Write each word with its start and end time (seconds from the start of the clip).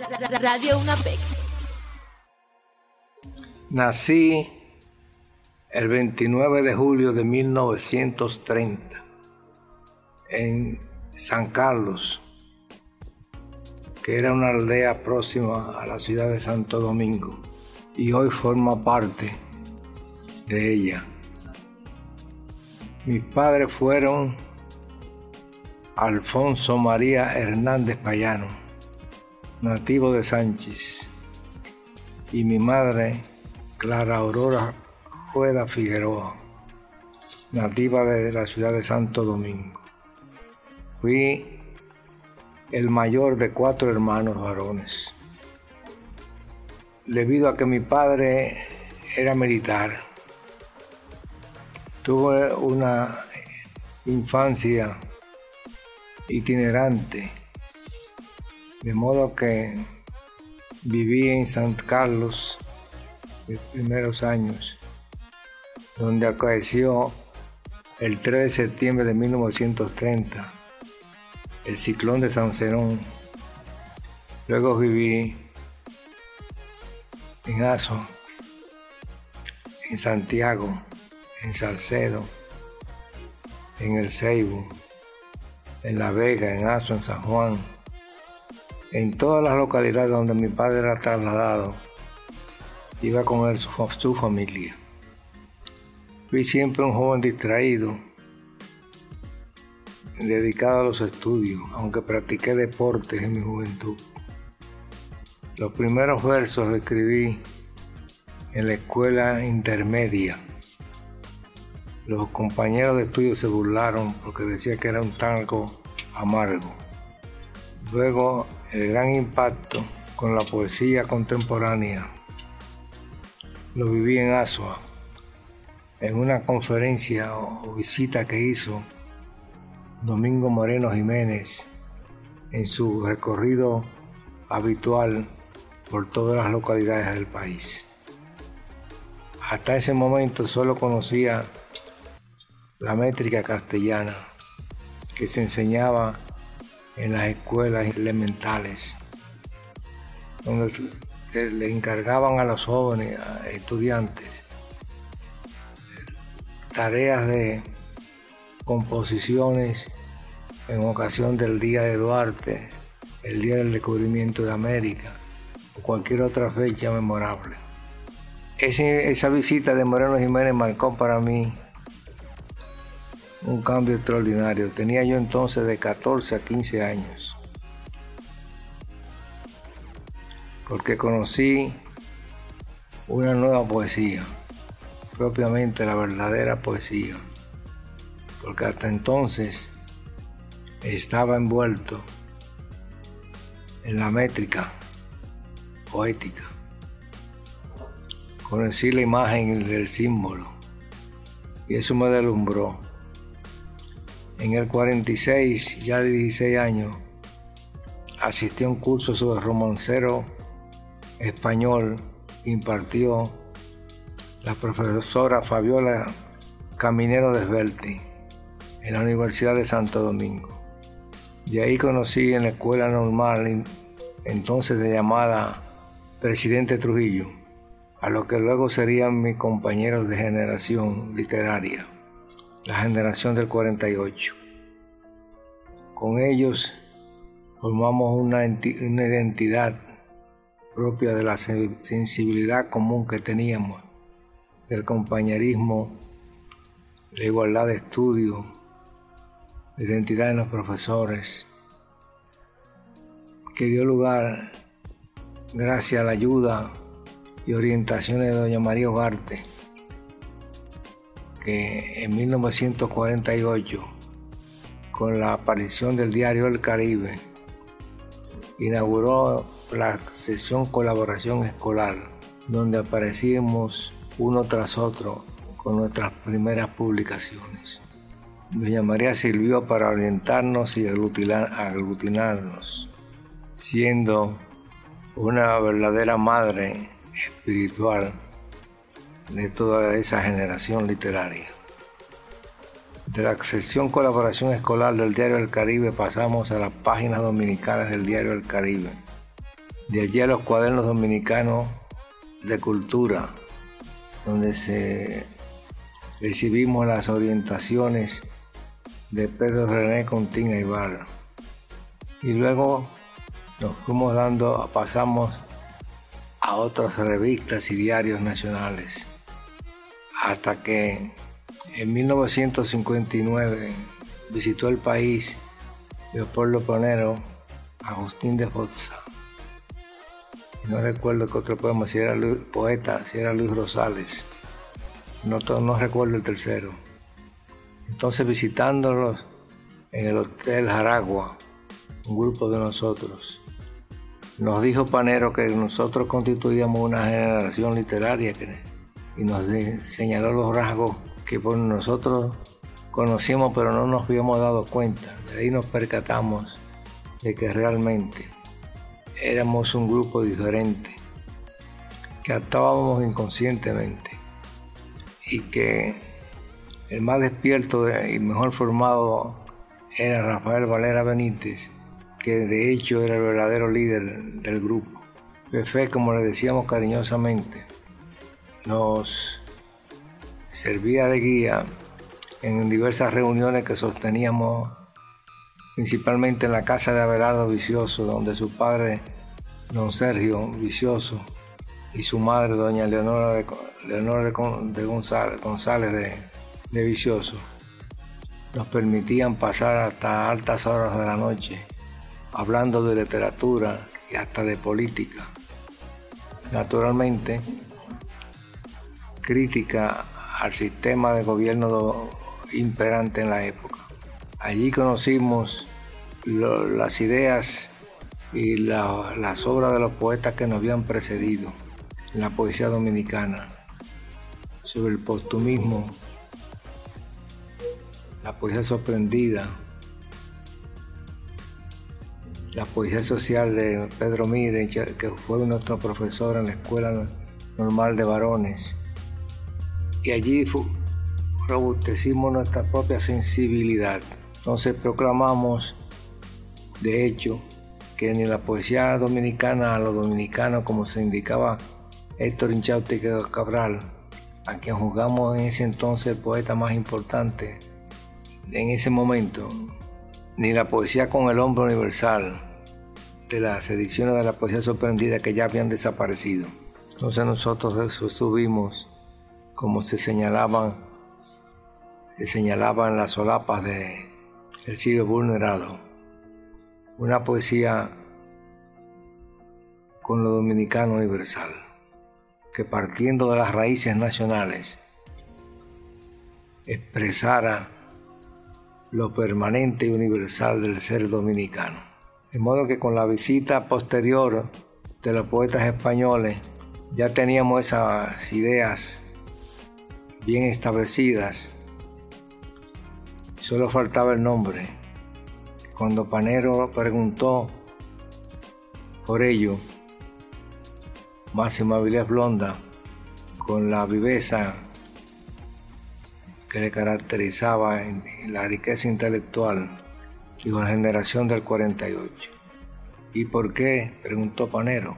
Radio 0.00 0.78
UNAPEC. 0.78 1.18
Nací 3.68 4.48
el 5.70 5.88
29 5.88 6.62
de 6.62 6.74
julio 6.74 7.12
de 7.12 7.24
1930 7.24 9.04
en 10.30 10.80
San 11.14 11.50
Carlos, 11.50 12.22
que 14.02 14.18
era 14.18 14.32
una 14.32 14.48
aldea 14.48 15.02
próxima 15.02 15.78
a 15.78 15.86
la 15.86 15.98
ciudad 15.98 16.28
de 16.28 16.40
Santo 16.40 16.80
Domingo 16.80 17.38
y 17.94 18.12
hoy 18.12 18.30
forma 18.30 18.82
parte 18.82 19.30
de 20.46 20.72
ella. 20.72 21.04
Mis 23.04 23.22
padres 23.22 23.70
fueron 23.70 24.34
Alfonso 25.94 26.78
María 26.78 27.38
Hernández 27.38 27.98
Payano, 27.98 28.59
nativo 29.62 30.10
de 30.10 30.24
Sánchez, 30.24 31.06
y 32.32 32.44
mi 32.44 32.58
madre 32.58 33.20
Clara 33.76 34.16
Aurora 34.16 34.74
Jueda 35.32 35.66
Figueroa, 35.66 36.34
nativa 37.52 38.04
de 38.04 38.32
la 38.32 38.46
ciudad 38.46 38.72
de 38.72 38.82
Santo 38.82 39.22
Domingo. 39.22 39.80
Fui 41.00 41.60
el 42.72 42.88
mayor 42.88 43.36
de 43.36 43.52
cuatro 43.52 43.90
hermanos 43.90 44.40
varones. 44.40 45.14
Debido 47.06 47.48
a 47.48 47.56
que 47.56 47.66
mi 47.66 47.80
padre 47.80 48.66
era 49.16 49.34
militar, 49.34 50.00
tuve 52.02 52.54
una 52.54 53.24
infancia 54.06 54.96
itinerante, 56.28 57.30
de 58.82 58.94
modo 58.94 59.34
que 59.34 59.74
viví 60.82 61.28
en 61.28 61.46
San 61.46 61.74
Carlos 61.74 62.58
mis 63.46 63.58
primeros 63.72 64.22
años, 64.22 64.78
donde 65.96 66.26
acaeció 66.26 67.12
el 67.98 68.18
3 68.18 68.44
de 68.44 68.50
septiembre 68.50 69.04
de 69.04 69.14
1930 69.14 70.60
el 71.64 71.78
ciclón 71.78 72.20
de 72.20 72.30
San 72.30 72.52
Cerón. 72.52 73.00
Luego 74.48 74.76
viví 74.76 75.36
en 77.46 77.62
Aso, 77.62 78.04
en 79.90 79.98
Santiago, 79.98 80.80
en 81.42 81.54
Salcedo, 81.54 82.24
en 83.78 83.96
El 83.96 84.10
Ceibo, 84.10 84.68
en 85.82 85.98
La 85.98 86.10
Vega, 86.10 86.54
en 86.54 86.66
Aso, 86.66 86.94
en 86.94 87.02
San 87.02 87.22
Juan, 87.22 87.58
en 88.92 89.16
todas 89.16 89.42
las 89.42 89.56
localidades 89.56 90.10
donde 90.10 90.34
mi 90.34 90.48
padre 90.48 90.80
era 90.80 90.98
trasladado, 90.98 91.74
iba 93.02 93.24
con 93.24 93.48
él 93.48 93.56
su, 93.56 94.14
familia. 94.14 94.76
Fui 96.28 96.44
siempre 96.44 96.84
un 96.84 96.92
joven 96.92 97.20
distraído, 97.20 97.96
dedicado 100.18 100.80
a 100.80 100.84
los 100.84 101.00
estudios, 101.00 101.60
aunque 101.72 102.02
practiqué 102.02 102.54
deportes 102.54 103.22
en 103.22 103.32
mi 103.32 103.40
juventud. 103.40 103.96
Los 105.56 105.72
primeros 105.72 106.22
versos 106.22 106.68
los 106.68 106.78
escribí 106.78 107.38
en 108.52 108.66
la 108.66 108.74
escuela 108.74 109.44
intermedia. 109.44 110.38
Los 112.06 112.28
compañeros 112.30 112.96
de 112.96 113.04
estudio 113.04 113.36
se 113.36 113.46
burlaron 113.46 114.14
porque 114.14 114.42
decía 114.44 114.76
que 114.76 114.88
era 114.88 115.00
un 115.00 115.16
tango 115.16 115.80
amargo. 116.14 116.74
Luego 117.92 118.46
el 118.72 118.88
gran 118.88 119.10
impacto 119.10 119.84
con 120.14 120.36
la 120.36 120.42
poesía 120.42 121.04
contemporánea 121.04 122.08
lo 123.74 123.90
viví 123.90 124.18
en 124.18 124.30
Asua, 124.30 124.78
en 126.00 126.16
una 126.16 126.46
conferencia 126.46 127.36
o 127.36 127.74
visita 127.74 128.26
que 128.26 128.38
hizo 128.38 128.80
Domingo 130.02 130.50
Moreno 130.50 130.92
Jiménez 130.92 131.66
en 132.52 132.64
su 132.64 133.04
recorrido 133.04 133.84
habitual 134.48 135.26
por 135.90 136.08
todas 136.10 136.36
las 136.36 136.52
localidades 136.52 137.14
del 137.14 137.26
país. 137.26 137.86
Hasta 139.50 139.74
ese 139.74 139.94
momento 139.94 140.46
solo 140.46 140.76
conocía 140.76 141.44
la 142.78 142.94
métrica 142.94 143.42
castellana 143.42 144.14
que 145.16 145.26
se 145.26 145.42
enseñaba 145.42 146.20
en 147.00 147.12
las 147.12 147.28
escuelas 147.28 147.88
elementales, 147.96 148.96
donde 150.44 150.90
le 151.32 151.70
encargaban 151.70 152.38
a 152.38 152.44
los 152.44 152.66
jóvenes, 152.66 153.18
a 153.18 153.48
estudiantes, 153.48 154.44
tareas 156.74 157.26
de 157.26 157.62
composiciones 158.66 159.90
en 160.68 160.84
ocasión 160.84 161.38
del 161.38 161.58
Día 161.58 161.82
de 161.82 161.96
Duarte, 161.96 162.68
el 163.22 163.40
Día 163.40 163.56
del 163.56 163.72
Descubrimiento 163.72 164.42
de 164.42 164.52
América 164.52 165.12
o 165.78 165.80
cualquier 165.80 166.20
otra 166.20 166.50
fecha 166.50 166.90
memorable. 166.90 167.56
esa 168.58 169.28
visita 169.30 169.74
de 169.74 169.86
Moreno 169.86 170.18
Jiménez 170.18 170.52
marcó 170.52 170.94
para 170.94 171.18
mí 171.18 171.50
un 173.42 173.62
cambio 173.62 173.96
extraordinario. 173.96 174.70
Tenía 174.70 175.04
yo 175.04 175.16
entonces 175.16 175.66
de 175.66 175.78
14 175.78 176.34
a 176.34 176.38
15 176.40 176.84
años. 176.84 177.36
Porque 180.68 180.96
conocí 180.96 181.72
una 183.08 183.34
nueva 183.34 183.66
poesía, 183.66 184.24
propiamente 185.16 185.84
la 185.84 185.94
verdadera 185.94 186.62
poesía 186.62 187.16
porque 188.40 188.64
hasta 188.64 188.88
entonces 188.88 189.68
estaba 190.82 191.36
envuelto 191.36 192.02
en 193.84 193.98
la 193.98 194.10
métrica 194.10 194.72
poética. 195.90 196.44
Conocí 198.48 198.90
la 198.90 199.02
imagen 199.02 199.68
del 199.68 199.88
símbolo 199.88 200.50
y 201.68 201.76
eso 201.76 201.94
me 201.94 202.08
deslumbró. 202.08 202.80
En 204.40 204.54
el 204.54 204.68
46, 204.68 205.84
ya 205.84 206.00
de 206.00 206.08
16 206.08 206.58
años, 206.58 206.96
asistí 208.22 208.64
a 208.64 208.70
un 208.70 208.76
curso 208.76 209.14
sobre 209.14 209.38
romancero 209.40 210.24
español 211.18 211.96
impartió 212.46 213.30
la 214.42 214.54
profesora 214.54 215.42
Fabiola 215.42 216.14
Caminero 216.78 217.34
de 217.34 217.44
Svelti 217.44 218.00
en 218.80 218.94
la 218.94 219.02
Universidad 219.02 219.54
de 219.54 219.66
Santo 219.66 220.00
Domingo. 220.00 220.58
De 221.44 221.62
ahí 221.62 221.76
conocí 221.76 222.32
en 222.32 222.44
la 222.44 222.48
escuela 222.48 222.88
normal, 222.88 223.64
entonces 224.24 224.78
de 224.78 224.94
llamada 224.94 225.62
Presidente 226.18 226.78
Trujillo, 226.78 227.26
a 228.00 228.08
lo 228.08 228.26
que 228.26 228.38
luego 228.38 228.70
serían 228.70 229.20
mis 229.20 229.36
compañeros 229.36 230.08
de 230.08 230.16
generación 230.16 231.12
literaria, 231.14 231.86
la 232.64 232.74
generación 232.76 233.34
del 233.34 233.48
48. 233.48 234.34
Con 235.94 236.18
ellos 236.18 236.72
formamos 237.60 238.20
una, 238.20 238.38
una 238.38 239.06
identidad 239.06 239.80
propia 240.74 241.14
de 241.14 241.22
la 241.22 241.36
sensibilidad 241.36 242.68
común 242.68 243.06
que 243.06 243.18
teníamos, 243.18 243.82
del 244.68 244.84
compañerismo, 244.84 245.90
la 247.12 247.24
igualdad 247.24 247.66
de 247.66 247.76
estudio, 247.76 248.46
la 249.76 249.84
identidad 249.84 250.28
de 250.28 250.34
los 250.34 250.48
profesores, 250.48 251.46
que 253.56 253.64
dio 253.66 253.84
lugar, 253.84 254.52
gracias 255.54 256.00
a 256.00 256.04
la 256.04 256.12
ayuda 256.12 256.72
y 257.46 257.54
orientaciones 257.54 258.28
de 258.28 258.34
doña 258.34 258.60
María 258.60 258.88
Ugarte, 258.90 259.42
que 261.44 262.04
en 262.04 262.16
1948, 262.16 263.84
con 264.90 265.20
la 265.20 265.32
aparición 265.32 265.96
del 265.96 266.12
diario 266.12 266.46
El 266.46 266.60
Caribe, 266.60 267.18
inauguró 268.58 269.46
la 269.72 269.98
sesión 270.12 270.66
colaboración 270.66 271.44
escolar, 271.44 271.96
donde 272.48 272.78
aparecimos 272.78 273.92
uno 274.18 274.44
tras 274.44 274.76
otro 274.76 275.24
con 275.56 275.76
nuestras 275.76 276.12
primeras 276.24 276.68
publicaciones. 276.68 277.80
Doña 278.50 278.82
María 278.82 279.14
sirvió 279.14 279.66
para 279.66 279.88
orientarnos 279.88 280.76
y 280.76 280.86
aglutinarnos, 280.86 282.90
siendo 283.52 284.36
una 285.16 285.58
verdadera 285.60 286.16
madre 286.16 286.90
espiritual 287.14 288.12
de 289.30 289.48
toda 289.48 289.94
esa 289.94 290.22
generación 290.22 290.86
literaria. 290.86 291.46
De 293.06 293.22
la 293.22 293.36
sección 293.42 293.88
colaboración 293.88 294.52
escolar 294.52 294.94
del 294.94 295.14
Diario 295.14 295.36
del 295.36 295.50
Caribe 295.50 295.90
pasamos 295.90 296.52
a 296.52 296.58
las 296.58 296.70
páginas 296.70 297.20
dominicales 297.20 297.90
del 297.90 298.06
Diario 298.06 298.30
del 298.30 298.46
Caribe, 298.46 298.90
De 299.88 300.02
allí 300.02 300.20
a 300.20 300.28
los 300.28 300.42
cuadernos 300.42 300.86
dominicanos 300.86 301.66
de 302.44 302.60
cultura, 302.60 303.30
donde 304.24 304.54
se 304.54 305.26
recibimos 306.20 306.86
las 306.86 307.08
orientaciones 307.08 308.22
de 309.10 309.28
Pedro 309.28 309.66
René 309.66 310.04
Contín 310.04 310.56
Ibarra. 310.56 311.06
Y 312.22 312.34
luego 312.34 312.86
nos 313.58 313.76
fuimos 313.78 314.14
dando, 314.14 314.70
pasamos 314.72 315.34
a 316.40 316.54
otras 316.54 316.96
revistas 316.96 317.70
y 317.70 317.76
diarios 317.76 318.20
nacionales, 318.20 319.06
hasta 320.20 320.62
que 320.62 321.12
en 321.76 321.92
1959 321.92 323.72
visitó 324.30 324.68
el 324.68 324.76
país 324.76 325.38
Leopoldo 326.12 326.60
Ponero, 326.60 327.16
Agustín 327.82 328.36
de 328.36 328.46
Fossa. 328.46 328.94
No 330.68 330.80
recuerdo 330.80 331.26
qué 331.26 331.38
otro 331.38 331.56
poema, 331.56 331.86
si 331.86 331.98
era 331.98 332.14
poeta, 332.52 333.04
si 333.06 333.18
era 333.18 333.32
Luis 333.32 333.50
Rosales. 333.50 334.24
No, 335.24 335.38
no 335.38 335.78
recuerdo 335.78 336.16
el 336.16 336.22
tercero. 336.22 336.72
Entonces 337.88 338.26
visitándolos 338.26 339.24
en 339.90 340.06
el 340.06 340.16
Hotel 340.18 340.68
Jaragua, 340.68 341.36
un 342.06 342.16
grupo 342.16 342.50
de 342.50 342.58
nosotros, 342.58 343.40
nos 344.38 344.62
dijo 344.62 344.86
Panero 344.86 345.32
que 345.32 345.48
nosotros 345.48 346.06
constituíamos 346.06 346.80
una 346.80 347.04
generación 347.06 347.74
literaria 347.74 348.32
y 349.16 349.24
nos 349.24 349.46
señaló 349.82 350.32
los 350.32 350.54
rasgos 350.54 350.96
que 351.24 351.38
por 351.38 351.56
nosotros 351.56 352.34
conocíamos 352.90 353.52
pero 353.54 353.72
no 353.72 353.86
nos 353.86 354.04
habíamos 354.04 354.38
dado 354.38 354.66
cuenta. 354.66 355.16
De 355.32 355.40
ahí 355.40 355.50
nos 355.50 355.66
percatamos 355.66 356.60
de 357.22 357.34
que 357.34 357.52
realmente 357.52 358.28
éramos 359.20 359.74
un 359.74 359.88
grupo 359.88 360.22
diferente, 360.22 360.90
que 362.24 362.32
actuábamos 362.32 363.04
inconscientemente 363.04 364.10
y 365.26 365.40
que 365.40 366.00
el 366.88 367.02
más 367.02 367.20
despierto 367.20 367.86
y 367.88 368.18
mejor 368.18 368.52
formado 368.52 369.36
era 369.96 370.22
Rafael 370.22 370.66
Valera 370.66 371.02
Benítez, 371.02 371.72
que 372.18 372.46
de 372.46 372.72
hecho 372.72 373.02
era 373.02 373.16
el 373.16 373.22
verdadero 373.22 373.70
líder 373.70 374.22
del 374.42 374.60
grupo. 374.60 375.00
Pefe, 375.50 375.88
como 375.88 376.14
le 376.14 376.22
decíamos 376.22 376.66
cariñosamente, 376.66 377.64
nos 378.70 379.40
servía 380.50 381.08
de 381.08 381.18
guía 381.18 381.66
en 382.42 382.70
diversas 382.70 383.12
reuniones 383.12 383.64
que 383.64 383.74
sosteníamos 383.74 384.70
principalmente 385.74 386.46
en 386.46 386.52
la 386.52 386.64
casa 386.64 386.92
de 386.92 387.00
Abelardo 387.00 387.48
Vicioso, 387.48 388.04
donde 388.04 388.36
su 388.36 388.50
padre, 388.50 389.00
don 389.72 389.90
Sergio 389.90 390.48
Vicioso, 390.48 391.20
y 391.92 392.04
su 392.04 392.20
madre, 392.20 392.54
doña 392.54 392.86
Leonora 392.86 393.32
de, 393.32 394.86
González, 394.86 395.92
de 396.70 396.84
Vicioso, 396.84 397.36
nos 398.54 398.66
permitían 398.68 399.34
pasar 399.34 399.76
hasta 399.76 400.30
altas 400.30 400.66
horas 400.66 400.96
de 400.96 401.06
la 401.06 401.16
noche 401.16 401.66
hablando 402.32 402.84
de 402.84 402.94
literatura 402.94 403.88
y 404.10 404.14
hasta 404.16 404.44
de 404.44 404.56
política. 404.56 405.26
Naturalmente, 406.52 407.40
crítica 409.30 410.06
al 410.40 410.52
sistema 410.52 411.12
de 411.12 411.22
gobierno 411.22 412.10
imperante 412.52 413.20
en 413.20 413.30
la 413.30 413.46
época. 413.46 413.78
Allí 414.40 414.72
conocimos 414.72 415.68
las 416.26 417.00
ideas 417.00 417.70
y 418.32 418.56
las 418.56 419.46
obras 419.46 419.72
de 419.72 419.78
los 419.78 419.92
poetas 419.92 420.34
que 420.34 420.48
nos 420.48 420.58
habían 420.58 420.82
precedido 420.82 421.52
en 422.12 422.22
la 422.22 422.30
poesía 422.30 422.66
dominicana, 422.70 423.46
sobre 424.64 424.94
el 424.94 424.98
postumismo, 424.98 425.86
la 428.24 428.36
poesía 428.36 428.64
sorprendida, 428.64 429.48
la 432.50 432.64
poesía 432.64 433.04
social 433.04 433.54
de 433.54 433.88
Pedro 433.96 434.26
Mire, 434.26 434.66
que 434.66 435.10
fue 435.24 435.38
nuestro 435.46 435.78
profesor 435.78 436.36
en 436.36 436.46
la 436.46 436.50
Escuela 436.50 437.08
Normal 437.56 437.94
de 437.94 438.02
Varones. 438.02 438.74
Y 440.02 440.12
allí 440.12 440.44
robustecimos 441.48 442.32
nuestra 442.32 442.62
propia 442.70 443.00
sensibilidad. 443.00 444.00
Entonces 444.36 444.74
proclamamos, 444.74 445.74
de 446.80 447.04
hecho, 447.04 447.40
que 447.96 448.12
ni 448.12 448.24
la 448.24 448.38
poesía 448.38 448.96
dominicana 448.98 449.74
a 449.74 449.78
los 449.78 449.94
dominicanos, 449.94 450.64
como 450.64 450.86
se 450.86 451.02
indicaba 451.02 451.58
Héctor 452.18 452.52
Inchausti 452.52 453.00
Cabral, 453.30 453.80
a 454.46 454.58
quien 454.58 454.76
juzgamos 454.76 455.36
en 455.36 455.44
ese 455.44 455.64
entonces 455.64 456.06
el 456.08 456.18
poeta 456.18 456.54
más 456.54 456.72
importante 456.72 457.58
en 458.52 458.70
ese 458.70 458.90
momento, 458.90 459.48
ni 460.36 460.52
la 460.52 460.68
poesía 460.68 461.08
con 461.08 461.30
el 461.30 461.38
hombre 461.38 461.64
universal 461.64 462.42
de 463.28 463.40
las 463.40 463.70
ediciones 463.70 464.14
de 464.14 464.24
la 464.24 464.32
poesía 464.32 464.60
sorprendida 464.60 465.20
que 465.20 465.34
ya 465.34 465.44
habían 465.44 465.68
desaparecido. 465.68 466.48
Entonces 466.92 467.24
nosotros 467.24 467.94
subimos, 468.12 468.89
como 469.60 469.82
se 469.82 469.98
señalaban, 469.98 470.74
se 472.16 472.26
señalaban 472.26 472.96
las 472.96 473.10
solapas 473.10 473.62
de 473.62 474.06
El 474.64 474.78
siglo 474.78 475.04
vulnerado, 475.04 475.78
una 476.96 477.24
poesía 477.24 477.90
con 480.00 480.24
lo 480.24 480.30
dominicano 480.30 480.94
universal, 480.94 481.50
que 482.54 482.64
partiendo 482.64 483.30
de 483.30 483.36
las 483.36 483.54
raíces 483.54 483.94
nacionales 483.96 484.78
expresara 486.64 487.68
lo 488.92 489.12
permanente 489.12 489.88
y 489.88 489.90
universal 489.90 490.62
del 490.62 490.80
ser 490.80 491.10
dominicano. 491.10 491.82
De 492.32 492.38
modo 492.38 492.66
que 492.66 492.78
con 492.78 492.94
la 492.94 493.04
visita 493.04 493.68
posterior 493.68 494.46
de 495.02 495.12
los 495.12 495.26
poetas 495.26 495.66
españoles 495.66 496.38
ya 496.94 497.12
teníamos 497.12 497.66
esas 497.66 498.32
ideas 498.32 499.00
bien 500.26 500.44
establecidas. 500.44 501.52
Solo 503.38 503.70
faltaba 503.70 504.12
el 504.12 504.22
nombre. 504.22 504.68
Cuando 505.76 506.08
Panero 506.08 506.70
preguntó 506.72 507.46
por 509.06 509.22
ello, 509.22 509.56
Máximo 511.32 511.74
Avilés 511.74 512.06
Blonda, 512.06 512.56
con 513.38 513.70
la 513.70 513.86
viveza 513.86 514.54
que 516.50 516.60
le 516.60 516.70
caracterizaba 516.70 517.82
en, 517.82 518.02
la 518.28 518.46
riqueza 518.46 518.88
intelectual 518.88 519.80
con 520.42 520.62
la 520.62 520.68
generación 520.68 521.28
del 521.28 521.42
48. 521.42 522.12
¿Y 523.14 523.24
por 523.24 523.54
qué? 523.54 523.92
preguntó 524.02 524.48
Panero. 524.50 524.96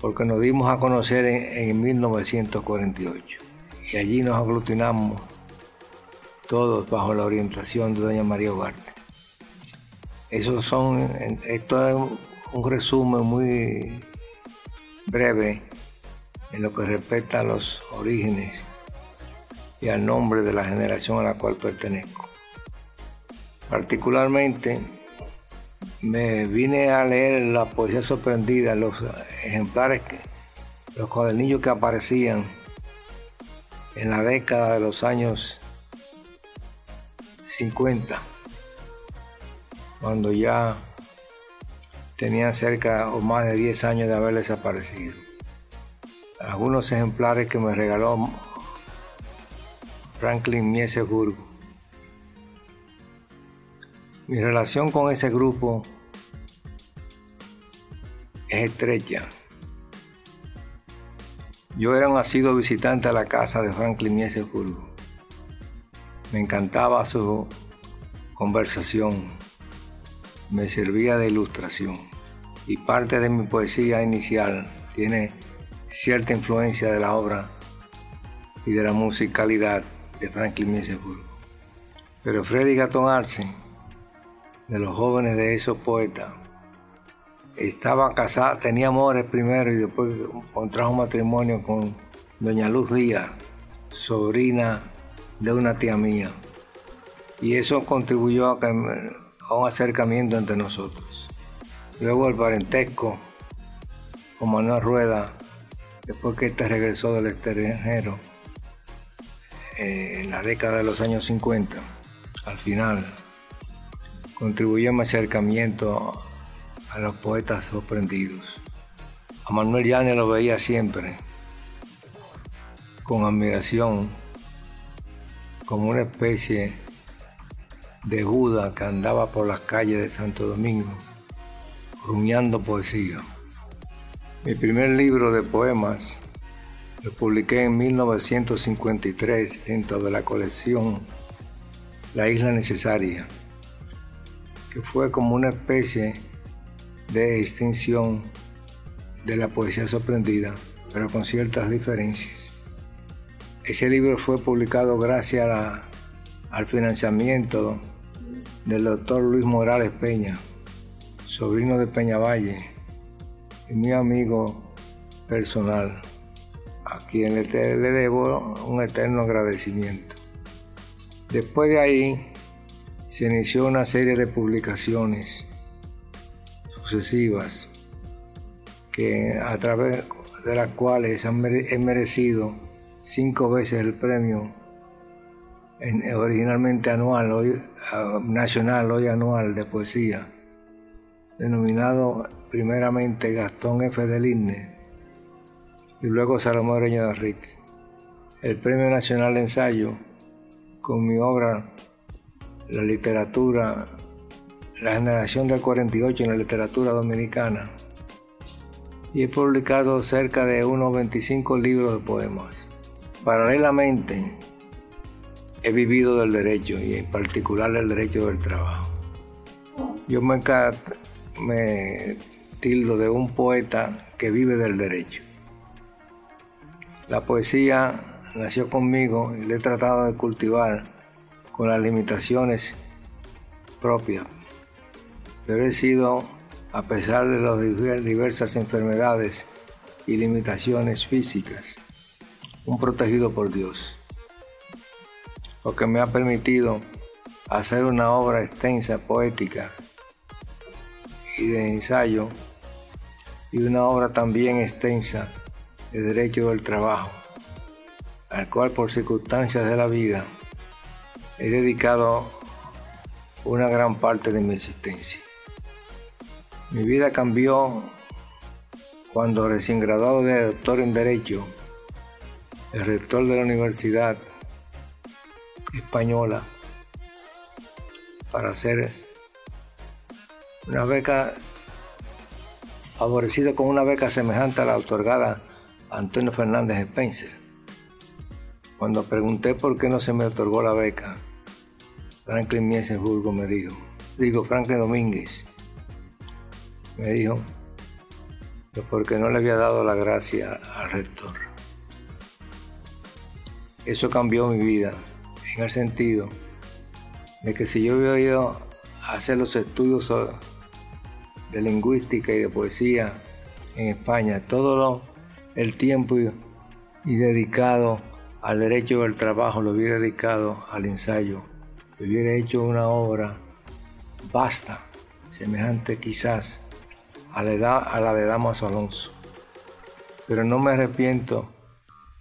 Porque 0.00 0.24
nos 0.24 0.40
dimos 0.40 0.70
a 0.70 0.78
conocer 0.78 1.24
en, 1.24 1.70
en 1.70 1.80
1948 1.80 3.44
y 3.94 3.96
allí 3.96 4.22
nos 4.24 4.36
aglutinamos 4.36 5.22
todos 6.48 6.90
bajo 6.90 7.14
la 7.14 7.24
orientación 7.24 7.94
de 7.94 8.00
doña 8.00 8.24
María 8.24 8.52
Ugarte. 8.52 8.92
Esos 10.30 10.66
son, 10.66 11.08
esto 11.44 11.88
es 11.88 11.94
un 12.52 12.68
resumen 12.68 13.20
muy 13.20 14.02
breve 15.06 15.62
en 16.50 16.62
lo 16.62 16.72
que 16.72 16.86
respecta 16.86 17.38
a 17.38 17.44
los 17.44 17.82
orígenes 17.92 18.64
y 19.80 19.90
al 19.90 20.04
nombre 20.04 20.42
de 20.42 20.52
la 20.52 20.64
generación 20.64 21.20
a 21.20 21.22
la 21.22 21.34
cual 21.34 21.54
pertenezco. 21.54 22.28
Particularmente 23.70 24.80
me 26.00 26.48
vine 26.48 26.90
a 26.90 27.04
leer 27.04 27.42
la 27.42 27.66
poesía 27.66 28.02
sorprendida, 28.02 28.74
los 28.74 28.96
ejemplares, 29.44 30.02
los 30.96 31.08
cuadernillos 31.08 31.60
que 31.60 31.70
aparecían 31.70 32.44
en 33.96 34.10
la 34.10 34.22
década 34.22 34.74
de 34.74 34.80
los 34.80 35.04
años 35.04 35.60
50, 37.46 38.20
cuando 40.00 40.32
ya 40.32 40.76
tenían 42.16 42.54
cerca 42.54 43.10
o 43.10 43.20
más 43.20 43.46
de 43.46 43.54
10 43.54 43.84
años 43.84 44.08
de 44.08 44.14
haber 44.14 44.34
desaparecido. 44.34 45.14
Algunos 46.40 46.90
ejemplares 46.92 47.48
que 47.48 47.58
me 47.58 47.74
regaló 47.74 48.30
Franklin 50.20 50.70
Miesesburgo. 50.70 51.46
Mi 54.26 54.40
relación 54.40 54.90
con 54.90 55.12
ese 55.12 55.30
grupo 55.30 55.82
es 58.48 58.70
estrecha. 58.70 59.28
Yo 61.76 61.96
era 61.96 62.08
un 62.08 62.16
asiduo 62.16 62.54
visitante 62.54 63.08
a 63.08 63.12
la 63.12 63.24
casa 63.24 63.60
de 63.60 63.72
Franklin 63.72 64.14
Miesesburgo. 64.14 64.94
Me 66.32 66.38
encantaba 66.38 67.04
su 67.04 67.48
conversación. 68.32 69.24
Me 70.50 70.68
servía 70.68 71.16
de 71.16 71.28
ilustración. 71.28 71.98
y 72.66 72.78
parte 72.78 73.20
de 73.20 73.28
mi 73.28 73.46
poesía 73.46 74.02
inicial 74.02 74.72
tiene 74.94 75.32
cierta 75.86 76.32
influencia 76.32 76.90
de 76.90 76.98
la 76.98 77.12
obra 77.12 77.50
y 78.64 78.72
de 78.72 78.82
la 78.82 78.92
musicalidad 78.92 79.84
de 80.18 80.30
Franklin 80.30 80.72
Mieseburgo. 80.72 81.24
Pero 82.22 82.42
Freddy 82.42 82.74
Gatón 82.74 83.10
Arce, 83.10 83.46
de 84.68 84.78
los 84.78 84.96
jóvenes 84.96 85.36
de 85.36 85.54
esos 85.54 85.76
poetas, 85.76 86.32
estaba 87.56 88.14
casado, 88.14 88.58
tenía 88.58 88.88
amores 88.88 89.24
primero 89.24 89.72
y 89.72 89.76
después 89.76 90.10
contrajo 90.52 90.92
matrimonio 90.92 91.62
con 91.62 91.94
doña 92.40 92.68
Luz 92.68 92.92
Díaz, 92.92 93.30
sobrina 93.90 94.82
de 95.40 95.52
una 95.52 95.76
tía 95.76 95.96
mía. 95.96 96.30
Y 97.40 97.56
eso 97.56 97.84
contribuyó 97.84 98.46
a, 98.46 98.58
a 99.48 99.54
un 99.54 99.68
acercamiento 99.68 100.36
entre 100.36 100.56
nosotros. 100.56 101.28
Luego 102.00 102.28
el 102.28 102.34
parentesco 102.34 103.16
con 104.38 104.50
Manuel 104.50 104.82
Rueda, 104.82 105.32
después 106.06 106.36
que 106.36 106.46
este 106.46 106.68
regresó 106.68 107.14
del 107.14 107.28
extranjero 107.28 108.18
eh, 109.78 110.20
en 110.20 110.30
la 110.30 110.42
década 110.42 110.78
de 110.78 110.84
los 110.84 111.00
años 111.00 111.24
50, 111.26 111.76
al 112.46 112.58
final, 112.58 113.06
contribuyó 114.34 114.90
a 114.90 114.92
mi 114.92 115.02
acercamiento 115.02 116.23
a 116.94 117.00
los 117.00 117.16
poetas 117.16 117.64
sorprendidos. 117.64 118.44
A 119.44 119.52
Manuel 119.52 119.84
Llanes 119.84 120.16
lo 120.16 120.28
veía 120.28 120.60
siempre 120.60 121.16
con 123.02 123.24
admiración, 123.24 124.08
como 125.66 125.88
una 125.88 126.02
especie 126.02 126.72
de 128.04 128.22
Buda 128.22 128.72
que 128.72 128.84
andaba 128.84 129.26
por 129.26 129.46
las 129.46 129.60
calles 129.60 130.00
de 130.00 130.08
Santo 130.08 130.46
Domingo, 130.46 130.92
rumiando 132.06 132.62
poesía. 132.62 133.18
Mi 134.44 134.54
primer 134.54 134.90
libro 134.90 135.32
de 135.32 135.42
poemas 135.42 136.20
lo 137.02 137.10
publiqué 137.12 137.64
en 137.64 137.76
1953 137.76 139.64
dentro 139.66 139.98
de 139.98 140.10
la 140.12 140.22
colección 140.22 141.00
La 142.14 142.28
Isla 142.28 142.52
Necesaria, 142.52 143.26
que 144.72 144.80
fue 144.80 145.10
como 145.10 145.34
una 145.34 145.48
especie 145.48 146.33
de 147.14 147.38
extinción 147.38 148.24
de 149.24 149.36
la 149.36 149.46
poesía 149.46 149.86
sorprendida, 149.86 150.56
pero 150.92 151.08
con 151.08 151.24
ciertas 151.24 151.70
diferencias. 151.70 152.52
Ese 153.64 153.88
libro 153.88 154.18
fue 154.18 154.36
publicado 154.36 154.98
gracias 154.98 155.48
al 156.50 156.66
financiamiento 156.66 157.80
del 158.66 158.84
doctor 158.84 159.22
Luis 159.22 159.44
Morales 159.44 159.92
Peña, 159.92 160.40
sobrino 161.24 161.78
de 161.78 161.86
Peña 161.86 162.18
Valle 162.18 162.58
y 163.70 163.74
mi 163.74 163.92
amigo 163.92 164.74
personal, 165.28 166.02
a 166.84 166.98
quien 167.06 167.36
le, 167.36 167.44
le 167.44 167.90
debo 167.92 168.54
un 168.66 168.82
eterno 168.82 169.22
agradecimiento. 169.22 170.16
Después 171.30 171.70
de 171.70 171.78
ahí 171.78 172.32
se 173.06 173.26
inició 173.26 173.66
una 173.66 173.84
serie 173.84 174.16
de 174.16 174.26
publicaciones 174.26 175.46
sucesivas 176.84 177.68
que 178.92 179.38
a 179.38 179.58
través 179.58 180.04
de 180.44 180.54
las 180.54 180.68
cuales 180.68 181.24
he 181.24 181.78
merecido 181.78 182.54
cinco 183.00 183.50
veces 183.50 183.80
el 183.80 183.94
premio 183.94 184.52
originalmente 186.16 186.90
anual, 186.90 187.32
hoy, 187.32 187.62
nacional, 188.22 188.90
hoy 188.90 189.08
anual 189.08 189.54
de 189.54 189.64
poesía, 189.64 190.26
denominado 191.38 192.28
primeramente 192.50 193.32
Gastón 193.32 193.82
F. 193.82 194.06
del 194.06 194.26
y 194.26 196.06
luego 196.06 196.38
Salomón 196.38 196.80
Reño 196.80 197.08
de 197.08 197.14
Rick. 197.14 197.58
El 198.42 198.58
Premio 198.58 198.90
Nacional 198.90 199.34
de 199.34 199.40
Ensayo 199.40 199.94
con 200.80 201.06
mi 201.06 201.16
obra 201.18 201.72
La 202.68 202.82
literatura, 202.82 203.86
la 204.84 204.92
generación 204.92 205.48
del 205.48 205.62
48 205.62 206.24
en 206.24 206.30
la 206.30 206.36
literatura 206.36 206.92
dominicana. 206.92 207.70
Y 209.14 209.22
he 209.22 209.28
publicado 209.28 210.02
cerca 210.02 210.44
de 210.44 210.62
unos 210.62 210.94
25 210.94 211.56
libros 211.56 211.94
de 211.94 212.00
poemas. 212.00 212.68
Paralelamente, 213.24 214.22
he 215.62 215.72
vivido 215.72 216.18
del 216.18 216.32
derecho 216.32 216.78
y 216.78 216.96
en 216.96 217.06
particular 217.06 217.74
el 217.74 217.88
derecho 217.88 218.26
del 218.26 218.38
trabajo. 218.38 218.90
Yo 220.06 220.20
me, 220.20 220.42
me 221.40 222.18
tildo 222.60 222.98
de 222.98 223.08
un 223.08 223.30
poeta 223.30 224.08
que 224.18 224.30
vive 224.30 224.58
del 224.58 224.76
derecho. 224.76 225.22
La 227.08 227.24
poesía 227.24 228.20
nació 228.34 228.68
conmigo 228.68 229.34
y 229.34 229.46
la 229.46 229.54
he 229.54 229.58
tratado 229.60 230.04
de 230.04 230.14
cultivar 230.14 230.84
con 231.52 231.70
las 231.70 231.80
limitaciones 231.80 232.74
propias, 233.80 234.26
pero 235.46 235.64
he 235.64 235.72
sido, 235.72 236.24
a 236.72 236.82
pesar 236.82 237.28
de 237.28 237.38
las 237.38 238.04
diversas 238.04 238.56
enfermedades 238.56 239.46
y 240.06 240.16
limitaciones 240.16 241.06
físicas, 241.06 241.76
un 242.64 242.78
protegido 242.78 243.32
por 243.32 243.52
Dios, 243.52 243.98
lo 245.64 245.76
que 245.76 245.86
me 245.86 246.00
ha 246.00 246.06
permitido 246.06 246.80
hacer 247.48 247.84
una 247.84 248.10
obra 248.10 248.42
extensa, 248.42 248.98
poética 248.98 249.70
y 251.36 251.46
de 251.48 251.72
ensayo, 251.72 252.28
y 253.52 253.62
una 253.62 253.84
obra 253.84 254.12
también 254.12 254.58
extensa 254.58 255.32
de 255.92 256.02
derecho 256.02 256.48
del 256.48 256.62
trabajo, 256.62 257.10
al 258.30 258.48
cual 258.48 258.70
por 258.70 258.90
circunstancias 258.90 259.64
de 259.64 259.76
la 259.76 259.86
vida 259.86 260.24
he 261.38 261.50
dedicado 261.50 262.24
una 263.44 263.68
gran 263.68 263.94
parte 263.96 264.32
de 264.32 264.40
mi 264.40 264.54
existencia. 264.54 265.20
Mi 266.74 266.82
vida 266.82 267.12
cambió 267.12 267.84
cuando 269.12 269.48
recién 269.48 269.78
graduado 269.78 270.24
de 270.24 270.46
doctor 270.46 270.80
en 270.80 270.92
Derecho 270.92 271.46
el 272.72 272.84
rector 272.84 273.24
de 273.28 273.36
la 273.36 273.42
Universidad 273.42 274.16
Española 275.72 276.42
para 278.32 278.50
hacer 278.50 278.90
una 280.66 280.84
beca 280.84 281.34
favorecida 282.98 283.54
con 283.54 283.68
una 283.68 283.84
beca 283.84 284.10
semejante 284.10 284.62
a 284.62 284.64
la 284.64 284.76
otorgada 284.76 285.42
a 285.90 285.98
Antonio 285.98 286.32
Fernández 286.32 286.78
Spencer. 286.78 287.30
Cuando 288.80 289.04
pregunté 289.04 289.54
por 289.54 289.78
qué 289.78 289.88
no 289.88 290.00
se 290.00 290.12
me 290.12 290.24
otorgó 290.24 290.60
la 290.60 290.72
beca, 290.72 291.18
Franklin 292.24 292.66
Miesensburgo 292.66 293.30
me 293.30 293.46
dijo, 293.46 293.76
digo 294.18 294.42
Franklin 294.42 294.80
Domínguez, 294.80 295.46
me 296.96 297.10
dijo 297.10 297.40
que 298.72 298.82
porque 298.82 299.18
no 299.18 299.30
le 299.30 299.38
había 299.38 299.56
dado 299.56 299.84
la 299.84 299.94
gracia 299.94 300.60
al 300.76 300.90
rector. 300.90 301.34
Eso 303.84 304.10
cambió 304.10 304.48
mi 304.48 304.64
vida 304.64 304.94
en 305.54 305.62
el 305.62 305.70
sentido 305.70 306.28
de 307.42 307.54
que 307.54 307.66
si 307.66 307.84
yo 307.84 307.98
hubiera 307.98 308.18
ido 308.18 308.58
a 309.02 309.12
hacer 309.12 309.36
los 309.36 309.54
estudios 309.54 310.12
de 311.52 311.62
lingüística 311.62 312.32
y 312.32 312.40
de 312.40 312.48
poesía 312.48 313.12
en 313.76 313.88
España, 313.88 314.40
todo 314.46 315.02
el 315.54 315.76
tiempo 315.76 316.16
y, 316.18 317.16
dedicado 317.16 318.00
al 318.40 318.60
derecho 318.60 319.02
del 319.02 319.14
trabajo 319.14 319.60
lo 319.60 319.72
hubiera 319.72 319.98
dedicado 319.98 320.64
al 320.70 320.86
ensayo, 320.86 321.42
hubiera 322.00 322.34
hecho 322.34 322.62
una 322.62 322.88
obra 322.88 323.36
vasta, 324.32 324.80
semejante 325.28 325.98
quizás 325.98 326.63
a 327.34 327.42
la, 327.42 327.52
edad, 327.52 327.82
a 327.86 328.00
la 328.00 328.14
de 328.14 328.24
Damas 328.24 328.62
Alonso. 328.62 329.10
Pero 330.26 330.44
no 330.44 330.58
me 330.58 330.72
arrepiento 330.72 331.48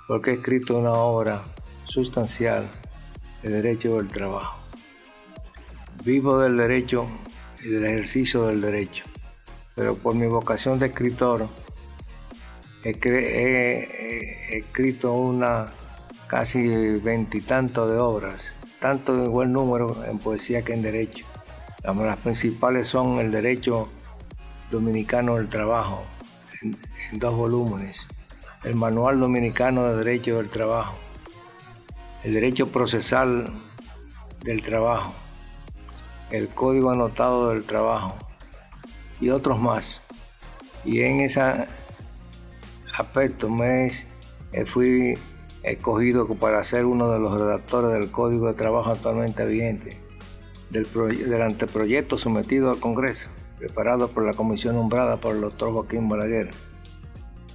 porque 0.07 0.31
he 0.31 0.33
escrito 0.35 0.77
una 0.77 0.91
obra 0.91 1.43
sustancial 1.85 2.69
el 3.43 3.51
derecho 3.51 3.97
del 3.97 4.07
trabajo. 4.07 4.59
Vivo 6.03 6.39
del 6.39 6.57
derecho 6.57 7.07
y 7.63 7.69
del 7.69 7.85
ejercicio 7.85 8.47
del 8.47 8.61
derecho, 8.61 9.05
pero 9.75 9.95
por 9.95 10.15
mi 10.15 10.27
vocación 10.27 10.79
de 10.79 10.87
escritor 10.87 11.47
he, 12.83 14.57
escrito 14.57 15.13
una 15.13 15.71
casi 16.27 16.97
veintitantos 16.97 17.89
de 17.89 17.97
obras, 17.97 18.55
tanto 18.79 19.15
de 19.15 19.25
igual 19.25 19.51
número 19.51 20.03
en 20.05 20.17
poesía 20.19 20.63
que 20.63 20.73
en 20.73 20.81
derecho. 20.81 21.25
Las 21.83 22.17
principales 22.17 22.87
son 22.87 23.19
el 23.19 23.31
derecho 23.31 23.89
dominicano 24.73 25.35
del 25.35 25.49
trabajo, 25.49 26.03
en 26.63 27.19
dos 27.19 27.35
volúmenes, 27.35 28.07
el 28.63 28.75
Manual 28.75 29.19
Dominicano 29.19 29.85
de 29.85 29.97
Derecho 29.97 30.37
del 30.37 30.49
Trabajo, 30.49 30.95
el 32.23 32.33
derecho 32.33 32.69
procesal 32.69 33.53
del 34.43 34.63
trabajo, 34.63 35.13
el 36.31 36.47
código 36.49 36.89
anotado 36.89 37.49
del 37.49 37.63
trabajo. 37.63 38.15
Y 39.21 39.29
otros 39.29 39.59
más. 39.59 40.01
Y 40.83 41.01
en 41.01 41.21
ese 41.21 41.41
aspecto 42.97 43.49
me 43.49 43.87
eh, 44.51 44.65
fui 44.65 45.17
escogido 45.61 46.27
para 46.35 46.63
ser 46.63 46.85
uno 46.85 47.11
de 47.11 47.19
los 47.19 47.39
redactores 47.39 47.91
del 47.91 48.11
Código 48.11 48.47
de 48.47 48.53
Trabajo 48.55 48.89
actualmente 48.89 49.45
vigente, 49.45 50.01
del, 50.71 50.87
del 50.91 51.41
anteproyecto 51.41 52.17
sometido 52.17 52.71
al 52.71 52.79
Congreso, 52.79 53.29
preparado 53.63 54.09
por 54.09 54.25
la 54.25 54.33
comisión 54.33 54.75
nombrada 54.75 55.15
por 55.21 55.35
el 55.35 55.41
doctor 55.41 55.71
Joaquín 55.71 56.09
Balaguer. 56.09 56.51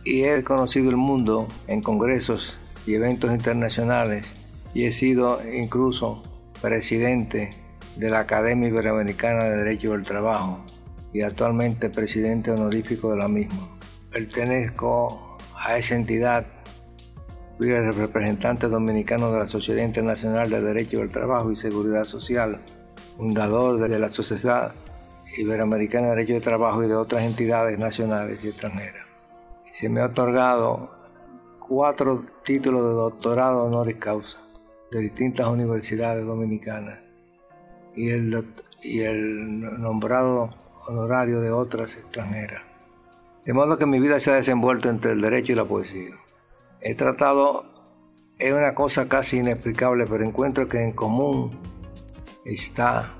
Y 0.04 0.22
he 0.22 0.42
conocido 0.42 0.88
el 0.88 0.96
mundo 0.96 1.48
en 1.66 1.82
congresos 1.82 2.58
y 2.86 2.94
eventos 2.94 3.30
internacionales 3.30 4.34
y 4.72 4.86
he 4.86 4.90
sido 4.90 5.38
incluso 5.52 6.22
presidente 6.62 7.50
de 7.96 8.08
la 8.08 8.20
Academia 8.20 8.70
Iberoamericana 8.70 9.44
de 9.44 9.56
Derecho 9.58 9.92
del 9.92 10.02
Trabajo 10.02 10.64
y 11.12 11.20
actualmente 11.20 11.90
presidente 11.90 12.52
honorífico 12.52 13.10
de 13.10 13.18
la 13.18 13.28
misma. 13.28 13.68
Pertenezco 14.10 15.36
a 15.54 15.76
esa 15.76 15.94
entidad, 15.94 16.46
fui 17.58 17.68
el 17.68 17.94
representante 17.94 18.68
dominicano 18.68 19.30
de 19.30 19.40
la 19.40 19.46
Sociedad 19.46 19.84
Internacional 19.84 20.48
de 20.48 20.62
Derecho 20.62 21.00
del 21.00 21.10
Trabajo 21.10 21.52
y 21.52 21.56
Seguridad 21.56 22.06
Social, 22.06 22.62
fundador 23.18 23.86
de 23.86 23.98
la 23.98 24.08
Sociedad 24.08 24.72
Iberoamericana 25.36 26.08
de 26.08 26.16
Derecho 26.16 26.32
del 26.34 26.42
Trabajo 26.42 26.82
y 26.82 26.88
de 26.88 26.96
otras 26.96 27.22
entidades 27.22 27.78
nacionales 27.78 28.42
y 28.44 28.48
extranjeras. 28.48 29.06
Se 29.72 29.88
me 29.88 30.00
ha 30.00 30.06
otorgado 30.06 30.90
cuatro 31.60 32.24
títulos 32.44 32.82
de 32.82 32.92
doctorado 32.92 33.64
honoris 33.64 33.96
causa 33.96 34.38
de 34.90 35.00
distintas 35.00 35.46
universidades 35.48 36.24
dominicanas 36.24 36.98
y 37.94 38.08
el, 38.10 38.46
y 38.82 39.00
el 39.00 39.60
nombrado 39.80 40.50
honorario 40.86 41.40
de 41.40 41.50
otras 41.50 41.96
extranjeras. 41.96 42.62
De 43.44 43.52
modo 43.52 43.78
que 43.78 43.86
mi 43.86 44.00
vida 44.00 44.18
se 44.20 44.30
ha 44.30 44.34
desenvuelto 44.34 44.88
entre 44.88 45.12
el 45.12 45.20
derecho 45.20 45.52
y 45.52 45.56
la 45.56 45.64
poesía. 45.64 46.14
He 46.80 46.94
tratado, 46.94 47.66
es 48.38 48.52
una 48.52 48.74
cosa 48.74 49.08
casi 49.08 49.38
inexplicable, 49.38 50.06
pero 50.06 50.24
encuentro 50.24 50.68
que 50.68 50.82
en 50.82 50.92
común 50.92 51.58
está 52.44 53.17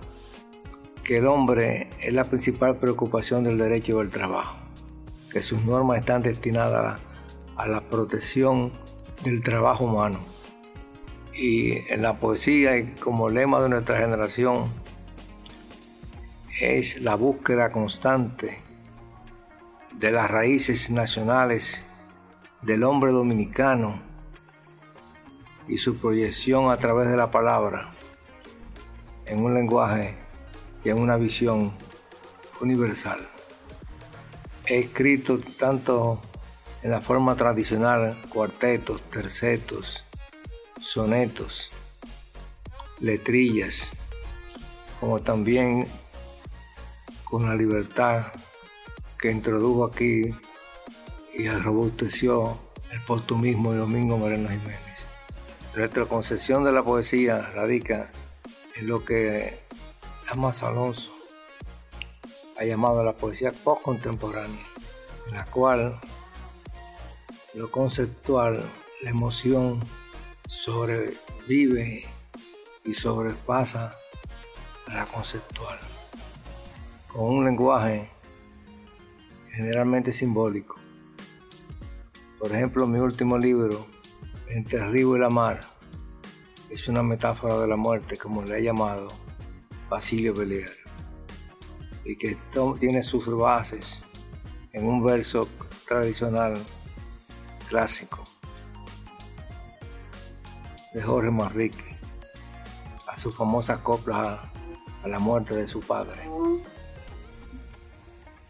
que 1.08 1.16
el 1.16 1.26
hombre 1.26 1.88
es 2.02 2.12
la 2.12 2.24
principal 2.24 2.76
preocupación 2.76 3.42
del 3.42 3.56
derecho 3.56 3.96
del 3.96 4.10
trabajo, 4.10 4.58
que 5.32 5.40
sus 5.40 5.64
normas 5.64 6.00
están 6.00 6.22
destinadas 6.22 7.00
a 7.56 7.66
la 7.66 7.80
protección 7.80 8.72
del 9.24 9.42
trabajo 9.42 9.84
humano. 9.84 10.18
Y 11.32 11.78
en 11.90 12.02
la 12.02 12.20
poesía 12.20 12.94
como 12.96 13.30
lema 13.30 13.62
de 13.62 13.70
nuestra 13.70 13.98
generación 14.00 14.68
es 16.60 17.00
la 17.00 17.14
búsqueda 17.14 17.72
constante 17.72 18.60
de 19.94 20.10
las 20.10 20.30
raíces 20.30 20.90
nacionales 20.90 21.86
del 22.60 22.84
hombre 22.84 23.12
dominicano 23.12 23.98
y 25.68 25.78
su 25.78 25.96
proyección 25.96 26.70
a 26.70 26.76
través 26.76 27.08
de 27.08 27.16
la 27.16 27.30
palabra 27.30 27.94
en 29.24 29.42
un 29.42 29.54
lenguaje 29.54 30.27
y 30.88 30.90
en 30.90 30.98
una 30.98 31.18
visión 31.18 31.74
universal. 32.62 33.28
He 34.66 34.78
escrito 34.78 35.38
tanto 35.38 36.18
en 36.82 36.90
la 36.90 37.02
forma 37.02 37.36
tradicional 37.36 38.16
cuartetos, 38.30 39.02
tercetos, 39.02 40.06
sonetos, 40.80 41.70
letrillas, 43.00 43.90
como 44.98 45.18
también 45.18 45.86
con 47.24 47.46
la 47.46 47.54
libertad 47.54 48.28
que 49.20 49.30
introdujo 49.30 49.84
aquí 49.84 50.34
y 51.34 51.48
robusteció 51.48 52.58
el 52.90 53.02
postumismo 53.02 53.72
de 53.72 53.78
Domingo 53.80 54.16
Moreno 54.16 54.48
Jiménez. 54.48 55.04
Nuestra 55.76 56.06
concepción 56.06 56.64
de 56.64 56.72
la 56.72 56.82
poesía 56.82 57.42
radica 57.54 58.10
en 58.76 58.88
lo 58.88 59.04
que 59.04 59.67
Damas 60.28 60.62
Alonso 60.62 61.10
ha 62.58 62.64
llamado 62.64 63.02
la 63.02 63.16
poesía 63.16 63.50
post-contemporánea, 63.50 64.66
en 65.26 65.34
la 65.34 65.46
cual 65.46 65.98
lo 67.54 67.70
conceptual, 67.70 68.62
la 69.02 69.08
emoción, 69.10 69.80
sobrevive 70.46 72.04
y 72.84 72.92
sobrepasa 72.92 73.96
a 74.88 74.94
la 74.94 75.06
conceptual, 75.06 75.78
con 77.10 77.24
un 77.24 77.46
lenguaje 77.46 78.10
generalmente 79.50 80.12
simbólico. 80.12 80.76
Por 82.38 82.52
ejemplo, 82.52 82.86
mi 82.86 82.98
último 82.98 83.38
libro, 83.38 83.86
Entre 84.48 84.78
el 84.78 84.92
río 84.92 85.16
y 85.16 85.20
la 85.20 85.30
mar, 85.30 85.60
es 86.68 86.86
una 86.88 87.02
metáfora 87.02 87.58
de 87.58 87.66
la 87.66 87.76
muerte, 87.76 88.18
como 88.18 88.42
le 88.42 88.56
ha 88.56 88.60
llamado 88.60 89.27
Basilio 89.88 90.34
Belier, 90.34 90.76
y 92.04 92.16
que 92.16 92.36
tiene 92.78 93.02
sus 93.02 93.26
bases 93.26 94.04
en 94.72 94.86
un 94.86 95.02
verso 95.02 95.48
tradicional 95.86 96.62
clásico 97.68 98.24
de 100.92 101.02
Jorge 101.02 101.30
Manrique 101.30 101.96
a 103.06 103.16
su 103.16 103.30
famosa 103.32 103.82
copla 103.82 104.50
a, 105.02 105.08
la 105.08 105.18
muerte 105.18 105.54
de 105.54 105.66
su 105.66 105.80
padre. 105.80 106.28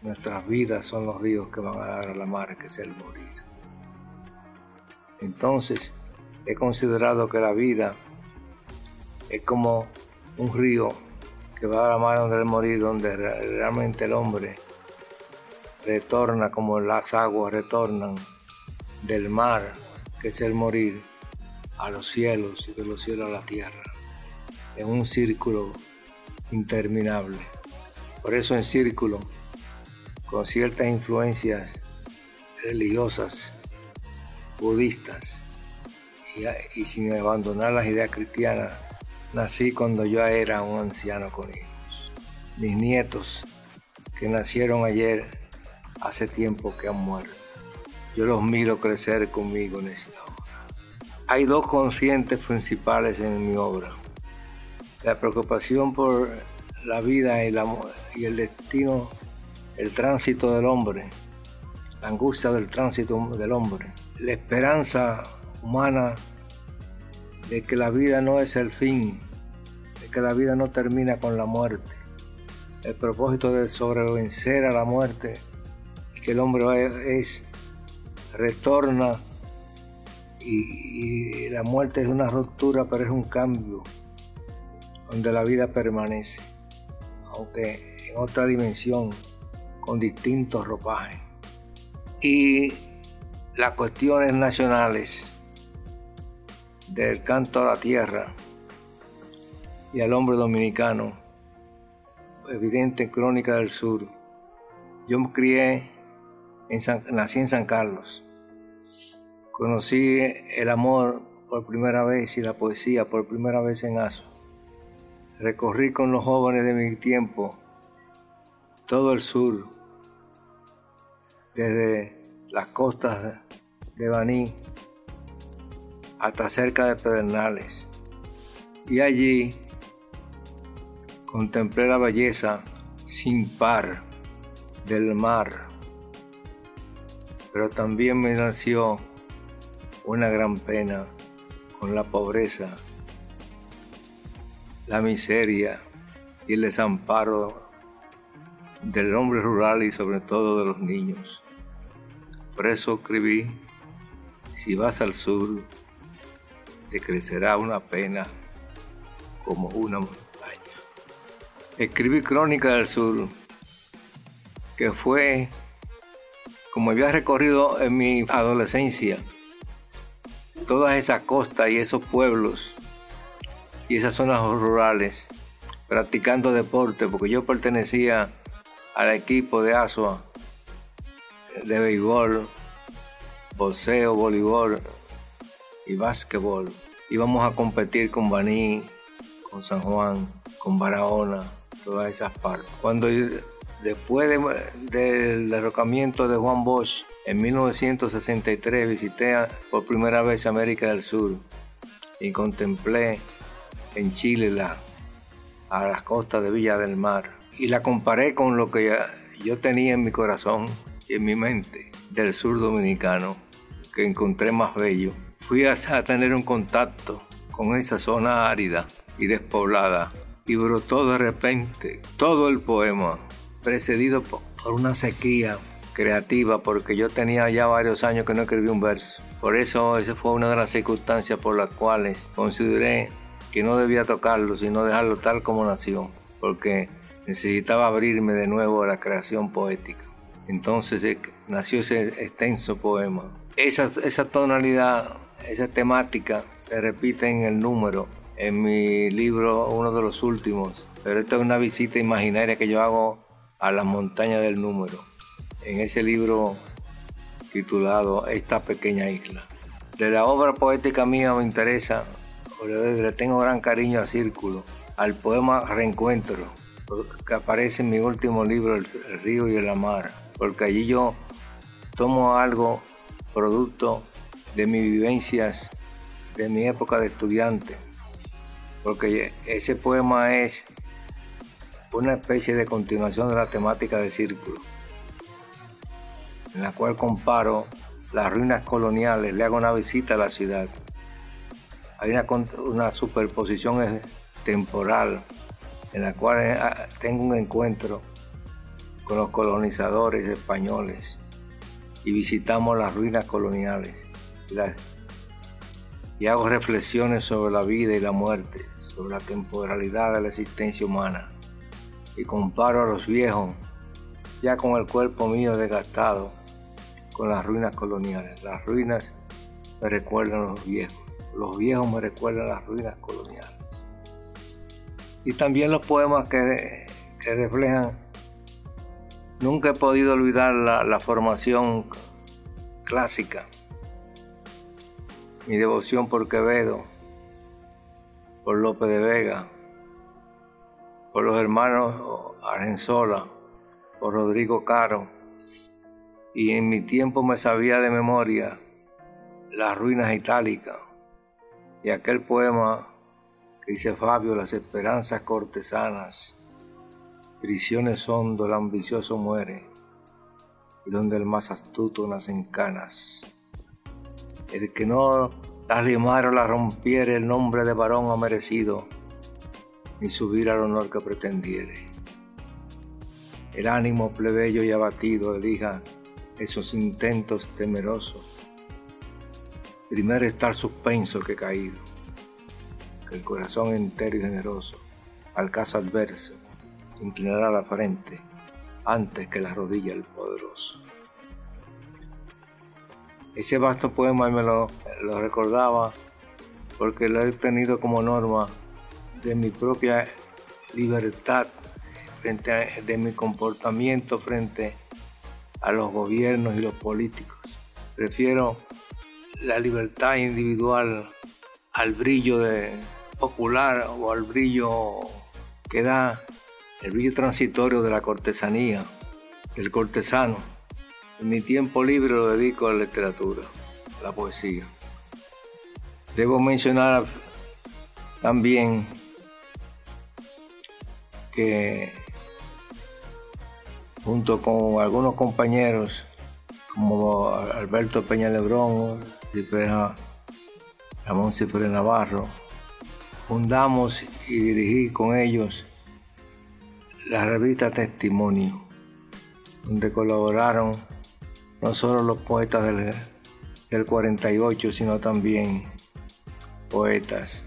Nuestras 0.01 0.47
vidas 0.47 0.85
son 0.85 1.05
los 1.05 1.21
ríos 1.21 1.47
que 1.49 1.59
van 1.61 1.77
a 1.77 1.85
dar 1.85 2.09
a 2.09 2.15
la 2.15 2.25
mar, 2.25 2.57
que 2.57 2.67
es 2.67 2.79
el 2.79 2.95
morir. 2.95 3.29
Entonces, 5.21 5.93
he 6.45 6.55
considerado 6.55 7.29
que 7.29 7.39
la 7.39 7.53
vida 7.53 7.95
es 9.29 9.41
como 9.43 9.85
un 10.37 10.53
río 10.53 10.93
que 11.59 11.67
va 11.67 11.85
a 11.85 11.89
la 11.89 11.97
mar 11.97 12.19
donde 12.19 12.37
el 12.37 12.45
morir, 12.45 12.79
donde 12.79 13.15
realmente 13.15 14.05
el 14.05 14.13
hombre 14.13 14.55
retorna 15.85 16.51
como 16.51 16.79
las 16.79 17.13
aguas 17.13 17.53
retornan 17.53 18.15
del 19.03 19.29
mar, 19.29 19.73
que 20.21 20.29
es 20.29 20.41
el 20.41 20.53
morir, 20.53 21.01
a 21.77 21.89
los 21.89 22.09
cielos 22.09 22.67
y 22.67 22.73
de 22.73 22.85
los 22.85 23.01
cielos 23.01 23.29
a 23.29 23.31
la 23.31 23.41
tierra, 23.41 23.81
en 24.75 24.87
un 24.87 25.05
círculo 25.05 25.71
interminable. 26.51 27.37
Por 28.21 28.33
eso 28.33 28.55
en 28.55 28.63
círculo, 28.65 29.19
con 30.25 30.45
ciertas 30.45 30.87
influencias 30.87 31.81
religiosas, 32.63 33.53
budistas, 34.59 35.41
y, 36.75 36.85
sin 36.85 37.13
abandonar 37.13 37.73
las 37.73 37.85
ideas 37.85 38.09
cristianas, 38.11 38.73
nací 39.33 39.71
cuando 39.71 40.05
yo 40.05 40.25
era 40.25 40.61
un 40.61 40.79
anciano 40.79 41.31
con 41.31 41.49
hijos. 41.49 42.11
Mis 42.57 42.75
nietos, 42.75 43.43
que 44.17 44.27
nacieron 44.27 44.85
ayer, 44.85 45.29
hace 46.01 46.27
tiempo 46.27 46.75
que 46.77 46.87
han 46.87 46.97
muerto. 46.97 47.31
Yo 48.15 48.25
los 48.25 48.41
miro 48.41 48.79
crecer 48.79 49.29
conmigo 49.29 49.79
en 49.79 49.87
esta 49.89 50.21
hora. 50.23 50.35
Hay 51.27 51.45
dos 51.45 51.67
conscientes 51.67 52.39
principales 52.39 53.19
en 53.19 53.49
mi 53.49 53.55
obra. 53.55 53.91
La 55.03 55.19
preocupación 55.19 55.93
por 55.93 56.29
la 56.83 57.01
vida 57.01 57.45
y, 57.45 57.55
y 58.15 58.25
el 58.25 58.35
destino, 58.35 59.09
el 59.77 59.91
tránsito 59.91 60.55
del 60.55 60.65
hombre, 60.65 61.09
la 62.01 62.07
angustia 62.07 62.51
del 62.51 62.67
tránsito 62.67 63.29
del 63.37 63.51
hombre, 63.51 63.93
la 64.17 64.33
esperanza 64.33 65.23
humana 65.61 66.15
de 67.49 67.63
que 67.63 67.75
la 67.75 67.89
vida 67.89 68.21
no 68.21 68.39
es 68.39 68.55
el 68.55 68.69
fin, 68.69 69.19
de 70.01 70.09
que 70.09 70.21
la 70.21 70.33
vida 70.33 70.55
no 70.55 70.69
termina 70.69 71.19
con 71.19 71.35
la 71.35 71.45
muerte, 71.45 71.95
el 72.83 72.95
propósito 72.95 73.51
de 73.51 73.67
sobrevencer 73.67 74.65
a 74.65 74.71
la 74.71 74.85
muerte, 74.85 75.39
que 76.21 76.31
el 76.31 76.39
hombre 76.39 77.19
es, 77.19 77.43
retorna 78.33 79.19
y, 80.39 81.49
la 81.49 81.63
muerte 81.63 82.01
es 82.01 82.07
una 82.07 82.27
ruptura, 82.29 82.85
pero 82.85 83.03
es 83.03 83.09
un 83.09 83.23
cambio 83.23 83.83
donde 85.09 85.33
la 85.33 85.43
vida 85.43 85.67
permanece, 85.67 86.41
aunque 87.33 87.97
en 88.07 88.17
otra 88.17 88.45
dimensión, 88.45 89.09
con 89.79 89.99
distintos 89.99 90.67
ropajes. 90.67 91.19
Y 92.21 92.73
las 93.55 93.71
cuestiones 93.71 94.33
nacionales 94.33 95.27
del 96.89 97.23
canto 97.23 97.61
a 97.61 97.65
la 97.65 97.79
tierra 97.79 98.33
y 99.93 100.01
al 100.01 100.13
hombre 100.13 100.35
dominicano, 100.35 101.13
evidente 102.49 103.03
en 103.03 103.09
Crónica 103.09 103.55
del 103.55 103.69
Sur. 103.69 104.07
Yo 105.07 105.19
me 105.19 105.31
crié, 105.31 105.89
en 106.69 106.79
nací 107.11 107.39
en 107.39 107.47
San 107.47 107.65
Carlos 107.65 108.23
Conocí 109.59 110.21
el 110.55 110.69
amor 110.69 111.21
por 111.49 111.65
primera 111.65 112.05
vez 112.05 112.37
y 112.37 112.41
la 112.41 112.53
poesía 112.53 113.09
por 113.09 113.27
primera 113.27 113.59
vez 113.59 113.83
en 113.83 113.97
Aso. 113.97 114.23
Recorrí 115.37 115.91
con 115.91 116.13
los 116.13 116.23
jóvenes 116.23 116.63
de 116.63 116.73
mi 116.73 116.95
tiempo 116.95 117.57
todo 118.85 119.11
el 119.11 119.19
sur, 119.19 119.65
desde 121.55 122.23
las 122.47 122.67
costas 122.67 123.43
de 123.97 124.07
Baní 124.07 124.53
hasta 126.19 126.49
cerca 126.49 126.85
de 126.85 126.95
Pedernales. 126.95 127.87
Y 128.87 128.99
allí 128.99 129.55
contemplé 131.25 131.87
la 131.87 131.97
belleza 131.97 132.63
sin 133.05 133.49
par 133.49 134.03
del 134.85 135.15
mar, 135.15 135.67
pero 137.53 137.69
también 137.69 138.19
me 138.19 138.33
nació 138.33 138.97
una 140.05 140.27
gran 140.29 140.57
pena 140.57 141.05
con 141.79 141.95
la 141.95 142.03
pobreza, 142.03 142.75
la 144.87 145.01
miseria 145.01 145.81
y 146.47 146.53
el 146.53 146.61
desamparo 146.61 147.69
del 148.81 149.13
hombre 149.15 149.41
rural 149.41 149.83
y 149.83 149.91
sobre 149.91 150.19
todo 150.19 150.59
de 150.59 150.65
los 150.65 150.79
niños. 150.79 151.43
Por 152.55 152.67
eso 152.67 152.95
escribí, 152.95 153.49
si 154.53 154.75
vas 154.75 155.01
al 155.01 155.13
sur, 155.13 155.61
te 156.89 156.99
crecerá 156.99 157.57
una 157.57 157.79
pena 157.79 158.27
como 159.43 159.69
una 159.69 159.99
montaña. 159.99 160.19
Escribí 161.77 162.21
Crónica 162.21 162.69
del 162.75 162.87
Sur, 162.87 163.27
que 164.75 164.91
fue 164.91 165.49
como 166.73 166.91
había 166.91 167.11
recorrido 167.11 167.81
en 167.81 167.97
mi 167.97 168.25
adolescencia, 168.29 169.17
todas 170.67 170.95
esas 170.95 171.21
costas 171.23 171.69
y 171.69 171.77
esos 171.77 172.03
pueblos 172.03 172.75
y 173.87 173.97
esas 173.97 174.13
zonas 174.13 174.39
rurales, 174.41 175.27
practicando 175.87 176.51
deporte, 176.51 177.07
porque 177.07 177.29
yo 177.29 177.45
pertenecía 177.45 178.31
al 178.95 179.09
equipo 179.11 179.63
de 179.63 179.73
Asua, 179.73 180.23
de 181.63 181.79
béisbol, 181.79 182.47
boxeo, 183.57 184.13
voleibol 184.13 184.79
y 185.89 185.95
básquetbol. 185.95 186.71
Íbamos 187.09 187.43
a 187.43 187.55
competir 187.55 188.11
con 188.11 188.29
Baní, 188.29 188.83
con 189.49 189.63
San 189.63 189.81
Juan, 189.81 190.29
con 190.59 190.77
Barahona, 190.77 191.43
todas 191.83 192.07
esas 192.07 192.37
partes. 192.37 192.69
Cuando 192.79 193.07
después 193.83 194.29
del 194.91 195.49
derrocamiento 195.49 196.27
de 196.27 196.37
Juan 196.37 196.63
Bosch, 196.63 197.03
en 197.25 197.41
1963 197.41 198.87
visité 198.87 199.35
por 199.71 199.85
primera 199.85 200.21
vez 200.21 200.45
América 200.45 200.87
del 200.87 201.01
Sur 201.01 201.35
y 202.19 202.31
contemplé 202.31 203.19
en 203.95 204.13
Chile 204.13 204.51
la, 204.51 204.77
a 205.69 205.87
las 205.87 206.03
costas 206.03 206.43
de 206.43 206.51
Villa 206.51 206.77
del 206.77 206.95
Mar 206.95 207.31
y 207.57 207.67
la 207.67 207.81
comparé 207.81 208.35
con 208.35 208.57
lo 208.57 208.69
que 208.69 208.95
yo 209.43 209.57
tenía 209.57 209.93
en 209.93 210.03
mi 210.03 210.11
corazón 210.11 210.69
y 211.07 211.15
en 211.15 211.23
mi 211.23 211.35
mente 211.35 211.91
del 212.11 212.33
sur 212.33 212.59
dominicano 212.59 213.35
que 213.93 214.05
encontré 214.05 214.51
más 214.51 214.75
bello. 214.75 215.13
Fui 215.41 215.65
a, 215.65 215.75
tener 216.03 216.33
un 216.33 216.43
contacto 216.43 217.21
con 217.51 217.75
esa 217.75 217.99
zona 217.99 218.49
árida 218.49 218.87
y 219.17 219.27
despoblada 219.27 220.11
y 220.45 220.55
brotó 220.55 221.11
de 221.11 221.17
repente 221.17 222.01
todo 222.17 222.49
el 222.49 222.61
poema, 222.61 223.19
precedido 223.63 224.23
por 224.23 224.41
una 224.73 224.93
sequía 224.93 225.57
creativa, 225.93 226.63
porque 226.63 226.95
yo 226.95 227.09
tenía 227.09 227.49
ya 227.49 227.67
varios 227.67 228.03
años 228.03 228.25
que 228.25 228.33
no 228.33 228.43
escribí 228.43 228.67
un 228.69 228.79
verso. 228.79 229.21
Por 229.41 229.55
eso 229.55 229.97
esa 229.97 230.15
fue 230.15 230.31
una 230.31 230.49
de 230.49 230.55
las 230.55 230.69
circunstancias 230.69 231.39
por 231.39 231.57
las 231.57 231.69
cuales 231.69 232.27
consideré 232.35 233.09
que 233.51 233.63
no 233.63 233.77
debía 233.77 234.05
tocarlo, 234.05 234.55
sino 234.55 234.83
dejarlo 234.83 235.17
tal 235.17 235.43
como 235.43 235.65
nació, 235.65 236.11
porque 236.39 236.89
necesitaba 237.27 237.87
abrirme 237.87 238.33
de 238.33 238.47
nuevo 238.47 238.83
a 238.83 238.87
la 238.87 238.99
creación 238.99 239.51
poética. 239.51 240.05
Entonces 240.47 241.03
eh, 241.03 241.19
nació 241.47 241.81
ese 241.81 242.07
extenso 242.23 242.77
poema. 242.77 243.31
Esa, 243.55 243.89
esa 244.03 244.25
tonalidad, 244.25 245.17
esa 245.47 245.67
temática 245.67 246.43
se 246.57 246.79
repite 246.81 247.29
en 247.29 247.43
el 247.43 247.59
número, 247.59 248.07
en 248.37 248.61
mi 248.61 249.09
libro, 249.09 249.69
uno 249.69 249.91
de 249.91 250.01
los 250.01 250.23
últimos, 250.23 250.87
pero 251.03 251.19
esta 251.19 251.35
es 251.35 251.41
una 251.41 251.57
visita 251.57 251.99
imaginaria 251.99 252.55
que 252.55 252.67
yo 252.67 252.81
hago 252.81 253.19
a 253.59 253.71
las 253.71 253.85
montañas 253.85 254.41
del 254.41 254.61
número, 254.61 255.03
en 255.63 255.79
ese 255.79 256.03
libro 256.03 256.57
titulado 257.51 258.27
Esta 258.27 258.61
pequeña 258.61 259.09
isla. 259.09 259.45
De 259.97 260.09
la 260.09 260.25
obra 260.25 260.53
poética 260.53 261.05
mía 261.05 261.33
me 261.33 261.43
interesa, 261.43 262.05
le 262.65 263.11
tengo 263.13 263.39
gran 263.39 263.59
cariño 263.59 263.99
a 263.99 264.05
Círculo, 264.05 264.63
al 264.95 265.15
poema 265.15 265.61
Reencuentro, 265.61 266.45
que 267.25 267.33
aparece 267.33 267.81
en 267.81 267.89
mi 267.89 267.99
último 267.99 268.45
libro, 268.45 268.75
El 268.75 268.85
río 269.21 269.47
y 269.47 269.57
el 269.57 269.75
mar, 269.75 270.11
porque 270.37 270.65
allí 270.65 270.85
yo 270.85 271.13
tomo 271.95 272.37
algo 272.37 272.81
producto 273.33 274.03
de 274.55 274.67
mis 274.67 274.81
vivencias 274.81 275.69
de 276.35 276.49
mi 276.49 276.67
época 276.67 276.99
de 276.99 277.07
estudiante, 277.07 277.75
porque 278.83 279.33
ese 279.45 279.75
poema 279.75 280.35
es 280.37 280.65
una 281.91 282.13
especie 282.13 282.55
de 282.55 282.65
continuación 282.65 283.29
de 283.29 283.35
la 283.35 283.49
temática 283.49 283.97
del 283.97 284.11
círculo, 284.11 284.61
en 286.55 286.61
la 286.61 286.71
cual 286.71 286.95
comparo 286.95 287.67
las 288.13 288.31
ruinas 288.31 288.63
coloniales, 288.63 289.33
le 289.33 289.43
hago 289.43 289.57
una 289.57 289.71
visita 289.71 290.15
a 290.15 290.17
la 290.17 290.29
ciudad. 290.29 290.67
Hay 291.99 292.11
una, 292.11 292.25
una 292.57 292.91
superposición 292.91 294.01
temporal 294.43 295.21
en 295.93 296.03
la 296.03 296.13
cual 296.13 296.39
eh, 296.39 296.57
ah, 296.59 296.87
tengo 296.99 297.23
un 297.23 297.35
encuentro 297.35 298.01
con 299.03 299.17
los 299.17 299.29
colonizadores 299.29 300.27
españoles 300.27 301.19
y 302.05 302.11
visitamos 302.11 302.77
las 302.77 302.93
ruinas 302.95 303.25
coloniales 303.25 304.07
y, 306.19 306.27
hago 306.27 306.49
reflexiones 306.49 307.23
sobre 307.23 307.51
la 307.51 307.63
vida 307.63 307.95
y 307.95 307.99
la 307.99 308.11
muerte, 308.11 308.65
sobre 308.81 309.09
la 309.09 309.19
temporalidad 309.19 310.13
de 310.13 310.21
la 310.21 310.27
existencia 310.27 310.85
humana 310.85 311.31
y 312.17 312.25
comparo 312.25 312.83
a 312.83 312.85
los 312.85 313.07
viejos 313.07 313.51
ya 314.41 314.57
con 314.57 314.79
el 314.79 314.87
cuerpo 314.87 315.27
mío 315.27 315.55
desgastado 315.55 316.31
con 317.13 317.29
las 317.29 317.45
ruinas 317.45 317.75
coloniales. 317.75 318.43
Las 318.43 318.65
ruinas 318.65 319.15
me 319.81 319.89
recuerdan 319.89 320.41
a 320.41 320.45
los 320.51 320.65
viejos, 320.65 320.97
los 321.35 321.57
viejos 321.57 321.91
me 321.91 322.01
recuerdan 322.01 322.45
a 322.45 322.55
las 322.55 322.65
ruinas 322.65 322.95
coloniales 323.01 323.85
y 325.25 325.33
también 325.33 325.71
los 325.71 325.85
poemas 325.85 326.27
que, 326.27 326.87
reflejan. 327.35 327.91
Nunca 329.39 329.69
he 329.69 329.73
podido 329.73 330.13
olvidar 330.13 330.53
la, 330.53 330.99
formación 330.99 331.85
clásica, 332.83 333.47
mi 335.49 335.57
devoción 335.57 336.07
por 336.07 336.29
Quevedo, 336.29 336.83
por 338.43 338.59
López 338.59 338.87
de 338.87 338.99
Vega, 338.99 339.47
por 341.11 341.23
los 341.23 341.41
hermanos 341.41 342.35
Argenzola, 342.43 343.25
por 343.99 344.13
Rodrigo 344.13 344.63
Caro, 344.63 345.07
y 346.35 346.51
en 346.51 346.69
mi 346.69 346.81
tiempo 346.81 347.23
me 347.23 347.35
sabía 347.35 347.79
de 347.79 347.89
memoria 347.89 348.59
las 349.49 349.75
ruinas 349.75 350.13
itálicas 350.13 350.77
y 351.81 351.89
aquel 351.89 352.21
poema 352.21 352.85
Dice 353.65 353.93
Fabio, 353.95 354.35
las 354.35 354.53
esperanzas 354.53 355.21
cortesanas, 355.21 356.35
prisiones 357.41 357.99
son 357.99 358.37
donde 358.37 358.53
el 358.53 358.53
ambicioso 358.53 359.17
muere 359.17 359.67
y 360.85 360.91
donde 360.91 361.17
el 361.17 361.25
más 361.25 361.49
astuto 361.49 362.07
nacen 362.07 362.43
canas. 362.43 363.38
El 364.51 364.73
que 364.73 364.85
no 364.85 365.31
la 365.67 365.81
rimara 365.81 366.29
o 366.29 366.31
la 366.31 366.47
rompiere 366.47 367.15
el 367.15 367.27
nombre 367.27 367.63
de 367.63 367.73
varón 367.73 368.11
ha 368.11 368.17
merecido, 368.17 368.87
ni 369.99 370.09
subir 370.09 370.49
al 370.49 370.59
honor 370.59 370.89
que 370.89 371.01
pretendiere. 371.01 371.87
El 373.53 373.67
ánimo 373.67 374.11
plebeyo 374.11 374.63
y 374.63 374.71
abatido 374.71 375.35
elija 375.35 375.81
esos 376.39 376.73
intentos 376.73 377.49
temerosos. 377.49 378.23
Primero 379.89 380.25
estar 380.25 380.55
suspenso 380.55 381.19
que 381.19 381.35
caído 381.35 381.77
el 383.11 383.23
corazón 383.23 383.75
entero 383.75 384.17
y 384.17 384.21
generoso, 384.21 384.77
al 385.35 385.49
caso 385.49 385.77
adverso, 385.77 386.33
inclinará 387.01 387.49
la 387.49 387.63
frente 387.63 388.19
antes 388.85 389.27
que 389.27 389.41
la 389.41 389.53
rodilla 389.53 389.93
el 389.93 390.03
poderoso. 390.03 390.81
Ese 393.39 393.57
vasto 393.57 393.93
poema 393.93 394.29
me 394.29 394.43
lo, 394.43 394.67
recordaba 395.21 395.93
porque 396.77 397.07
lo 397.07 397.21
he 397.21 397.31
tenido 397.31 397.79
como 397.79 398.01
norma 398.01 398.47
de 399.23 399.33
mi 399.33 399.49
propia 399.49 400.09
libertad 400.73 401.47
frente 402.21 402.51
a, 402.51 402.81
de 402.81 402.97
mi 402.97 403.13
comportamiento 403.13 404.19
frente 404.19 404.75
a 405.61 405.71
los 405.71 405.89
gobiernos 405.93 406.57
y 406.57 406.59
los 406.59 406.73
políticos. 406.73 407.39
Prefiero 407.95 408.57
la 409.41 409.57
libertad 409.57 410.17
individual 410.17 411.09
al 411.71 411.93
brillo 411.93 412.39
de, 412.39 412.73
popular 413.19 413.87
o 413.87 414.11
al 414.11 414.23
brillo 414.23 414.99
que 415.69 415.81
da 415.81 416.21
el 416.81 416.91
brillo 416.91 417.13
transitorio 417.13 417.83
de 417.83 417.89
la 417.89 418.01
cortesanía, 418.01 418.83
del 419.55 419.71
cortesano, 419.71 420.58
Mi 421.21 421.41
tiempo 421.41 421.83
libre 421.83 422.13
lo 422.13 422.29
dedico 422.29 422.67
a 422.67 422.73
la 422.73 422.85
literatura, 422.85 423.43
a 423.99 424.03
la 424.03 424.11
poesía. 424.13 424.65
Debo 426.15 426.39
mencionar 426.39 427.05
también 428.21 428.87
que 431.33 431.91
junto 434.03 434.41
con 434.41 434.81
algunos 434.81 435.15
compañeros 435.15 436.05
como 436.73 437.35
Alberto 437.35 438.03
Peña 438.03 438.29
Lebrón, 438.29 438.99
Ramón 441.05 441.33
Cifre 441.33 441.67
Navarro, 441.67 442.27
fundamos 443.27 444.03
y 444.27 444.39
dirigí 444.39 444.89
con 444.89 445.17
ellos 445.17 445.65
la 447.09 447.25
revista 447.25 447.71
Testimonio, 447.71 448.61
donde 449.63 449.91
colaboraron 449.91 450.77
no 451.61 451.73
solo 451.73 452.03
los 452.03 452.19
poetas 452.19 452.63
del, 452.63 452.93
del 453.69 453.85
48, 453.85 454.71
sino 454.71 454.99
también 454.99 455.65
poetas 456.69 457.45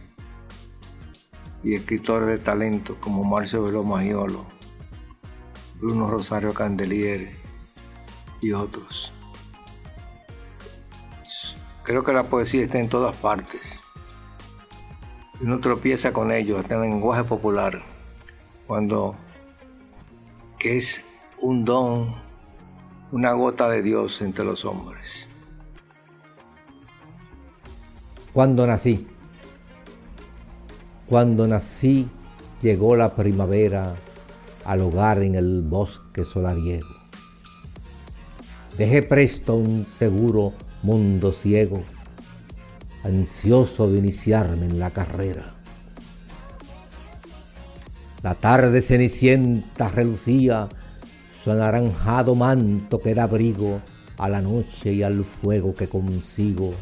y 1.62 1.74
escritores 1.74 2.28
de 2.28 2.38
talento 2.38 2.96
como 3.00 3.24
Marcio 3.24 3.62
Velo 3.62 3.84
Magiolo, 3.84 4.44
Bruno 5.80 6.10
Rosario 6.10 6.52
Candelier 6.52 7.30
y 8.40 8.52
otros. 8.52 9.12
Creo 11.84 12.04
que 12.04 12.12
la 12.12 12.24
poesía 12.24 12.62
está 12.62 12.78
en 12.78 12.88
todas 12.88 13.16
partes. 13.16 13.80
Uno 15.40 15.58
tropieza 15.60 16.12
con 16.12 16.30
ellos, 16.30 16.60
hasta 16.60 16.74
en 16.74 16.84
el 16.84 16.90
lenguaje 16.90 17.24
popular, 17.24 17.82
cuando 18.66 19.16
que 20.58 20.76
es 20.76 21.04
un 21.40 21.64
don, 21.64 22.14
una 23.12 23.32
gota 23.32 23.68
de 23.68 23.82
Dios 23.82 24.22
entre 24.22 24.42
los 24.42 24.64
hombres. 24.64 25.28
Cuando 28.32 28.66
nací, 28.66 29.06
cuando 31.06 31.46
nací 31.46 32.08
llegó 32.62 32.96
la 32.96 33.14
primavera 33.14 33.94
al 34.64 34.80
hogar 34.80 35.22
en 35.22 35.34
el 35.34 35.60
bosque 35.60 36.24
solariego. 36.24 36.88
Dejé 38.78 39.02
presto 39.02 39.56
un 39.56 39.86
seguro 39.86 40.54
mundo 40.82 41.32
ciego, 41.32 41.82
ansioso 43.04 43.90
de 43.90 43.98
iniciarme 43.98 44.64
en 44.64 44.78
la 44.78 44.90
carrera. 44.90 45.54
La 48.22 48.34
tarde 48.36 48.80
cenicienta 48.80 49.90
relucía 49.90 50.70
su 51.42 51.50
anaranjado 51.50 52.36
manto 52.36 53.00
que 53.00 53.14
da 53.14 53.24
abrigo 53.24 53.80
a 54.18 54.28
la 54.28 54.40
noche 54.40 54.92
y 54.92 55.02
al 55.02 55.24
fuego 55.24 55.74
que 55.74 55.88
consigo 55.88 56.72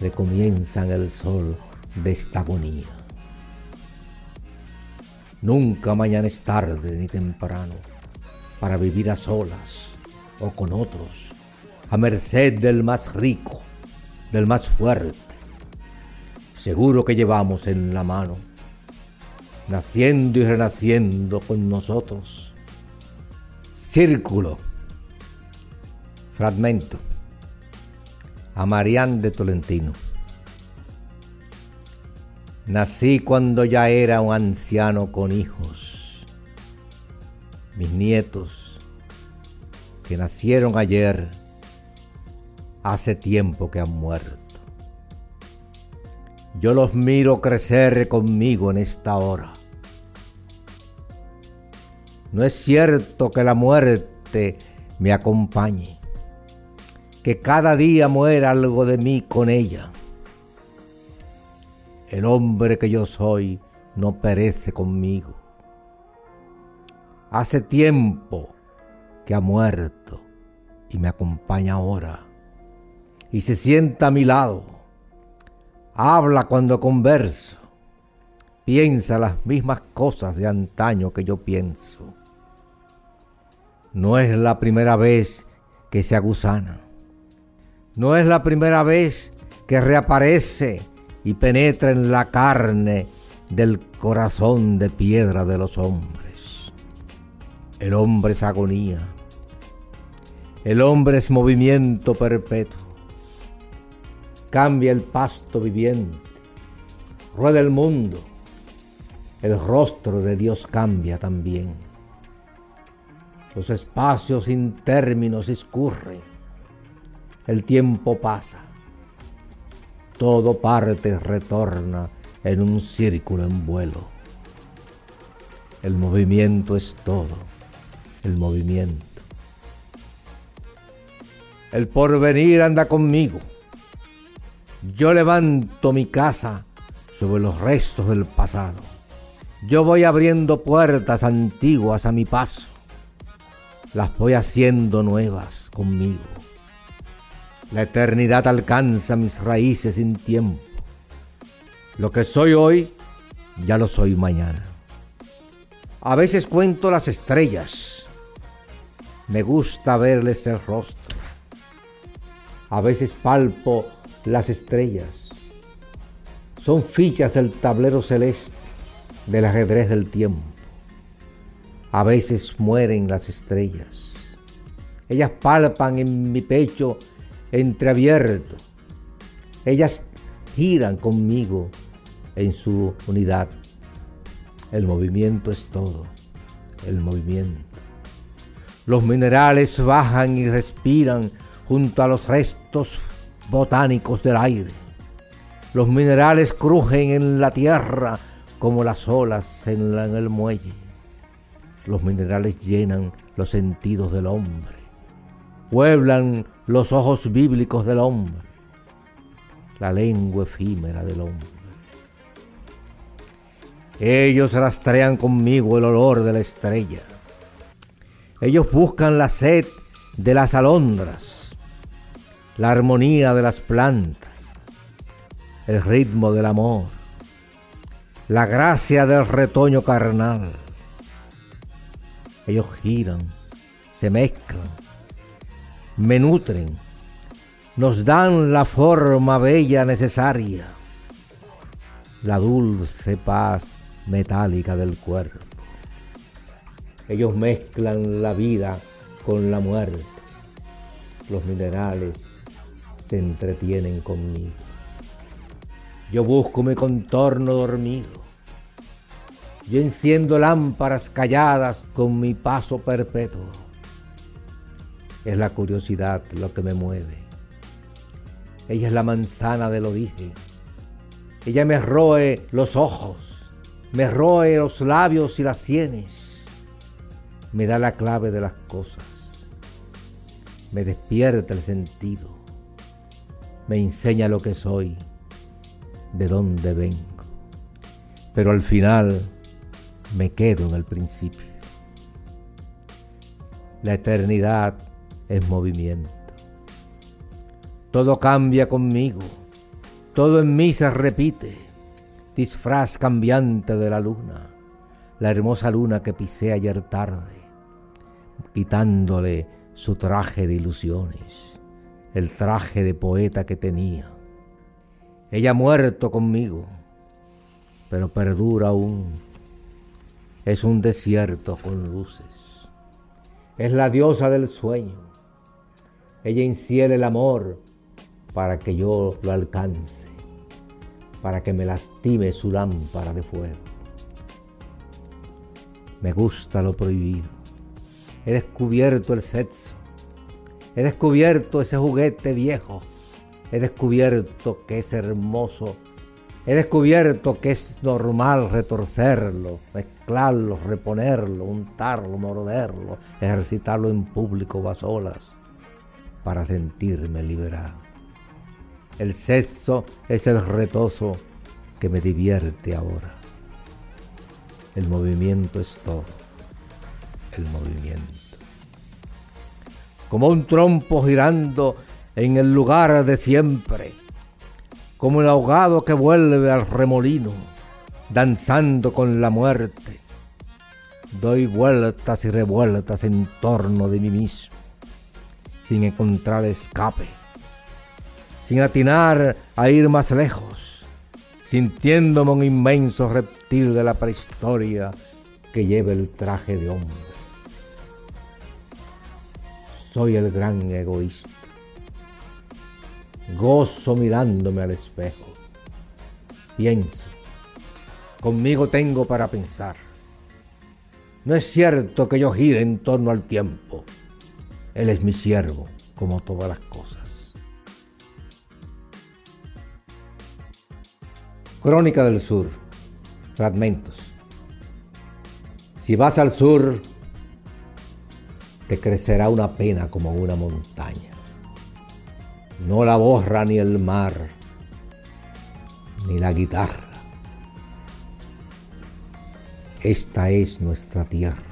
recomienzan 0.00 0.90
el 0.90 1.08
sol 1.08 1.56
de 2.02 2.10
esta 2.10 2.40
agonía. 2.40 2.88
Nunca 5.40 5.94
mañana 5.94 6.26
es 6.26 6.40
tarde 6.40 6.98
ni 6.98 7.06
temprano 7.06 7.74
para 8.58 8.76
vivir 8.76 9.08
a 9.08 9.16
solas 9.16 9.88
o 10.40 10.50
con 10.50 10.72
otros, 10.72 11.30
a 11.88 11.96
merced 11.96 12.58
del 12.58 12.82
más 12.82 13.14
rico, 13.14 13.60
del 14.32 14.48
más 14.48 14.66
fuerte. 14.66 15.16
Seguro 16.56 17.04
que 17.04 17.14
llevamos 17.14 17.68
en 17.68 17.94
la 17.94 18.02
mano, 18.02 18.38
naciendo 19.68 20.40
y 20.40 20.44
renaciendo 20.44 21.40
con 21.40 21.68
nosotros. 21.68 22.51
Círculo. 23.92 24.56
Fragmento. 26.32 26.96
A 28.54 28.64
Marián 28.64 29.20
de 29.20 29.30
Tolentino. 29.30 29.92
Nací 32.64 33.18
cuando 33.18 33.66
ya 33.66 33.90
era 33.90 34.22
un 34.22 34.32
anciano 34.32 35.12
con 35.12 35.30
hijos. 35.30 36.24
Mis 37.76 37.90
nietos, 37.90 38.78
que 40.08 40.16
nacieron 40.16 40.78
ayer, 40.78 41.30
hace 42.82 43.14
tiempo 43.14 43.70
que 43.70 43.80
han 43.80 43.92
muerto. 43.92 44.54
Yo 46.58 46.72
los 46.72 46.94
miro 46.94 47.42
crecer 47.42 48.08
conmigo 48.08 48.70
en 48.70 48.78
esta 48.78 49.16
hora. 49.16 49.52
No 52.32 52.44
es 52.44 52.54
cierto 52.54 53.30
que 53.30 53.44
la 53.44 53.54
muerte 53.54 54.58
me 54.98 55.12
acompañe, 55.12 56.00
que 57.22 57.40
cada 57.40 57.76
día 57.76 58.08
muera 58.08 58.50
algo 58.50 58.86
de 58.86 58.98
mí 58.98 59.22
con 59.28 59.50
ella 59.50 59.92
el 62.12 62.26
hombre 62.26 62.76
que 62.78 62.90
yo 62.90 63.06
soy 63.06 63.58
no 63.96 64.20
perece 64.20 64.70
conmigo. 64.70 65.32
Hace 67.30 67.62
tiempo 67.62 68.50
que 69.24 69.34
ha 69.34 69.40
muerto 69.40 70.20
y 70.90 70.98
me 70.98 71.08
acompaña 71.08 71.72
ahora. 71.72 72.20
Y 73.30 73.40
se 73.40 73.56
sienta 73.56 74.08
a 74.08 74.10
mi 74.10 74.26
lado. 74.26 74.62
Habla 75.94 76.44
cuando 76.44 76.78
converso. 76.80 77.56
Piensa 78.66 79.18
las 79.18 79.46
mismas 79.46 79.80
cosas 79.94 80.36
de 80.36 80.46
antaño 80.46 81.14
que 81.14 81.24
yo 81.24 81.38
pienso. 81.38 82.12
No 83.92 84.18
es 84.18 84.36
la 84.36 84.58
primera 84.58 84.96
vez 84.96 85.46
que 85.90 86.02
se 86.02 86.16
aguzana. 86.16 86.80
No 87.94 88.16
es 88.16 88.24
la 88.24 88.42
primera 88.42 88.82
vez 88.82 89.30
que 89.66 89.80
reaparece 89.82 90.80
y 91.24 91.34
penetra 91.34 91.90
en 91.90 92.10
la 92.10 92.30
carne 92.30 93.06
del 93.50 93.78
corazón 93.80 94.78
de 94.78 94.88
piedra 94.88 95.44
de 95.44 95.58
los 95.58 95.76
hombres. 95.76 96.72
El 97.80 97.92
hombre 97.92 98.32
es 98.32 98.42
agonía. 98.42 99.00
El 100.64 100.80
hombre 100.80 101.18
es 101.18 101.30
movimiento 101.30 102.14
perpetuo. 102.14 102.80
Cambia 104.48 104.92
el 104.92 105.02
pasto 105.02 105.60
viviente. 105.60 106.16
Rueda 107.36 107.60
el 107.60 107.68
mundo. 107.68 108.18
El 109.42 109.58
rostro 109.58 110.20
de 110.20 110.36
Dios 110.36 110.66
cambia 110.66 111.18
también. 111.18 111.91
Los 113.54 113.70
espacios 113.70 114.46
sin 114.46 114.72
términos 114.76 115.48
escurren. 115.48 116.20
El 117.46 117.64
tiempo 117.64 118.18
pasa 118.18 118.72
todo 120.22 120.60
parte 120.60 121.18
retorna 121.18 122.08
en 122.44 122.62
un 122.62 122.80
círculo 122.80 123.42
en 123.42 123.66
vuelo. 123.66 124.04
El 125.82 125.94
movimiento 125.94 126.76
es 126.76 126.94
todo, 127.04 127.36
el 128.22 128.36
movimiento. 128.36 129.04
El 131.72 131.88
porvenir 131.88 132.62
anda 132.62 132.86
conmigo. 132.86 133.40
Yo 134.94 135.12
levanto 135.12 135.92
mi 135.92 136.06
casa 136.06 136.64
sobre 137.18 137.42
los 137.42 137.60
restos 137.60 138.08
del 138.08 138.24
pasado. 138.24 138.78
Yo 139.66 139.82
voy 139.82 140.04
abriendo 140.04 140.62
puertas 140.62 141.24
antiguas 141.24 142.06
a 142.06 142.12
mi 142.12 142.24
paso. 142.24 142.71
Las 143.94 144.16
voy 144.16 144.32
haciendo 144.32 145.02
nuevas 145.02 145.68
conmigo. 145.70 146.20
La 147.72 147.82
eternidad 147.82 148.48
alcanza 148.48 149.16
mis 149.16 149.38
raíces 149.38 149.96
sin 149.96 150.16
tiempo. 150.16 150.60
Lo 151.98 152.10
que 152.10 152.24
soy 152.24 152.54
hoy, 152.54 152.92
ya 153.66 153.76
lo 153.76 153.88
soy 153.88 154.14
mañana. 154.16 154.64
A 156.00 156.16
veces 156.16 156.46
cuento 156.46 156.90
las 156.90 157.06
estrellas. 157.06 158.04
Me 159.28 159.42
gusta 159.42 159.98
verles 159.98 160.46
el 160.46 160.58
rostro. 160.66 161.16
A 162.70 162.80
veces 162.80 163.12
palpo 163.12 163.86
las 164.24 164.48
estrellas. 164.48 165.28
Son 166.62 166.82
fichas 166.82 167.34
del 167.34 167.52
tablero 167.52 168.02
celeste, 168.02 168.54
del 169.26 169.44
ajedrez 169.44 169.88
del 169.88 170.08
tiempo. 170.08 170.51
A 171.92 172.02
veces 172.02 172.58
mueren 172.58 173.06
las 173.06 173.28
estrellas. 173.28 174.14
Ellas 175.08 175.30
palpan 175.40 175.98
en 175.98 176.32
mi 176.32 176.40
pecho 176.40 176.98
entreabierto. 177.52 178.56
Ellas 179.64 180.02
giran 180.56 180.96
conmigo 180.96 181.70
en 182.34 182.52
su 182.52 182.94
unidad. 183.06 183.48
El 184.72 184.86
movimiento 184.86 185.50
es 185.50 185.66
todo, 185.66 186.06
el 186.86 187.00
movimiento. 187.00 187.60
Los 188.86 189.04
minerales 189.04 189.78
bajan 189.84 190.38
y 190.38 190.48
respiran 190.48 191.30
junto 191.68 192.02
a 192.02 192.08
los 192.08 192.26
restos 192.26 192.98
botánicos 193.50 194.22
del 194.22 194.36
aire. 194.38 194.70
Los 195.74 195.88
minerales 195.88 196.52
crujen 196.52 197.10
en 197.10 197.40
la 197.40 197.50
tierra 197.50 198.18
como 198.58 198.82
las 198.82 199.08
olas 199.08 199.66
en, 199.66 199.94
el 199.98 200.28
muelle. 200.28 200.81
Los 201.86 202.02
minerales 202.02 202.58
llenan 202.58 203.12
los 203.36 203.50
sentidos 203.50 204.12
del 204.12 204.26
hombre 204.26 204.82
pueblan 205.72 206.46
los 206.66 206.92
ojos 206.92 207.32
bíblicos 207.32 207.86
del 207.86 207.98
hombre, 207.98 208.42
la 209.78 209.90
lengua 209.90 210.42
efímera 210.42 211.02
del 211.02 211.22
hombre. 211.22 211.48
Ellos 213.98 214.52
rastrean 214.52 215.16
conmigo 215.16 215.78
el 215.78 215.84
olor 215.84 216.24
de 216.24 216.34
la 216.34 216.40
estrella. 216.40 217.00
Ellos 218.42 218.70
buscan 218.70 219.16
la 219.16 219.30
sed 219.30 219.64
de 220.18 220.34
las 220.34 220.54
alondras, 220.54 221.56
la 222.58 222.70
armonía 222.70 223.32
de 223.32 223.40
las 223.40 223.60
plantas, 223.60 224.52
el 225.66 225.82
ritmo 225.82 226.34
del 226.34 226.44
amor, 226.44 226.84
la 228.28 228.44
gracia 228.44 229.06
del 229.06 229.26
retoño 229.26 229.80
carnal. 229.80 230.50
Ellos 232.46 232.66
giran, 232.82 233.20
se 233.92 234.10
mezclan, 234.10 234.68
me 235.96 236.18
nutren, 236.18 236.66
nos 237.76 238.04
dan 238.04 238.52
la 238.52 238.64
forma 238.64 239.38
bella 239.38 239.84
necesaria, 239.84 240.66
la 242.22 242.38
dulce 242.38 243.16
paz 243.16 243.76
metálica 244.06 244.76
del 244.76 244.96
cuerpo. 244.98 245.38
Ellos 247.08 247.36
mezclan 247.36 248.22
la 248.22 248.32
vida 248.32 248.78
con 249.24 249.50
la 249.50 249.60
muerte. 249.60 250.04
Los 251.30 251.44
minerales 251.44 252.26
se 253.06 253.18
entretienen 253.18 254.00
conmigo. 254.00 254.52
Yo 256.12 256.24
busco 256.24 256.62
mi 256.62 256.74
contorno 256.74 257.52
dormido. 257.54 258.21
Yo 259.68 259.80
enciendo 259.80 260.38
lámparas 260.38 261.08
calladas 261.08 261.84
con 261.94 262.18
mi 262.18 262.34
paso 262.34 262.78
perpetuo. 262.78 263.46
Es 265.24 265.38
la 265.38 265.50
curiosidad 265.50 266.22
lo 266.32 266.52
que 266.52 266.62
me 266.62 266.74
mueve. 266.74 267.18
Ella 268.68 268.88
es 268.88 268.92
la 268.92 269.04
manzana 269.04 269.70
del 269.70 269.86
origen. 269.86 270.32
Ella 271.46 271.64
me 271.64 271.78
roe 271.78 272.46
los 272.50 272.76
ojos, 272.76 273.52
me 273.92 274.10
roe 274.10 274.56
los 274.56 274.80
labios 274.80 275.38
y 275.38 275.42
las 275.44 275.58
sienes. 275.58 276.46
Me 277.52 277.66
da 277.66 277.78
la 277.78 277.92
clave 277.92 278.30
de 278.30 278.40
las 278.40 278.54
cosas. 278.66 279.04
Me 280.72 280.84
despierta 280.84 281.54
el 281.54 281.62
sentido. 281.62 282.30
Me 283.68 283.76
enseña 283.76 284.26
lo 284.26 284.40
que 284.40 284.54
soy, 284.54 284.96
de 286.14 286.26
dónde 286.26 286.74
vengo. 286.74 287.24
Pero 288.34 288.50
al 288.50 288.62
final 288.62 289.31
me 290.16 290.32
quedo 290.32 290.68
en 290.68 290.74
el 290.74 290.84
principio. 290.84 291.46
La 293.82 293.94
eternidad 293.94 294.74
es 295.28 295.48
movimiento. 295.48 296.10
Todo 297.90 298.18
cambia 298.18 298.68
conmigo, 298.68 299.20
todo 300.14 300.40
en 300.40 300.56
mí 300.56 300.72
se 300.72 300.90
repite, 300.90 301.56
disfraz 302.34 302.96
cambiante 302.96 303.76
de 303.76 303.90
la 303.90 304.00
luna, 304.00 304.46
la 305.18 305.30
hermosa 305.30 305.70
luna 305.70 306.02
que 306.02 306.12
pisé 306.12 306.52
ayer 306.52 306.82
tarde, 306.82 307.34
quitándole 308.54 309.46
su 309.74 309.96
traje 309.96 310.46
de 310.46 310.54
ilusiones, 310.54 311.58
el 312.14 312.30
traje 312.30 312.82
de 312.82 312.94
poeta 312.94 313.44
que 313.44 313.56
tenía. 313.56 314.10
Ella 315.30 315.50
ha 315.50 315.54
muerto 315.54 316.10
conmigo, 316.10 316.66
pero 317.90 318.08
perdura 318.08 318.68
aún. 318.68 319.31
Es 320.44 320.64
un 320.64 320.80
desierto 320.80 321.56
con 321.56 321.92
luces. 321.92 322.26
Es 323.58 323.70
la 323.70 323.90
diosa 323.90 324.28
del 324.28 324.48
sueño. 324.48 325.12
Ella 326.24 326.42
enciende 326.42 326.96
el 326.96 327.04
amor 327.04 327.60
para 328.34 328.58
que 328.58 328.74
yo 328.74 329.16
lo 329.22 329.30
alcance, 329.30 330.08
para 331.22 331.44
que 331.44 331.52
me 331.52 331.64
lastime 331.64 332.32
su 332.32 332.50
lámpara 332.50 333.14
de 333.14 333.22
fuego. 333.22 333.54
Me 336.00 336.12
gusta 336.12 336.60
lo 336.60 336.72
prohibido. 336.72 337.28
He 338.26 338.32
descubierto 338.32 339.12
el 339.12 339.22
sexo. 339.22 339.70
He 340.74 340.82
descubierto 340.82 341.62
ese 341.62 341.76
juguete 341.76 342.32
viejo. 342.32 342.80
He 343.52 343.60
descubierto 343.60 344.66
que 344.66 344.80
es 344.80 344.92
hermoso. 344.92 345.76
He 346.46 346.56
descubierto 346.56 347.38
que 347.38 347.52
es 347.52 347.76
normal 347.82 348.50
retorcerlo, 348.50 349.60
mezclarlo, 350.02 350.58
reponerlo, 350.66 351.44
untarlo, 351.44 352.18
morderlo, 352.18 352.98
ejercitarlo 353.20 353.88
en 353.88 354.04
público 354.04 354.58
o 354.58 354.68
a 354.68 354.74
solas 354.74 355.36
para 356.24 356.44
sentirme 356.44 357.22
liberado. 357.22 357.74
El 358.98 359.14
sexo 359.14 359.84
es 360.08 360.26
el 360.26 360.44
retoso 360.44 361.16
que 361.78 361.88
me 361.88 362.00
divierte 362.00 362.74
ahora. 362.74 363.14
El 364.74 364.88
movimiento 364.88 365.60
es 365.60 365.78
todo. 365.84 366.04
El 367.36 367.46
movimiento. 367.46 368.12
Como 370.08 370.28
un 370.28 370.46
trompo 370.46 371.02
girando 371.04 371.76
en 372.16 372.36
el 372.36 372.52
lugar 372.52 373.04
de 373.04 373.16
siempre. 373.16 373.92
Como 374.98 375.20
el 375.20 375.28
ahogado 375.28 375.84
que 375.84 375.94
vuelve 375.94 376.50
al 376.50 376.66
remolino, 376.66 377.32
danzando 378.12 378.92
con 378.92 379.20
la 379.20 379.30
muerte. 379.30 380.00
Doy 381.20 381.46
vueltas 381.46 382.24
y 382.24 382.30
revueltas 382.30 383.04
en 383.04 383.28
torno 383.40 383.88
de 383.88 384.00
mí 384.00 384.10
mismo, 384.10 384.54
sin 385.68 385.84
encontrar 385.84 386.44
escape 386.44 387.22
sin 388.52 388.60
atinar 388.60 389.36
a 389.56 389.70
ir 389.70 389.88
más 389.88 390.10
lejos, 390.10 390.84
sintiéndome 391.42 392.32
un 392.32 392.44
inmenso 392.44 393.08
reptil 393.08 393.72
de 393.72 393.84
la 393.84 393.94
prehistoria 393.94 394.90
que 395.54 395.64
lleva 395.64 395.92
el 395.92 396.10
traje 396.10 396.58
de 396.58 396.68
hombre. 396.68 396.94
Soy 399.92 400.16
el 400.16 400.30
gran 400.30 400.70
egoísta. 400.70 401.30
Gozo 403.38 403.94
mirándome 403.96 404.60
al 404.60 404.72
espejo. 404.72 405.32
Pienso. 406.56 407.04
Conmigo 408.22 408.68
tengo 408.68 409.04
para 409.04 409.26
pensar. 409.26 409.74
No 411.24 411.34
es 411.34 411.44
cierto 411.44 412.08
que 412.08 412.20
yo 412.20 412.30
gire 412.30 412.60
en 412.60 412.78
torno 412.78 413.10
al 413.10 413.22
tiempo. 413.22 413.84
Él 414.74 414.90
es 414.90 415.02
mi 415.02 415.12
siervo, 415.12 415.66
como 415.96 416.20
todas 416.20 416.48
las 416.48 416.60
cosas. 416.60 417.34
Crónica 421.60 422.04
del 422.04 422.20
Sur. 422.20 422.48
Fragmentos. 423.34 424.14
Si 425.76 425.96
vas 425.96 426.16
al 426.18 426.30
sur, 426.30 426.80
te 428.68 428.78
crecerá 428.78 429.28
una 429.30 429.50
pena 429.50 429.88
como 429.88 430.12
una 430.12 430.36
montaña. 430.36 431.10
No 432.68 432.84
la 432.84 432.96
borra 432.96 433.44
ni 433.44 433.58
el 433.58 433.80
mar, 433.80 434.28
ni 436.06 436.20
la 436.20 436.32
guitarra. 436.32 436.91
Esta 439.82 440.30
es 440.30 440.60
nuestra 440.60 441.04
tierra, 441.04 441.42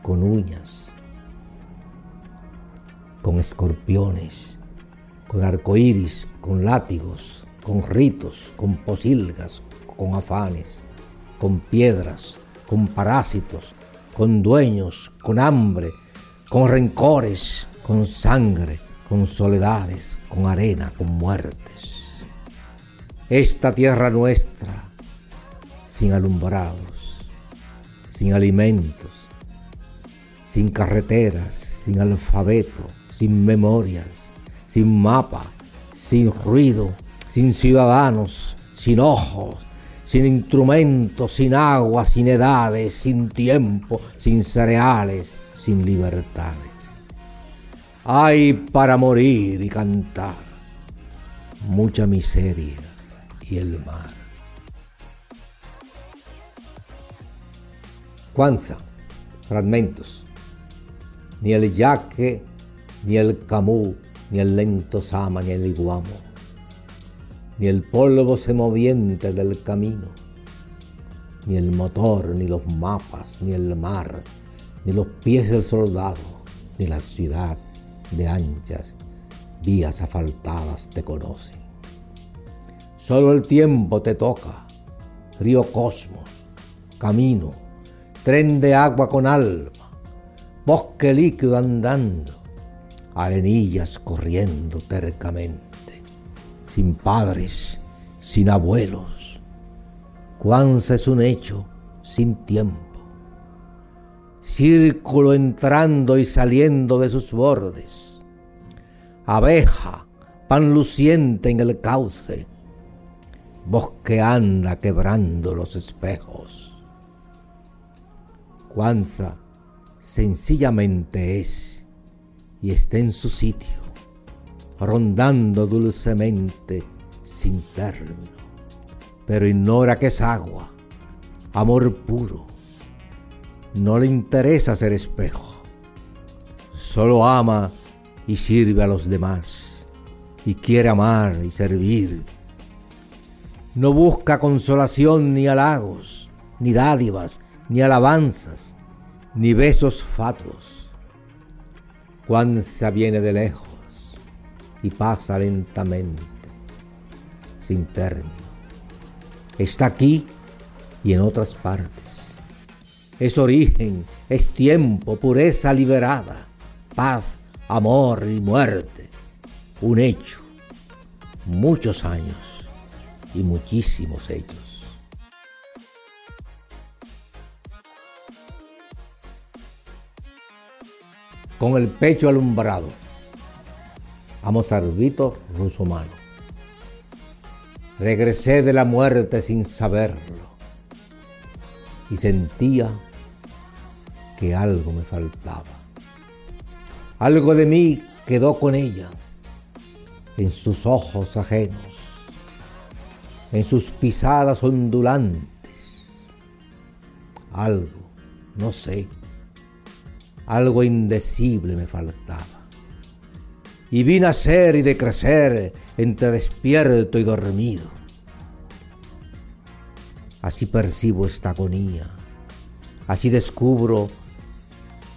con 0.00 0.22
uñas, 0.22 0.92
con 3.20 3.40
escorpiones, 3.40 4.58
con 5.26 5.42
arcoíris, 5.42 6.28
con 6.40 6.64
látigos, 6.64 7.44
con 7.64 7.82
ritos, 7.82 8.52
con 8.54 8.76
posilgas, 8.76 9.60
con 9.96 10.14
afanes, 10.14 10.84
con 11.40 11.58
piedras, 11.58 12.36
con 12.68 12.86
parásitos, 12.86 13.74
con 14.16 14.40
dueños, 14.40 15.10
con 15.20 15.40
hambre, 15.40 15.90
con 16.48 16.68
rencores, 16.68 17.66
con 17.82 18.06
sangre, 18.06 18.78
con 19.08 19.26
soledades, 19.26 20.14
con 20.28 20.46
arena, 20.46 20.92
con 20.96 21.08
muertes. 21.08 22.22
Esta 23.28 23.74
tierra 23.74 24.10
nuestra, 24.10 24.91
sin 25.92 26.12
alumbrados, 26.12 27.18
sin 28.10 28.32
alimentos, 28.32 29.10
sin 30.46 30.68
carreteras, 30.68 31.82
sin 31.84 32.00
alfabeto, 32.00 32.86
sin 33.10 33.44
memorias, 33.44 34.32
sin 34.66 35.02
mapa, 35.02 35.44
sin 35.94 36.32
ruido, 36.32 36.94
sin 37.28 37.52
ciudadanos, 37.52 38.56
sin 38.74 39.00
ojos, 39.00 39.56
sin 40.04 40.24
instrumentos, 40.24 41.34
sin 41.34 41.54
agua, 41.54 42.06
sin 42.06 42.26
edades, 42.26 42.94
sin 42.94 43.28
tiempo, 43.28 44.00
sin 44.18 44.44
cereales, 44.44 45.34
sin 45.54 45.84
libertades. 45.84 46.72
Hay 48.04 48.54
para 48.54 48.96
morir 48.96 49.60
y 49.60 49.68
cantar 49.68 50.34
mucha 51.68 52.06
miseria 52.06 52.78
y 53.42 53.58
el 53.58 53.78
mar. 53.84 54.11
Kwanzaa, 58.34 58.78
fragmentos. 59.48 60.26
ni 61.42 61.52
el 61.52 61.72
yaque, 61.74 62.42
ni 63.04 63.16
el 63.16 63.44
camú, 63.46 63.94
ni 64.30 64.38
el 64.38 64.56
lento 64.56 65.02
sama, 65.02 65.42
ni 65.42 65.50
el 65.50 65.66
iguamo, 65.66 66.16
ni 67.58 67.66
el 67.66 67.82
polvo 67.82 68.36
semoviente 68.36 69.32
del 69.32 69.60
camino, 69.62 70.06
ni 71.46 71.56
el 71.56 71.72
motor, 71.72 72.34
ni 72.34 72.46
los 72.46 72.64
mapas, 72.76 73.42
ni 73.42 73.52
el 73.52 73.74
mar, 73.74 74.22
ni 74.84 74.92
los 74.92 75.08
pies 75.24 75.50
del 75.50 75.64
soldado, 75.64 76.20
ni 76.78 76.86
la 76.86 77.00
ciudad 77.00 77.58
de 78.12 78.28
anchas 78.28 78.94
vías 79.62 80.00
asfaltadas 80.00 80.88
te 80.90 81.02
conocen. 81.02 81.60
Solo 82.98 83.32
el 83.32 83.42
tiempo 83.42 84.00
te 84.00 84.14
toca, 84.14 84.64
río 85.40 85.72
cosmos, 85.72 86.22
camino, 86.98 87.61
tren 88.22 88.60
de 88.60 88.72
agua 88.72 89.08
con 89.08 89.26
alma, 89.26 89.90
bosque 90.64 91.12
líquido 91.12 91.56
andando, 91.56 92.32
arenillas 93.14 93.98
corriendo 93.98 94.78
tercamente, 94.78 96.02
sin 96.66 96.94
padres, 96.94 97.80
sin 98.20 98.48
abuelos. 98.48 99.40
Cuanza 100.38 100.94
es 100.94 101.08
un 101.08 101.20
hecho 101.20 101.66
sin 102.02 102.36
tiempo, 102.44 102.76
círculo 104.40 105.34
entrando 105.34 106.16
y 106.16 106.24
saliendo 106.24 107.00
de 107.00 107.10
sus 107.10 107.32
bordes, 107.32 108.20
abeja, 109.26 110.06
pan 110.46 110.72
luciente 110.72 111.50
en 111.50 111.58
el 111.58 111.80
cauce, 111.80 112.46
bosque 113.66 114.20
anda 114.20 114.78
quebrando 114.78 115.56
los 115.56 115.74
espejos. 115.74 116.71
Cuanza 118.74 119.34
sencillamente 120.00 121.40
es 121.40 121.84
y 122.62 122.70
está 122.70 122.96
en 122.96 123.12
su 123.12 123.28
sitio, 123.28 123.68
rondando 124.80 125.66
dulcemente 125.66 126.82
sin 127.22 127.60
término, 127.74 128.30
pero 129.26 129.46
ignora 129.46 129.98
que 129.98 130.06
es 130.06 130.22
agua, 130.22 130.70
amor 131.52 131.94
puro. 131.94 132.46
No 133.74 133.98
le 133.98 134.06
interesa 134.06 134.74
ser 134.74 134.92
espejo, 134.94 135.62
solo 136.74 137.26
ama 137.26 137.70
y 138.26 138.36
sirve 138.36 138.82
a 138.82 138.86
los 138.86 139.06
demás, 139.06 139.84
y 140.46 140.54
quiere 140.54 140.88
amar 140.88 141.44
y 141.44 141.50
servir. 141.50 142.22
No 143.74 143.92
busca 143.92 144.38
consolación 144.38 145.34
ni 145.34 145.46
halagos, 145.46 146.30
ni 146.58 146.72
dádivas, 146.72 147.40
ni 147.68 147.80
alabanzas, 147.80 148.76
ni 149.34 149.54
besos 149.54 150.02
fatuos. 150.02 150.90
Cuanza 152.26 152.90
viene 152.90 153.20
de 153.20 153.32
lejos 153.32 153.68
y 154.82 154.90
pasa 154.90 155.38
lentamente, 155.38 156.22
sin 157.60 157.86
término. 157.86 158.30
Está 159.58 159.86
aquí 159.86 160.26
y 161.04 161.12
en 161.12 161.20
otras 161.20 161.54
partes. 161.54 162.34
Es 163.18 163.38
origen, 163.38 164.04
es 164.28 164.48
tiempo, 164.48 165.16
pureza 165.16 165.72
liberada, 165.72 166.46
paz, 166.94 167.24
amor 167.68 168.26
y 168.28 168.40
muerte. 168.40 169.08
Un 169.80 169.98
hecho, 169.98 170.40
muchos 171.46 172.04
años 172.04 172.36
y 173.34 173.42
muchísimos 173.42 174.30
hechos. 174.30 174.61
Con 181.62 181.76
el 181.76 181.86
pecho 181.86 182.28
alumbrado. 182.28 182.88
A 184.42 184.50
Mozarvito 184.50 185.38
Rusomano. 185.56 186.10
Regresé 188.00 188.64
de 188.64 188.72
la 188.72 188.84
muerte 188.84 189.40
sin 189.42 189.64
saberlo 189.64 190.42
y 192.10 192.16
sentía 192.16 192.90
que 194.40 194.56
algo 194.56 194.90
me 194.90 195.02
faltaba. 195.02 195.62
Algo 197.20 197.54
de 197.54 197.64
mí 197.64 198.02
quedó 198.26 198.58
con 198.58 198.74
ella, 198.74 199.08
en 200.38 200.50
sus 200.50 200.84
ojos 200.84 201.36
ajenos, 201.36 201.94
en 203.52 203.62
sus 203.62 203.84
pisadas 203.84 204.64
ondulantes. 204.64 206.08
Algo, 207.52 208.00
no 208.56 208.72
sé 208.72 209.06
algo 210.46 210.82
indecible 210.82 211.76
me 211.76 211.86
faltaba. 211.86 212.68
Y 213.90 214.02
vi 214.04 214.20
nacer 214.20 214.76
y 214.76 214.82
decrecer 214.82 215.72
entre 215.96 216.30
despierto 216.30 217.18
y 217.18 217.24
dormido. 217.24 217.90
Así 220.40 220.66
percibo 220.66 221.26
esta 221.26 221.50
agonía. 221.50 222.10
Así 223.06 223.30
descubro 223.30 224.08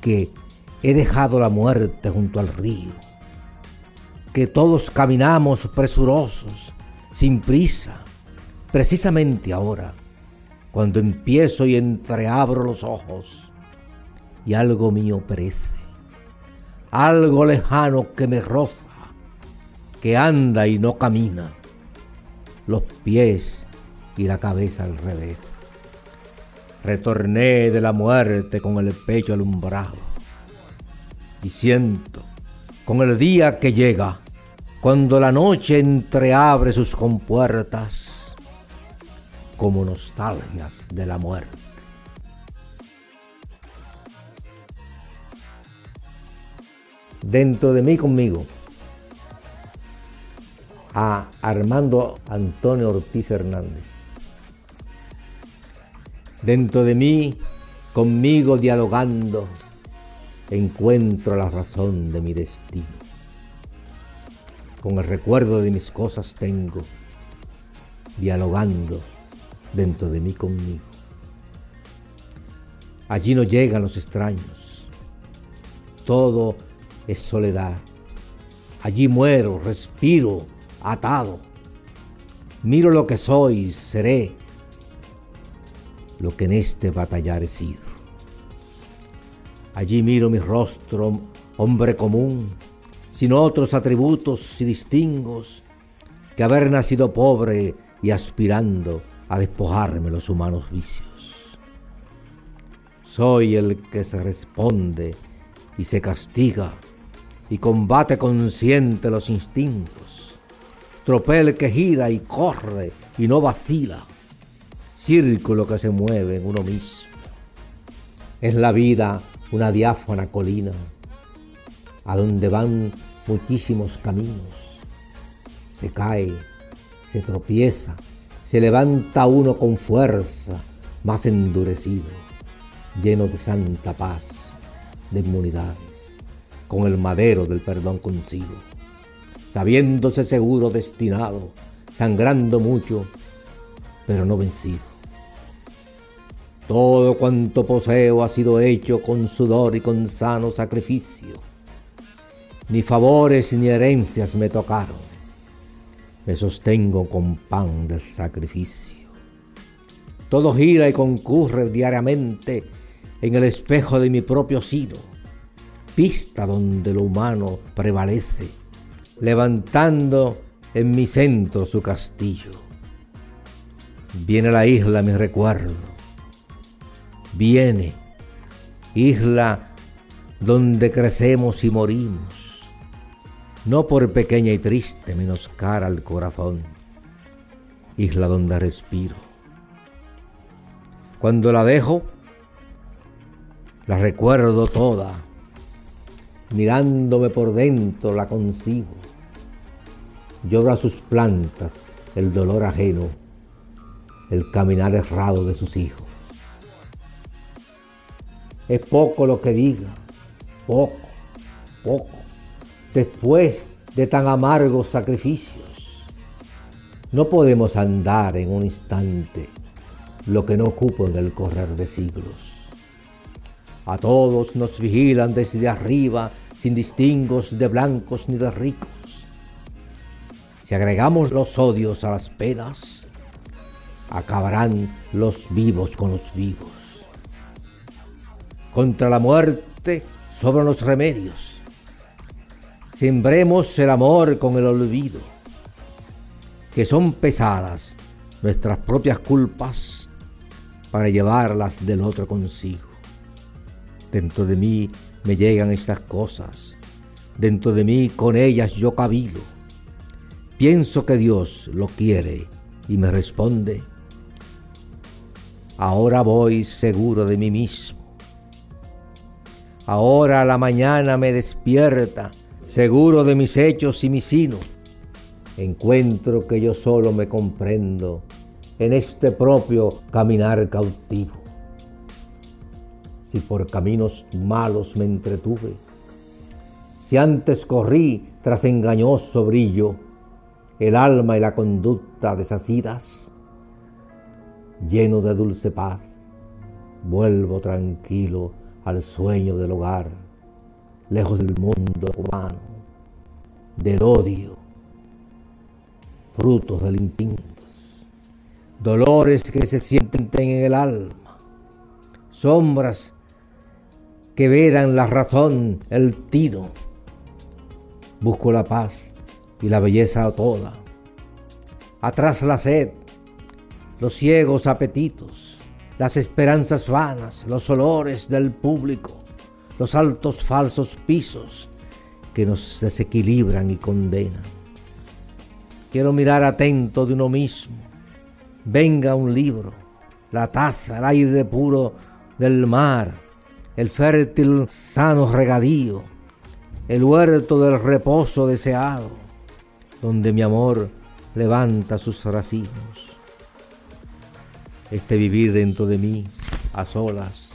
que 0.01 0.29
he 0.83 0.93
dejado 0.93 1.39
la 1.39 1.49
muerte 1.49 2.09
junto 2.09 2.39
al 2.39 2.49
río. 2.49 2.91
Que 4.33 4.45
todos 4.45 4.91
caminamos 4.91 5.67
presurosos, 5.73 6.73
sin 7.13 7.39
prisa, 7.39 8.03
precisamente 8.71 9.53
ahora, 9.53 9.93
cuando 10.71 10.99
empiezo 10.99 11.65
y 11.65 11.77
entreabro 11.77 12.63
los 12.63 12.83
ojos 12.83 13.44
y 14.45 14.53
algo 14.53 14.91
mío 14.91 15.21
perece, 15.25 15.75
algo 16.91 17.45
lejano 17.45 18.13
que 18.13 18.27
me 18.27 18.39
roza, 18.39 18.73
que 20.01 20.15
anda 20.15 20.67
y 20.67 20.79
no 20.79 20.97
camina, 20.97 21.53
los 22.67 22.83
pies 23.03 23.65
y 24.17 24.23
la 24.23 24.37
cabeza 24.37 24.83
al 24.83 24.97
revés. 24.97 25.37
Retorné 26.83 27.71
de 27.71 27.81
la 27.81 27.93
muerte 27.93 28.61
con 28.61 28.77
el 28.77 28.93
pecho 28.93 29.33
alumbrado 29.33 29.97
y 31.41 31.49
siento 31.49 32.23
con 32.85 33.01
el 33.01 33.17
día 33.17 33.59
que 33.59 33.73
llega, 33.73 34.19
cuando 34.79 35.19
la 35.19 35.31
noche 35.31 35.79
entreabre 35.79 36.71
sus 36.71 36.95
compuertas, 36.95 38.05
como 39.57 39.83
nostalgias 39.83 40.87
de 40.93 41.05
la 41.07 41.17
muerte. 41.17 41.64
Dentro 47.25 47.73
de 47.73 47.81
mí 47.81 47.97
conmigo 47.97 48.45
a 50.93 51.27
Armando 51.41 52.19
Antonio 52.29 52.89
Ortiz 52.89 53.31
Hernández. 53.31 54.05
Dentro 56.41 56.83
de 56.83 56.93
mí, 56.93 57.37
conmigo 57.93 58.57
dialogando, 58.57 59.47
encuentro 60.51 61.35
la 61.35 61.49
razón 61.49 62.13
de 62.13 62.21
mi 62.21 62.33
destino. 62.33 62.85
Con 64.81 64.99
el 64.99 65.03
recuerdo 65.03 65.61
de 65.61 65.71
mis 65.71 65.89
cosas 65.89 66.35
tengo, 66.35 66.81
dialogando 68.17 69.01
dentro 69.73 70.09
de 70.09 70.21
mí 70.21 70.33
conmigo. 70.33 70.85
Allí 73.09 73.33
no 73.33 73.43
llegan 73.43 73.81
los 73.81 73.97
extraños. 73.97 74.87
Todo 76.05 76.55
es 77.07 77.19
soledad. 77.19 77.75
Allí 78.81 79.07
muero, 79.07 79.59
respiro, 79.63 80.45
atado. 80.81 81.39
Miro 82.63 82.89
lo 82.89 83.05
que 83.07 83.17
soy, 83.17 83.71
seré, 83.71 84.33
lo 86.19 86.35
que 86.35 86.45
en 86.45 86.53
este 86.53 86.91
batallar 86.91 87.43
he 87.43 87.47
sido. 87.47 87.81
Allí 89.73 90.01
miro 90.03 90.29
mi 90.29 90.39
rostro, 90.39 91.19
hombre 91.57 91.95
común, 91.95 92.47
sin 93.11 93.33
otros 93.33 93.73
atributos 93.73 94.59
y 94.61 94.65
distingos 94.65 95.63
que 96.35 96.43
haber 96.43 96.69
nacido 96.69 97.13
pobre 97.13 97.75
y 98.01 98.11
aspirando 98.11 99.01
a 99.29 99.39
despojarme 99.39 100.11
los 100.11 100.29
humanos 100.29 100.69
vicios. 100.71 101.05
Soy 103.03 103.55
el 103.55 103.81
que 103.89 104.03
se 104.03 104.21
responde 104.21 105.15
y 105.77 105.85
se 105.85 106.01
castiga 106.01 106.73
y 107.49 107.57
combate 107.57 108.17
consciente 108.17 109.09
los 109.09 109.29
instintos. 109.29 110.39
Tropel 111.03 111.53
que 111.55 111.69
gira 111.69 112.09
y 112.09 112.19
corre 112.19 112.91
y 113.17 113.27
no 113.27 113.41
vacila. 113.41 113.99
Círculo 114.97 115.67
que 115.67 115.77
se 115.77 115.89
mueve 115.89 116.37
en 116.37 116.45
uno 116.47 116.63
mismo. 116.63 117.09
Es 118.41 118.55
la 118.55 118.71
vida 118.71 119.21
una 119.51 119.71
diáfana 119.71 120.27
colina 120.27 120.71
a 122.05 122.17
donde 122.17 122.49
van 122.49 122.91
muchísimos 123.27 123.97
caminos. 123.97 124.79
Se 125.69 125.89
cae, 125.89 126.33
se 127.07 127.21
tropieza, 127.21 127.95
se 128.43 128.59
levanta 128.59 129.25
uno 129.27 129.55
con 129.57 129.77
fuerza, 129.77 130.59
más 131.03 131.25
endurecido, 131.25 132.05
lleno 133.03 133.27
de 133.27 133.37
santa 133.37 133.93
paz, 133.93 134.29
de 135.11 135.19
inmunidades 135.19 135.84
con 136.75 136.91
el 136.91 136.97
madero 136.97 137.45
del 137.45 137.61
perdón 137.61 137.99
consigo, 137.99 138.53
sabiéndose 139.53 140.25
seguro 140.25 140.69
destinado, 140.69 141.51
sangrando 141.93 142.59
mucho, 142.59 143.05
pero 144.05 144.25
no 144.25 144.35
vencido. 144.35 144.83
Todo 146.67 147.17
cuanto 147.17 147.65
poseo 147.65 148.21
ha 148.23 148.27
sido 148.27 148.59
hecho 148.59 149.01
con 149.01 149.29
sudor 149.29 149.77
y 149.77 149.79
con 149.79 150.09
sano 150.09 150.51
sacrificio. 150.51 151.39
Ni 152.67 152.81
favores 152.81 153.53
ni 153.53 153.69
herencias 153.69 154.35
me 154.35 154.49
tocaron. 154.49 154.97
Me 156.25 156.35
sostengo 156.35 157.07
con 157.07 157.37
pan 157.37 157.87
del 157.87 158.01
sacrificio. 158.01 159.07
Todo 160.27 160.53
gira 160.53 160.89
y 160.89 160.91
concurre 160.93 161.69
diariamente 161.69 162.65
en 163.21 163.35
el 163.35 163.45
espejo 163.45 163.97
de 163.97 164.09
mi 164.09 164.19
propio 164.19 164.61
sino, 164.61 165.14
pista 165.95 166.45
donde 166.45 166.93
lo 166.93 167.03
humano 167.03 167.59
prevalece, 167.73 168.49
levantando 169.21 170.41
en 170.73 170.91
mi 170.91 171.07
centro 171.07 171.65
su 171.65 171.81
castillo. 171.81 172.51
Viene 174.25 174.51
la 174.51 174.67
isla 174.67 175.01
mi 175.01 175.13
recuerdo, 175.13 175.73
viene, 177.33 177.93
isla 178.93 179.71
donde 180.39 180.91
crecemos 180.91 181.63
y 181.63 181.69
morimos, 181.69 182.61
no 183.65 183.87
por 183.87 184.11
pequeña 184.11 184.51
y 184.51 184.59
triste 184.59 185.15
menoscara 185.15 185.87
al 185.87 186.03
corazón, 186.03 186.61
isla 187.97 188.27
donde 188.27 188.59
respiro. 188.59 189.15
Cuando 191.19 191.51
la 191.51 191.63
dejo, 191.63 192.03
la 193.87 193.97
recuerdo 193.97 194.67
toda, 194.67 195.24
mirándome 196.55 197.29
por 197.29 197.53
dentro 197.53 198.13
la 198.13 198.27
concibo. 198.27 198.95
Llora 200.49 200.73
a 200.73 200.77
sus 200.77 200.93
plantas 200.95 201.91
el 202.15 202.33
dolor 202.33 202.63
ajeno, 202.63 203.09
el 204.29 204.49
caminar 204.51 204.95
errado 204.95 205.43
de 205.43 205.53
sus 205.53 205.75
hijos. 205.75 206.03
Es 208.69 208.79
poco 208.79 209.27
lo 209.27 209.41
que 209.41 209.51
diga, 209.51 209.89
poco, 210.65 210.95
poco, 211.83 212.07
después 212.93 213.65
de 213.95 214.07
tan 214.07 214.27
amargos 214.27 214.87
sacrificios. 214.87 215.63
No 217.11 217.29
podemos 217.29 217.75
andar 217.75 218.37
en 218.37 218.49
un 218.51 218.63
instante 218.63 219.49
lo 220.25 220.45
que 220.45 220.57
no 220.57 220.65
ocupo 220.65 221.05
en 221.07 221.17
el 221.17 221.33
correr 221.33 221.75
de 221.75 221.85
siglos. 221.85 222.55
A 223.85 223.97
todos 223.97 224.55
nos 224.55 224.79
vigilan 224.79 225.35
desde 225.35 225.67
arriba, 225.67 226.31
sin 226.65 226.73
distingos 226.73 227.59
de 227.59 227.67
blancos 227.67 228.27
ni 228.27 228.37
de 228.37 228.49
ricos. 228.49 229.27
Si 230.63 230.73
agregamos 230.73 231.29
los 231.31 231.59
odios 231.59 232.03
a 232.03 232.09
las 232.09 232.29
penas, 232.29 233.03
acabarán 234.09 234.91
los 235.13 235.45
vivos 235.51 235.95
con 235.95 236.09
los 236.09 236.33
vivos. 236.33 236.71
Contra 238.73 239.11
la 239.11 239.19
muerte 239.19 240.03
sobran 240.35 240.65
los 240.65 240.81
remedios. 240.81 241.61
Sembremos 242.95 243.77
el 243.77 243.91
amor 243.91 244.39
con 244.39 244.57
el 244.57 244.65
olvido, 244.65 245.19
que 246.73 246.83
son 246.83 247.13
pesadas 247.13 247.95
nuestras 248.41 248.79
propias 248.79 249.19
culpas 249.19 250.09
para 250.89 251.09
llevarlas 251.09 251.85
del 251.85 252.01
otro 252.01 252.27
consigo. 252.27 252.89
Dentro 254.11 254.47
de 254.47 254.55
mí 254.55 254.89
me 255.25 255.35
llegan 255.35 255.71
estas 255.71 255.99
cosas. 255.99 256.77
Dentro 257.37 257.73
de 257.73 257.83
mí 257.83 258.09
con 258.15 258.35
ellas 258.35 258.73
yo 258.73 258.95
cabilo. 258.95 259.41
Pienso 260.57 261.05
que 261.05 261.17
Dios 261.17 261.69
lo 261.73 261.87
quiere 261.87 262.47
y 262.87 262.97
me 262.97 263.11
responde. 263.11 263.83
Ahora 265.77 266.21
voy 266.21 266.63
seguro 266.63 267.25
de 267.25 267.37
mí 267.37 267.51
mismo. 267.51 267.99
Ahora 269.85 270.45
la 270.45 270.57
mañana 270.57 271.17
me 271.17 271.33
despierta, 271.33 272.31
seguro 272.65 273.23
de 273.23 273.35
mis 273.35 273.57
hechos 273.57 274.03
y 274.03 274.09
mi 274.09 274.21
sino. 274.21 274.57
Encuentro 275.57 276.47
que 276.47 276.61
yo 276.61 276.73
solo 276.73 277.11
me 277.11 277.27
comprendo 277.27 278.23
en 278.79 278.93
este 278.93 279.31
propio 279.31 280.01
caminar 280.11 280.69
cautivo 280.69 281.44
si 283.35 283.41
por 283.41 283.69
caminos 283.69 284.25
malos 284.33 284.95
me 284.95 285.03
entretuve, 285.03 285.73
si 286.97 287.17
antes 287.17 287.65
corrí 287.65 288.29
tras 288.41 288.63
engañoso 288.63 289.43
brillo, 289.43 289.97
el 290.79 290.95
alma 290.95 291.35
y 291.35 291.41
la 291.41 291.53
conducta 291.53 292.33
desasidas, 292.37 293.33
lleno 294.87 295.19
de 295.19 295.35
dulce 295.35 295.69
paz, 295.69 295.99
vuelvo 297.03 297.59
tranquilo 297.59 298.53
al 298.85 299.01
sueño 299.01 299.57
del 299.57 299.73
hogar, 299.73 300.07
lejos 301.09 301.39
del 301.39 301.59
mundo 301.59 302.13
humano, 302.15 302.59
del 303.75 304.01
odio, 304.01 304.55
frutos 306.37 306.81
del 306.83 307.01
instintos, 307.01 307.65
dolores 308.81 309.43
que 309.43 309.67
se 309.67 309.79
sienten 309.79 310.29
en 310.35 310.65
el 310.67 310.73
alma, 310.73 311.37
sombras 312.29 313.14
que 314.35 314.49
vedan 314.49 314.95
la 314.95 315.07
razón, 315.07 315.79
el 315.89 316.15
tiro. 316.15 316.69
Busco 318.19 318.51
la 318.51 318.63
paz 318.65 319.05
y 319.61 319.69
la 319.69 319.79
belleza 319.79 320.29
toda. 320.31 320.73
Atrás 322.01 322.41
la 322.41 322.57
sed, 322.57 322.91
los 323.99 324.15
ciegos 324.15 324.67
apetitos, 324.67 325.57
las 325.97 326.17
esperanzas 326.17 326.89
vanas, 326.89 327.45
los 327.47 327.69
olores 327.69 328.27
del 328.27 328.51
público, 328.51 329.17
los 329.79 329.95
altos 329.95 330.43
falsos 330.43 330.97
pisos 331.07 331.69
que 332.33 332.45
nos 332.45 332.79
desequilibran 332.81 333.71
y 333.71 333.77
condenan. 333.77 334.43
Quiero 335.91 336.11
mirar 336.11 336.43
atento 336.43 337.05
de 337.05 337.13
uno 337.13 337.29
mismo. 337.29 337.77
Venga 338.65 339.15
un 339.15 339.33
libro, 339.33 339.73
la 340.31 340.51
taza, 340.51 340.97
el 340.97 341.05
aire 341.05 341.45
puro 341.45 341.93
del 342.37 342.67
mar, 342.67 343.24
el 343.77 343.89
fértil 343.89 344.65
sano 344.69 345.31
regadío, 345.31 346.03
el 346.87 347.03
huerto 347.03 347.59
del 347.59 347.79
reposo 347.79 348.47
deseado, 348.47 349.09
donde 350.01 350.31
mi 350.31 350.41
amor 350.41 350.89
levanta 351.33 351.97
sus 351.97 352.23
racimos. 352.23 352.69
Este 354.91 355.17
vivir 355.17 355.51
dentro 355.51 355.85
de 355.87 355.97
mí, 355.97 356.27
a 356.73 356.85
solas, 356.85 357.49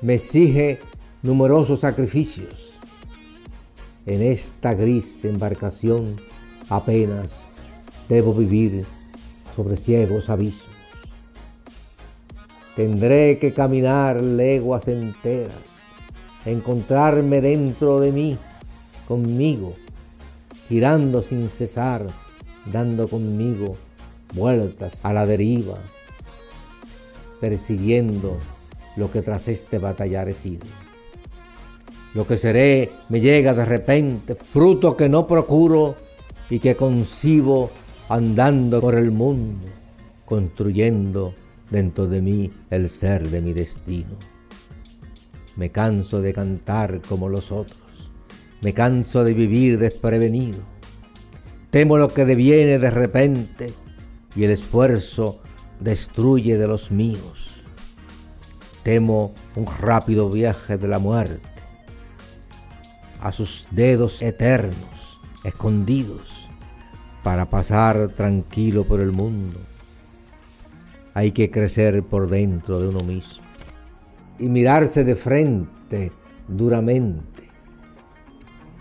me 0.00 0.14
exige 0.14 0.80
numerosos 1.22 1.80
sacrificios. 1.80 2.72
En 4.06 4.22
esta 4.22 4.72
gris 4.72 5.24
embarcación 5.24 6.16
apenas 6.70 7.44
debo 8.08 8.32
vivir 8.32 8.86
sobre 9.54 9.76
ciegos 9.76 10.30
avisos. 10.30 10.69
Tendré 12.80 13.38
que 13.38 13.52
caminar 13.52 14.22
leguas 14.22 14.88
enteras, 14.88 15.52
encontrarme 16.46 17.42
dentro 17.42 18.00
de 18.00 18.10
mí, 18.10 18.38
conmigo, 19.06 19.74
girando 20.66 21.20
sin 21.20 21.50
cesar, 21.50 22.06
dando 22.72 23.06
conmigo 23.06 23.76
vueltas 24.32 25.04
a 25.04 25.12
la 25.12 25.26
deriva, 25.26 25.74
persiguiendo 27.38 28.38
lo 28.96 29.12
que 29.12 29.20
tras 29.20 29.48
este 29.48 29.78
batallar 29.78 30.30
he 30.30 30.34
sido. 30.34 30.66
Lo 32.14 32.26
que 32.26 32.38
seré 32.38 32.90
me 33.10 33.20
llega 33.20 33.52
de 33.52 33.66
repente, 33.66 34.34
fruto 34.34 34.96
que 34.96 35.10
no 35.10 35.26
procuro 35.26 35.96
y 36.48 36.58
que 36.60 36.76
concibo 36.76 37.72
andando 38.08 38.80
por 38.80 38.94
el 38.94 39.10
mundo, 39.10 39.66
construyendo 40.24 41.34
dentro 41.70 42.06
de 42.06 42.20
mí 42.20 42.50
el 42.70 42.88
ser 42.88 43.30
de 43.30 43.40
mi 43.40 43.52
destino. 43.52 44.16
Me 45.56 45.70
canso 45.70 46.20
de 46.20 46.32
cantar 46.32 47.00
como 47.00 47.28
los 47.28 47.52
otros, 47.52 47.78
me 48.62 48.74
canso 48.74 49.24
de 49.24 49.34
vivir 49.34 49.78
desprevenido. 49.78 50.60
Temo 51.70 51.98
lo 51.98 52.12
que 52.12 52.24
deviene 52.24 52.78
de 52.78 52.90
repente 52.90 53.72
y 54.34 54.44
el 54.44 54.50
esfuerzo 54.50 55.40
destruye 55.78 56.58
de 56.58 56.66
los 56.66 56.90
míos. 56.90 57.62
Temo 58.82 59.32
un 59.56 59.66
rápido 59.66 60.30
viaje 60.30 60.78
de 60.78 60.88
la 60.88 60.98
muerte 60.98 61.48
a 63.20 63.32
sus 63.32 63.66
dedos 63.70 64.22
eternos, 64.22 65.20
escondidos, 65.44 66.48
para 67.22 67.50
pasar 67.50 68.08
tranquilo 68.08 68.84
por 68.84 69.00
el 69.00 69.12
mundo 69.12 69.60
hay 71.14 71.32
que 71.32 71.50
crecer 71.50 72.02
por 72.02 72.28
dentro 72.28 72.80
de 72.80 72.88
uno 72.88 73.00
mismo 73.00 73.44
y 74.38 74.48
mirarse 74.48 75.04
de 75.04 75.16
frente 75.16 76.12
duramente 76.48 77.40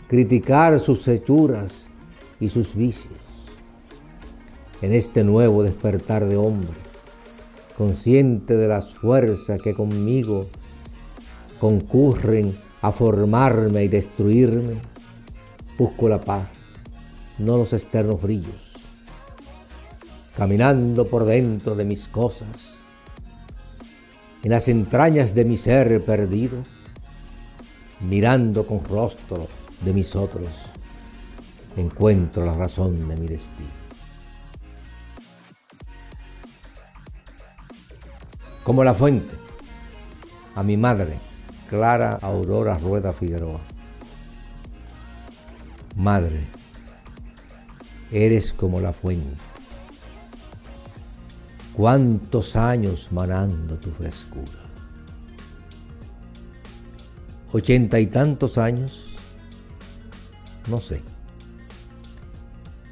criticar 0.09 0.79
sus 0.79 1.07
hechuras 1.07 1.91
y 2.39 2.49
sus 2.49 2.73
vicios. 2.75 3.13
En 4.81 4.91
este 4.91 5.23
nuevo 5.23 5.61
despertar 5.61 6.25
de 6.25 6.35
hombre, 6.35 6.79
consciente 7.77 8.57
de 8.57 8.67
las 8.67 8.95
fuerzas 8.95 9.61
que 9.61 9.75
conmigo 9.75 10.47
concurren 11.59 12.57
a 12.81 12.91
formarme 12.91 13.83
y 13.83 13.87
destruirme, 13.87 14.77
busco 15.77 16.09
la 16.09 16.19
paz, 16.19 16.49
no 17.37 17.57
los 17.57 17.73
externos 17.73 18.19
brillos. 18.19 18.68
Caminando 20.39 21.05
por 21.05 21.25
dentro 21.25 21.75
de 21.75 21.83
mis 21.83 22.07
cosas, 22.07 22.75
en 24.41 24.51
las 24.51 24.69
entrañas 24.69 25.35
de 25.35 25.43
mi 25.43 25.57
ser 25.57 26.01
perdido, 26.05 26.63
mirando 27.99 28.65
con 28.65 28.81
rostro 28.85 29.49
de 29.81 29.91
mis 29.91 30.15
otros, 30.15 30.47
encuentro 31.75 32.45
la 32.45 32.53
razón 32.53 33.09
de 33.09 33.17
mi 33.17 33.27
destino. 33.27 33.67
Como 38.63 38.85
la 38.85 38.93
fuente, 38.93 39.33
a 40.55 40.63
mi 40.63 40.77
madre, 40.77 41.17
Clara 41.69 42.17
Aurora 42.21 42.77
Rueda 42.77 43.11
Figueroa. 43.11 43.59
Madre, 45.97 46.47
eres 48.09 48.53
como 48.53 48.79
la 48.79 48.93
fuente. 48.93 49.48
Cuántos 51.79 52.57
años 52.57 53.07
manando 53.09 53.77
tu 53.77 53.89
frescura. 53.91 54.65
Ochenta 57.53 58.01
y 58.01 58.07
tantos 58.07 58.57
años, 58.57 59.15
no 60.67 60.81
sé. 60.81 61.01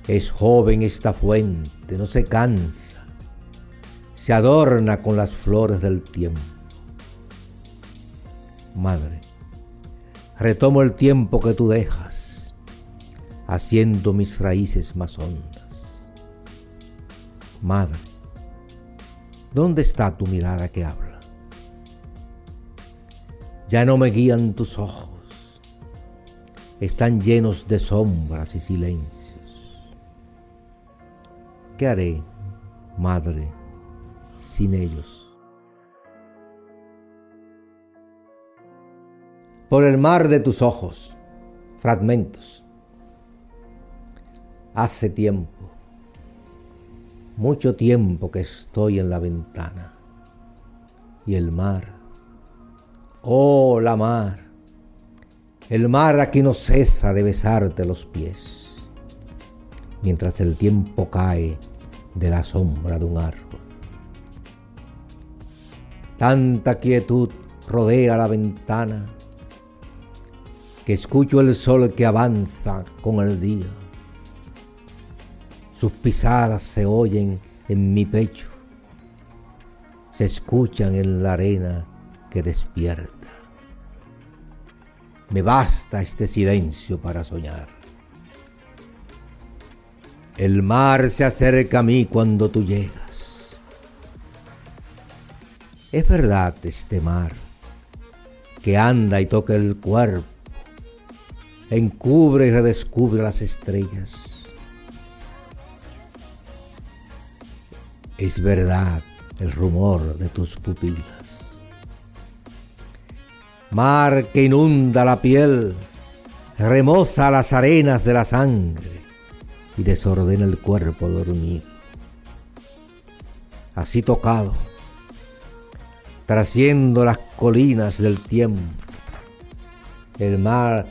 Es 0.07 0.31
joven 0.31 0.83
esta 0.83 1.11
fuente, 1.11 1.97
no 1.97 2.05
se 2.05 2.23
cansa, 2.23 3.03
se 4.13 4.31
adorna 4.31 5.01
con 5.01 5.17
las 5.17 5.35
flores 5.35 5.81
del 5.81 6.01
tiempo 6.01 6.39
Madre, 8.73 9.19
retomo 10.39 10.81
el 10.81 10.93
tiempo 10.93 11.41
que 11.41 11.53
tú 11.53 11.67
dejas, 11.67 12.55
haciendo 13.47 14.13
mis 14.13 14.39
raíces 14.39 14.95
más 14.95 15.19
hondas. 15.19 16.07
Madre, 17.61 17.99
¿dónde 19.53 19.81
está 19.81 20.15
tu 20.15 20.25
mirada 20.27 20.69
que 20.69 20.83
habla? 20.83 21.19
Ya 23.67 23.85
no 23.85 23.97
me 23.97 24.09
guían 24.09 24.53
tus 24.53 24.77
ojos, 24.79 25.09
están 26.79 27.21
llenos 27.21 27.67
de 27.67 27.79
sombras 27.79 28.55
y 28.55 28.59
silencios. 28.59 29.87
¿Qué 31.77 31.87
haré, 31.87 32.23
Madre, 32.97 33.47
sin 34.39 34.73
ellos? 34.73 35.27
por 39.69 39.83
el 39.83 39.97
mar 39.97 40.27
de 40.27 40.39
tus 40.39 40.61
ojos, 40.61 41.17
fragmentos. 41.79 42.63
Hace 44.73 45.09
tiempo, 45.09 45.69
mucho 47.37 47.75
tiempo 47.75 48.31
que 48.31 48.41
estoy 48.41 48.99
en 48.99 49.09
la 49.09 49.19
ventana 49.19 49.93
y 51.25 51.35
el 51.35 51.51
mar, 51.51 51.93
oh 53.21 53.79
la 53.79 53.95
mar, 53.95 54.39
el 55.69 55.87
mar 55.87 56.19
aquí 56.19 56.41
no 56.41 56.53
cesa 56.53 57.13
de 57.13 57.21
besarte 57.21 57.85
los 57.85 58.05
pies, 58.05 58.89
mientras 60.01 60.41
el 60.41 60.55
tiempo 60.55 61.09
cae 61.11 61.57
de 62.15 62.29
la 62.29 62.43
sombra 62.43 62.97
de 62.97 63.05
un 63.05 63.17
árbol. 63.19 63.59
Tanta 66.17 66.75
quietud 66.75 67.29
rodea 67.67 68.17
la 68.17 68.27
ventana 68.27 69.05
que 70.85 70.93
escucho 70.93 71.41
el 71.41 71.53
sol 71.53 71.93
que 71.93 72.05
avanza 72.05 72.83
con 73.01 73.19
el 73.19 73.39
día. 73.39 73.67
Sus 75.77 75.91
pisadas 75.91 76.63
se 76.63 76.85
oyen 76.85 77.39
en 77.69 77.93
mi 77.93 78.05
pecho, 78.05 78.47
se 80.11 80.25
escuchan 80.25 80.95
en 80.95 81.21
la 81.21 81.33
arena 81.33 81.85
que 82.31 82.41
despierta. 82.41 83.27
Me 85.29 85.41
basta 85.41 86.01
este 86.01 86.25
silencio 86.25 86.97
para 86.99 87.23
soñar. 87.23 87.67
El 90.37 90.63
mar 90.63 91.09
se 91.09 91.25
acerca 91.25 91.79
a 91.79 91.83
mí 91.83 92.05
cuando 92.05 92.49
tú 92.49 92.63
llegas. 92.63 93.55
Es 95.91 96.07
verdad 96.07 96.55
este 96.63 97.01
mar 97.01 97.33
que 98.63 98.77
anda 98.77 99.21
y 99.21 99.25
toca 99.25 99.55
el 99.55 99.75
cuerpo 99.77 100.37
encubre 101.69 102.47
y 102.47 102.51
redescubre 102.51 103.21
las 103.21 103.41
estrellas. 103.41 104.36
Es 108.17 108.41
verdad 108.41 109.03
el 109.39 109.51
rumor 109.51 110.17
de 110.17 110.27
tus 110.29 110.55
pupilas. 110.55 111.03
Mar 113.69 114.25
que 114.27 114.45
inunda 114.45 115.05
la 115.05 115.21
piel, 115.21 115.75
remoza 116.57 117.29
las 117.29 117.53
arenas 117.53 118.03
de 118.05 118.13
la 118.13 118.25
sangre 118.25 118.89
y 119.77 119.83
desordena 119.83 120.45
el 120.45 120.57
cuerpo 120.57 121.07
dormido. 121.09 121.67
Así 123.75 124.01
tocado, 124.01 124.55
trasciendo 126.25 127.05
las 127.05 127.19
colinas 127.37 127.99
del 127.99 128.19
tiempo, 128.19 128.61
el 130.17 130.39
mar 130.39 130.87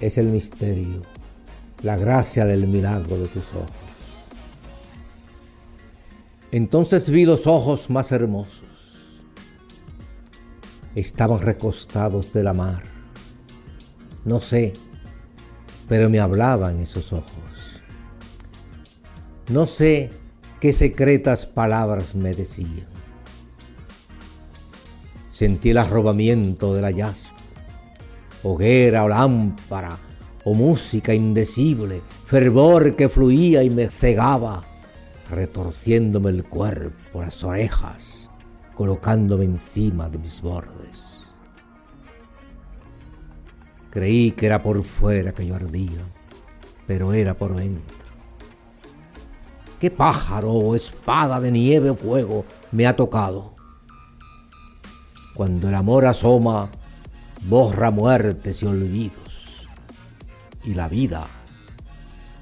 es 0.00 0.18
el 0.18 0.26
misterio, 0.26 1.02
la 1.82 1.96
gracia 1.96 2.44
del 2.44 2.66
milagro 2.66 3.16
de 3.18 3.28
tus 3.28 3.46
ojos. 3.50 3.81
Entonces 6.52 7.10
vi 7.10 7.24
los 7.24 7.48
ojos 7.48 7.90
más 7.90 8.12
hermosos. 8.12 8.62
Estaban 10.94 11.40
recostados 11.40 12.32
de 12.32 12.44
la 12.44 12.52
mar. 12.52 12.84
No 14.24 14.40
sé, 14.40 14.74
pero 15.88 16.08
me 16.08 16.20
hablaban 16.20 16.78
esos 16.78 17.12
ojos. 17.12 17.80
No 19.48 19.66
sé 19.66 20.10
qué 20.60 20.72
secretas 20.72 21.46
palabras 21.46 22.14
me 22.14 22.34
decían. 22.34 22.86
Sentí 25.32 25.70
el 25.70 25.78
arrobamiento 25.78 26.74
del 26.74 26.84
hallazgo 26.84 27.42
hoguera 28.42 29.04
o 29.04 29.08
lámpara, 29.08 29.98
o 30.44 30.54
música 30.54 31.14
indecible, 31.14 32.02
fervor 32.24 32.96
que 32.96 33.08
fluía 33.08 33.62
y 33.62 33.70
me 33.70 33.88
cegaba, 33.88 34.64
retorciéndome 35.32 36.28
el 36.28 36.44
cuerpo, 36.44 37.22
las 37.22 37.42
orejas, 37.42 38.28
colocándome 38.74 39.44
encima 39.44 40.10
de 40.10 40.18
mis 40.18 40.42
bordes. 40.42 41.26
Creí 43.90 44.32
que 44.32 44.46
era 44.46 44.62
por 44.62 44.82
fuera 44.82 45.32
que 45.32 45.46
yo 45.46 45.54
ardía, 45.54 46.04
pero 46.86 47.14
era 47.14 47.34
por 47.34 47.54
dentro. 47.54 47.96
¿Qué 49.80 49.90
pájaro 49.90 50.52
o 50.52 50.76
espada 50.76 51.40
de 51.40 51.50
nieve 51.50 51.90
o 51.90 51.96
fuego 51.96 52.44
me 52.70 52.86
ha 52.86 52.94
tocado? 52.94 53.56
Cuando 55.34 55.68
el 55.68 55.74
amor 55.74 56.04
asoma, 56.04 56.70
borra 57.48 57.90
muertes 57.90 58.62
y 58.62 58.66
olvidos. 58.66 59.66
Y 60.62 60.74
la 60.74 60.88
vida, 60.88 61.26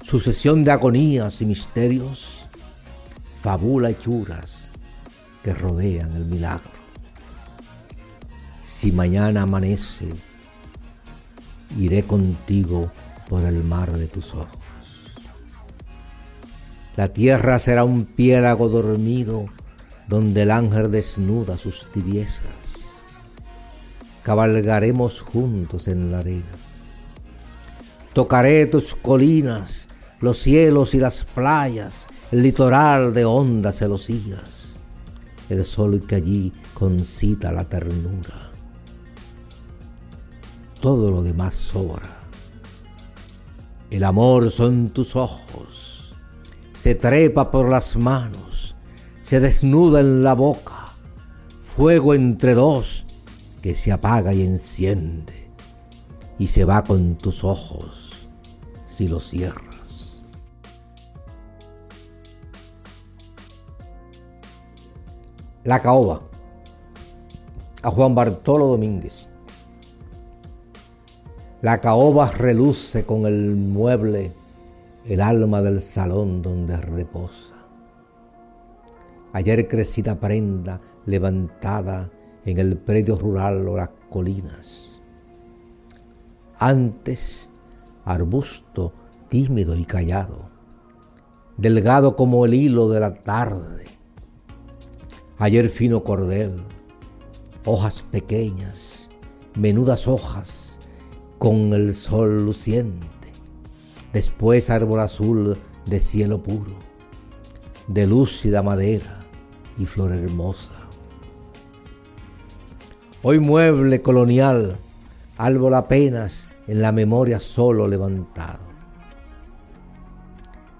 sucesión 0.03 0.63
de 0.63 0.71
agonías 0.71 1.41
y 1.41 1.45
misterios, 1.45 2.40
fabula 3.41 3.89
hechuras 3.89 4.71
que 5.43 5.53
rodean 5.53 6.15
el 6.15 6.25
milagro. 6.25 6.71
Si 8.63 8.91
mañana 8.91 9.43
amanece, 9.43 10.09
iré 11.77 12.03
contigo 12.03 12.91
por 13.27 13.43
el 13.43 13.63
mar 13.63 13.91
de 13.91 14.07
tus 14.07 14.33
ojos. 14.33 14.57
La 16.95 17.07
tierra 17.07 17.59
será 17.59 17.83
un 17.83 18.05
piélago 18.05 18.69
dormido 18.69 19.45
donde 20.07 20.43
el 20.43 20.51
ángel 20.51 20.91
desnuda 20.91 21.57
sus 21.57 21.91
tibiezas 21.91 22.61
cabalgaremos 24.23 25.21
juntos 25.21 25.87
en 25.87 26.11
la 26.11 26.19
arena. 26.19 26.43
Tocaré 28.13 28.65
tus 28.65 28.93
colinas, 28.95 29.87
los 30.19 30.39
cielos 30.39 30.93
y 30.93 30.99
las 30.99 31.23
playas, 31.23 32.07
el 32.31 32.43
litoral 32.43 33.13
de 33.13 33.25
ondas 33.25 33.79
celosías, 33.79 34.79
el 35.49 35.65
sol 35.65 36.01
que 36.07 36.15
allí 36.15 36.53
concita 36.73 37.51
la 37.51 37.67
ternura. 37.67 38.51
Todo 40.79 41.11
lo 41.11 41.21
demás 41.21 41.55
sobra. 41.55 42.19
El 43.89 44.05
amor 44.05 44.49
son 44.49 44.91
tus 44.91 45.17
ojos, 45.17 46.13
se 46.73 46.95
trepa 46.95 47.51
por 47.51 47.69
las 47.69 47.97
manos, 47.97 48.75
se 49.21 49.41
desnuda 49.41 49.99
en 49.99 50.23
la 50.23 50.33
boca, 50.33 50.85
fuego 51.75 52.13
entre 52.13 52.53
dos 52.53 53.05
que 53.61 53.75
se 53.75 53.91
apaga 53.91 54.33
y 54.33 54.43
enciende. 54.43 55.49
Y 56.39 56.47
se 56.47 56.65
va 56.65 56.83
con 56.83 57.17
tus 57.17 57.43
ojos 57.43 58.13
si 58.85 59.07
los 59.07 59.29
cierras. 59.29 59.70
La 65.63 65.79
caoba 65.79 66.23
a 67.83 67.91
Juan 67.91 68.15
Bartolo 68.15 68.65
Domínguez. 68.65 69.29
La 71.61 71.79
caoba 71.79 72.31
reluce 72.31 73.05
con 73.05 73.27
el 73.27 73.55
mueble 73.55 74.33
el 75.05 75.21
alma 75.21 75.61
del 75.61 75.79
salón 75.79 76.41
donde 76.41 76.77
reposa. 76.77 77.53
Ayer 79.33 79.67
crecida 79.67 80.19
prenda 80.19 80.81
levantada 81.05 82.09
en 82.43 82.57
el 82.57 82.77
predio 82.77 83.15
rural 83.15 83.67
o 83.67 83.77
las 83.77 83.91
colinas. 84.09 84.99
Antes, 86.57 87.51
arbusto 88.03 88.93
tímido 89.29 89.75
y 89.75 89.85
callado, 89.85 90.49
delgado 91.55 92.15
como 92.15 92.45
el 92.45 92.55
hilo 92.55 92.89
de 92.89 92.99
la 92.99 93.13
tarde. 93.13 94.00
Ayer 95.41 95.69
fino 95.69 96.03
cordel, 96.03 96.61
hojas 97.65 98.03
pequeñas, 98.03 99.09
menudas 99.57 100.07
hojas 100.07 100.79
con 101.39 101.73
el 101.73 101.95
sol 101.95 102.45
luciente. 102.45 103.07
Después 104.13 104.69
árbol 104.69 104.99
azul 104.99 105.57
de 105.87 105.99
cielo 105.99 106.43
puro, 106.43 106.73
de 107.87 108.05
lúcida 108.05 108.61
madera 108.61 109.21
y 109.79 109.85
flor 109.87 110.11
hermosa. 110.13 110.73
Hoy 113.23 113.39
mueble 113.39 114.03
colonial, 114.03 114.77
árbol 115.39 115.73
apenas 115.73 116.49
en 116.67 116.83
la 116.83 116.91
memoria 116.91 117.39
solo 117.39 117.87
levantado. 117.87 118.61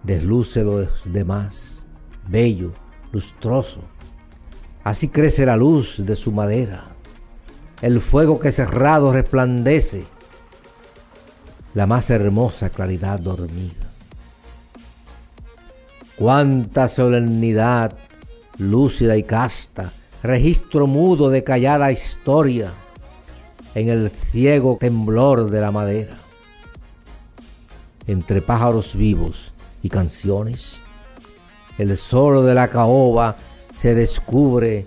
Desluce 0.03 0.63
los 0.63 1.11
demás, 1.11 1.87
bello, 2.29 2.73
lustroso. 3.11 3.90
Así 4.83 5.09
crece 5.09 5.45
la 5.45 5.57
luz 5.57 5.97
de 6.05 6.15
su 6.15 6.31
madera, 6.31 6.85
el 7.81 8.01
fuego 8.01 8.39
que 8.39 8.51
cerrado 8.51 9.13
resplandece, 9.13 10.05
la 11.75 11.85
más 11.85 12.09
hermosa 12.09 12.69
claridad 12.69 13.19
dormida. 13.19 13.91
Cuánta 16.15 16.87
solemnidad, 16.87 17.93
lúcida 18.57 19.17
y 19.17 19.23
casta, 19.23 19.91
registro 20.23 20.87
mudo 20.87 21.29
de 21.29 21.43
callada 21.43 21.91
historia 21.91 22.71
en 23.75 23.89
el 23.89 24.09
ciego 24.09 24.77
temblor 24.79 25.49
de 25.49 25.61
la 25.61 25.71
madera. 25.71 26.17
Entre 28.07 28.41
pájaros 28.41 28.95
vivos 28.95 29.53
y 29.83 29.89
canciones, 29.89 30.81
el 31.77 31.95
solo 31.97 32.43
de 32.43 32.55
la 32.55 32.67
caoba 32.67 33.37
se 33.81 33.95
descubre 33.95 34.85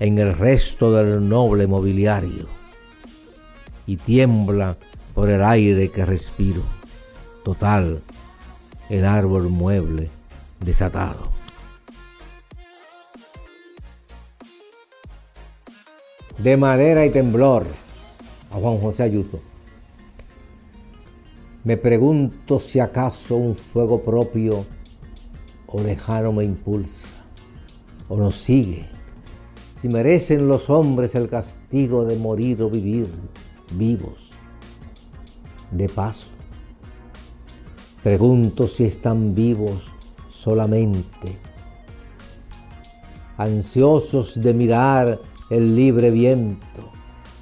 en 0.00 0.18
el 0.18 0.36
resto 0.36 0.90
del 0.90 1.28
noble 1.28 1.68
mobiliario 1.68 2.48
y 3.86 3.98
tiembla 3.98 4.76
por 5.14 5.30
el 5.30 5.44
aire 5.44 5.90
que 5.90 6.04
respiro. 6.04 6.62
Total, 7.44 8.02
el 8.88 9.04
árbol 9.04 9.48
mueble 9.48 10.10
desatado. 10.58 11.30
de 16.38 16.56
madera 16.56 17.06
y 17.06 17.10
temblor 17.10 17.64
a 18.50 18.56
Juan 18.56 18.78
José 18.78 19.04
Ayuso. 19.04 19.40
Me 21.62 21.76
pregunto 21.76 22.58
si 22.58 22.80
acaso 22.80 23.36
un 23.36 23.54
fuego 23.54 24.02
propio 24.02 24.64
o 25.66 25.80
lejano 25.80 26.32
me 26.32 26.42
impulsa 26.42 27.19
o 28.10 28.16
nos 28.16 28.34
sigue, 28.36 28.86
si 29.76 29.88
merecen 29.88 30.48
los 30.48 30.68
hombres 30.68 31.14
el 31.14 31.28
castigo 31.28 32.04
de 32.04 32.16
morir 32.16 32.60
o 32.60 32.68
vivir 32.68 33.08
vivos, 33.72 34.30
de 35.70 35.88
paso. 35.88 36.28
Pregunto 38.02 38.66
si 38.66 38.84
están 38.84 39.34
vivos 39.34 39.80
solamente, 40.28 41.38
ansiosos 43.38 44.40
de 44.42 44.54
mirar 44.54 45.20
el 45.48 45.76
libre 45.76 46.10
viento 46.10 46.90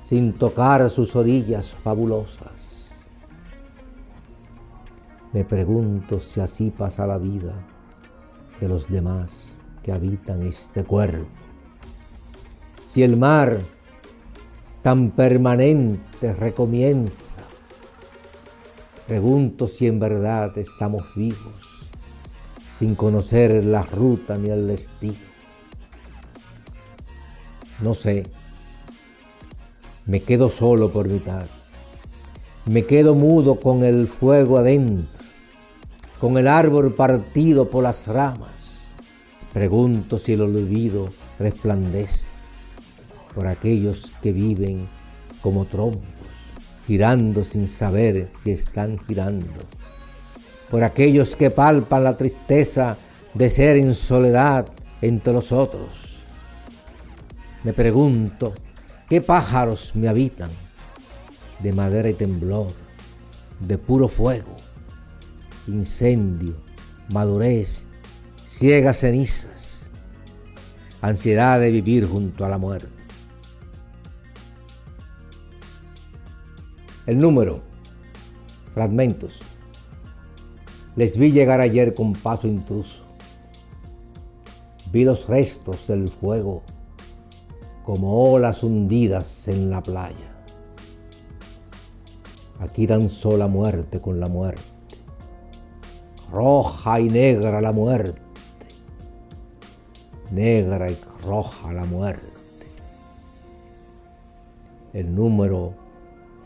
sin 0.05 0.35
tocar 0.35 0.91
sus 0.91 1.16
orillas 1.16 1.71
fabulosas. 1.83 2.93
Me 5.33 5.45
pregunto 5.45 6.21
si 6.21 6.41
así 6.41 6.71
pasa 6.71 7.07
la 7.07 7.16
vida 7.16 7.55
de 8.61 8.69
los 8.69 8.89
demás 8.89 9.58
que 9.89 9.93
habitan 9.95 10.43
este 10.43 10.84
cuerpo. 10.84 11.30
Si 12.84 13.03
el 13.03 13.16
mar 13.16 13.59
tan 14.82 15.12
permanente 15.12 16.34
recomienza. 16.34 17.41
Pregunto 19.07 19.66
si 19.66 19.86
en 19.86 19.99
verdad 19.99 20.59
estamos 20.59 21.05
vivos, 21.16 21.89
sin 22.76 22.95
conocer 22.97 23.64
la 23.64 23.82
ruta 23.82 24.36
ni 24.36 24.51
el 24.51 24.66
destino. 24.66 25.16
No 27.80 27.95
sé. 27.95 28.24
Me 30.05 30.20
quedo 30.20 30.51
solo 30.51 30.93
por 30.93 31.09
mitad. 31.09 31.47
Me 32.66 32.84
quedo 32.84 33.14
mudo 33.14 33.59
con 33.59 33.84
el 33.84 34.07
fuego 34.07 34.59
adentro, 34.59 35.24
con 36.20 36.36
el 36.36 36.47
árbol 36.47 36.95
partido 36.95 37.70
por 37.70 37.84
las 37.84 38.07
ramas. 38.07 38.58
Pregunto 39.53 40.19
si 40.19 40.35
el 40.35 40.43
olvido 40.43 41.09
resplandece 41.39 42.21
por 43.35 43.47
aquellos 43.47 44.13
que 44.23 44.33
viven 44.33 44.89
como 45.43 45.65
trompos, 45.65 46.03
girando 46.87 47.45
sin 47.45 47.69
saber 47.69 48.29
si 48.33 48.51
están 48.51 48.99
girando. 49.07 49.61
Por 50.71 50.85
aquellos 50.85 51.37
que 51.37 51.51
palpan 51.51 52.05
la 52.05 52.17
tristeza 52.17 52.97
de 53.35 53.51
ser 53.51 53.77
en 53.77 53.95
soledad 53.95 54.67
entre 55.01 55.33
los 55.33 55.53
otros 55.53 56.09
me 57.65 57.73
pregunto, 57.73 58.55
¿qué 59.09 59.21
pájaros 59.21 59.91
me 59.97 60.09
habitan? 60.09 60.51
De 61.59 61.73
madera 61.73 62.09
y 62.09 62.15
temblor, 62.15 62.69
de 63.59 63.77
puro 63.79 64.07
fuego, 64.07 64.55
incendio, 65.67 66.55
madurez, 67.13 67.85
ciegas 68.59 68.99
cenizas, 68.99 69.89
ansiedad 71.01 71.61
de 71.61 71.71
vivir 71.71 72.09
junto 72.09 72.45
a 72.45 72.49
la 72.49 72.59
muerte. 72.59 72.89
El 77.07 77.21
número, 77.21 77.61
fragmentos. 78.75 79.43
Les 80.97 81.17
vi 81.17 81.31
llegar 81.31 81.61
ayer 81.61 81.95
con 81.95 82.15
paso 82.15 82.49
intruso. 82.49 83.05
Vi 84.91 85.05
los 85.05 85.29
restos 85.29 85.87
del 85.87 86.09
fuego 86.09 86.65
como 87.85 88.33
olas 88.33 88.65
hundidas 88.65 89.47
en 89.47 89.71
la 89.71 89.85
playa. 89.85 90.35
Aquí 92.59 92.89
danzó 92.89 93.37
la 93.37 93.47
muerte 93.47 94.01
con 94.01 94.19
la 94.19 94.27
muerte, 94.27 94.65
roja 96.33 96.99
y 96.99 97.09
negra 97.09 97.61
la 97.61 97.71
muerte, 97.71 98.28
negra 100.31 100.91
y 100.91 100.99
roja 101.22 101.72
la 101.72 101.85
muerte. 101.85 102.26
El 104.93 105.14
número 105.14 105.74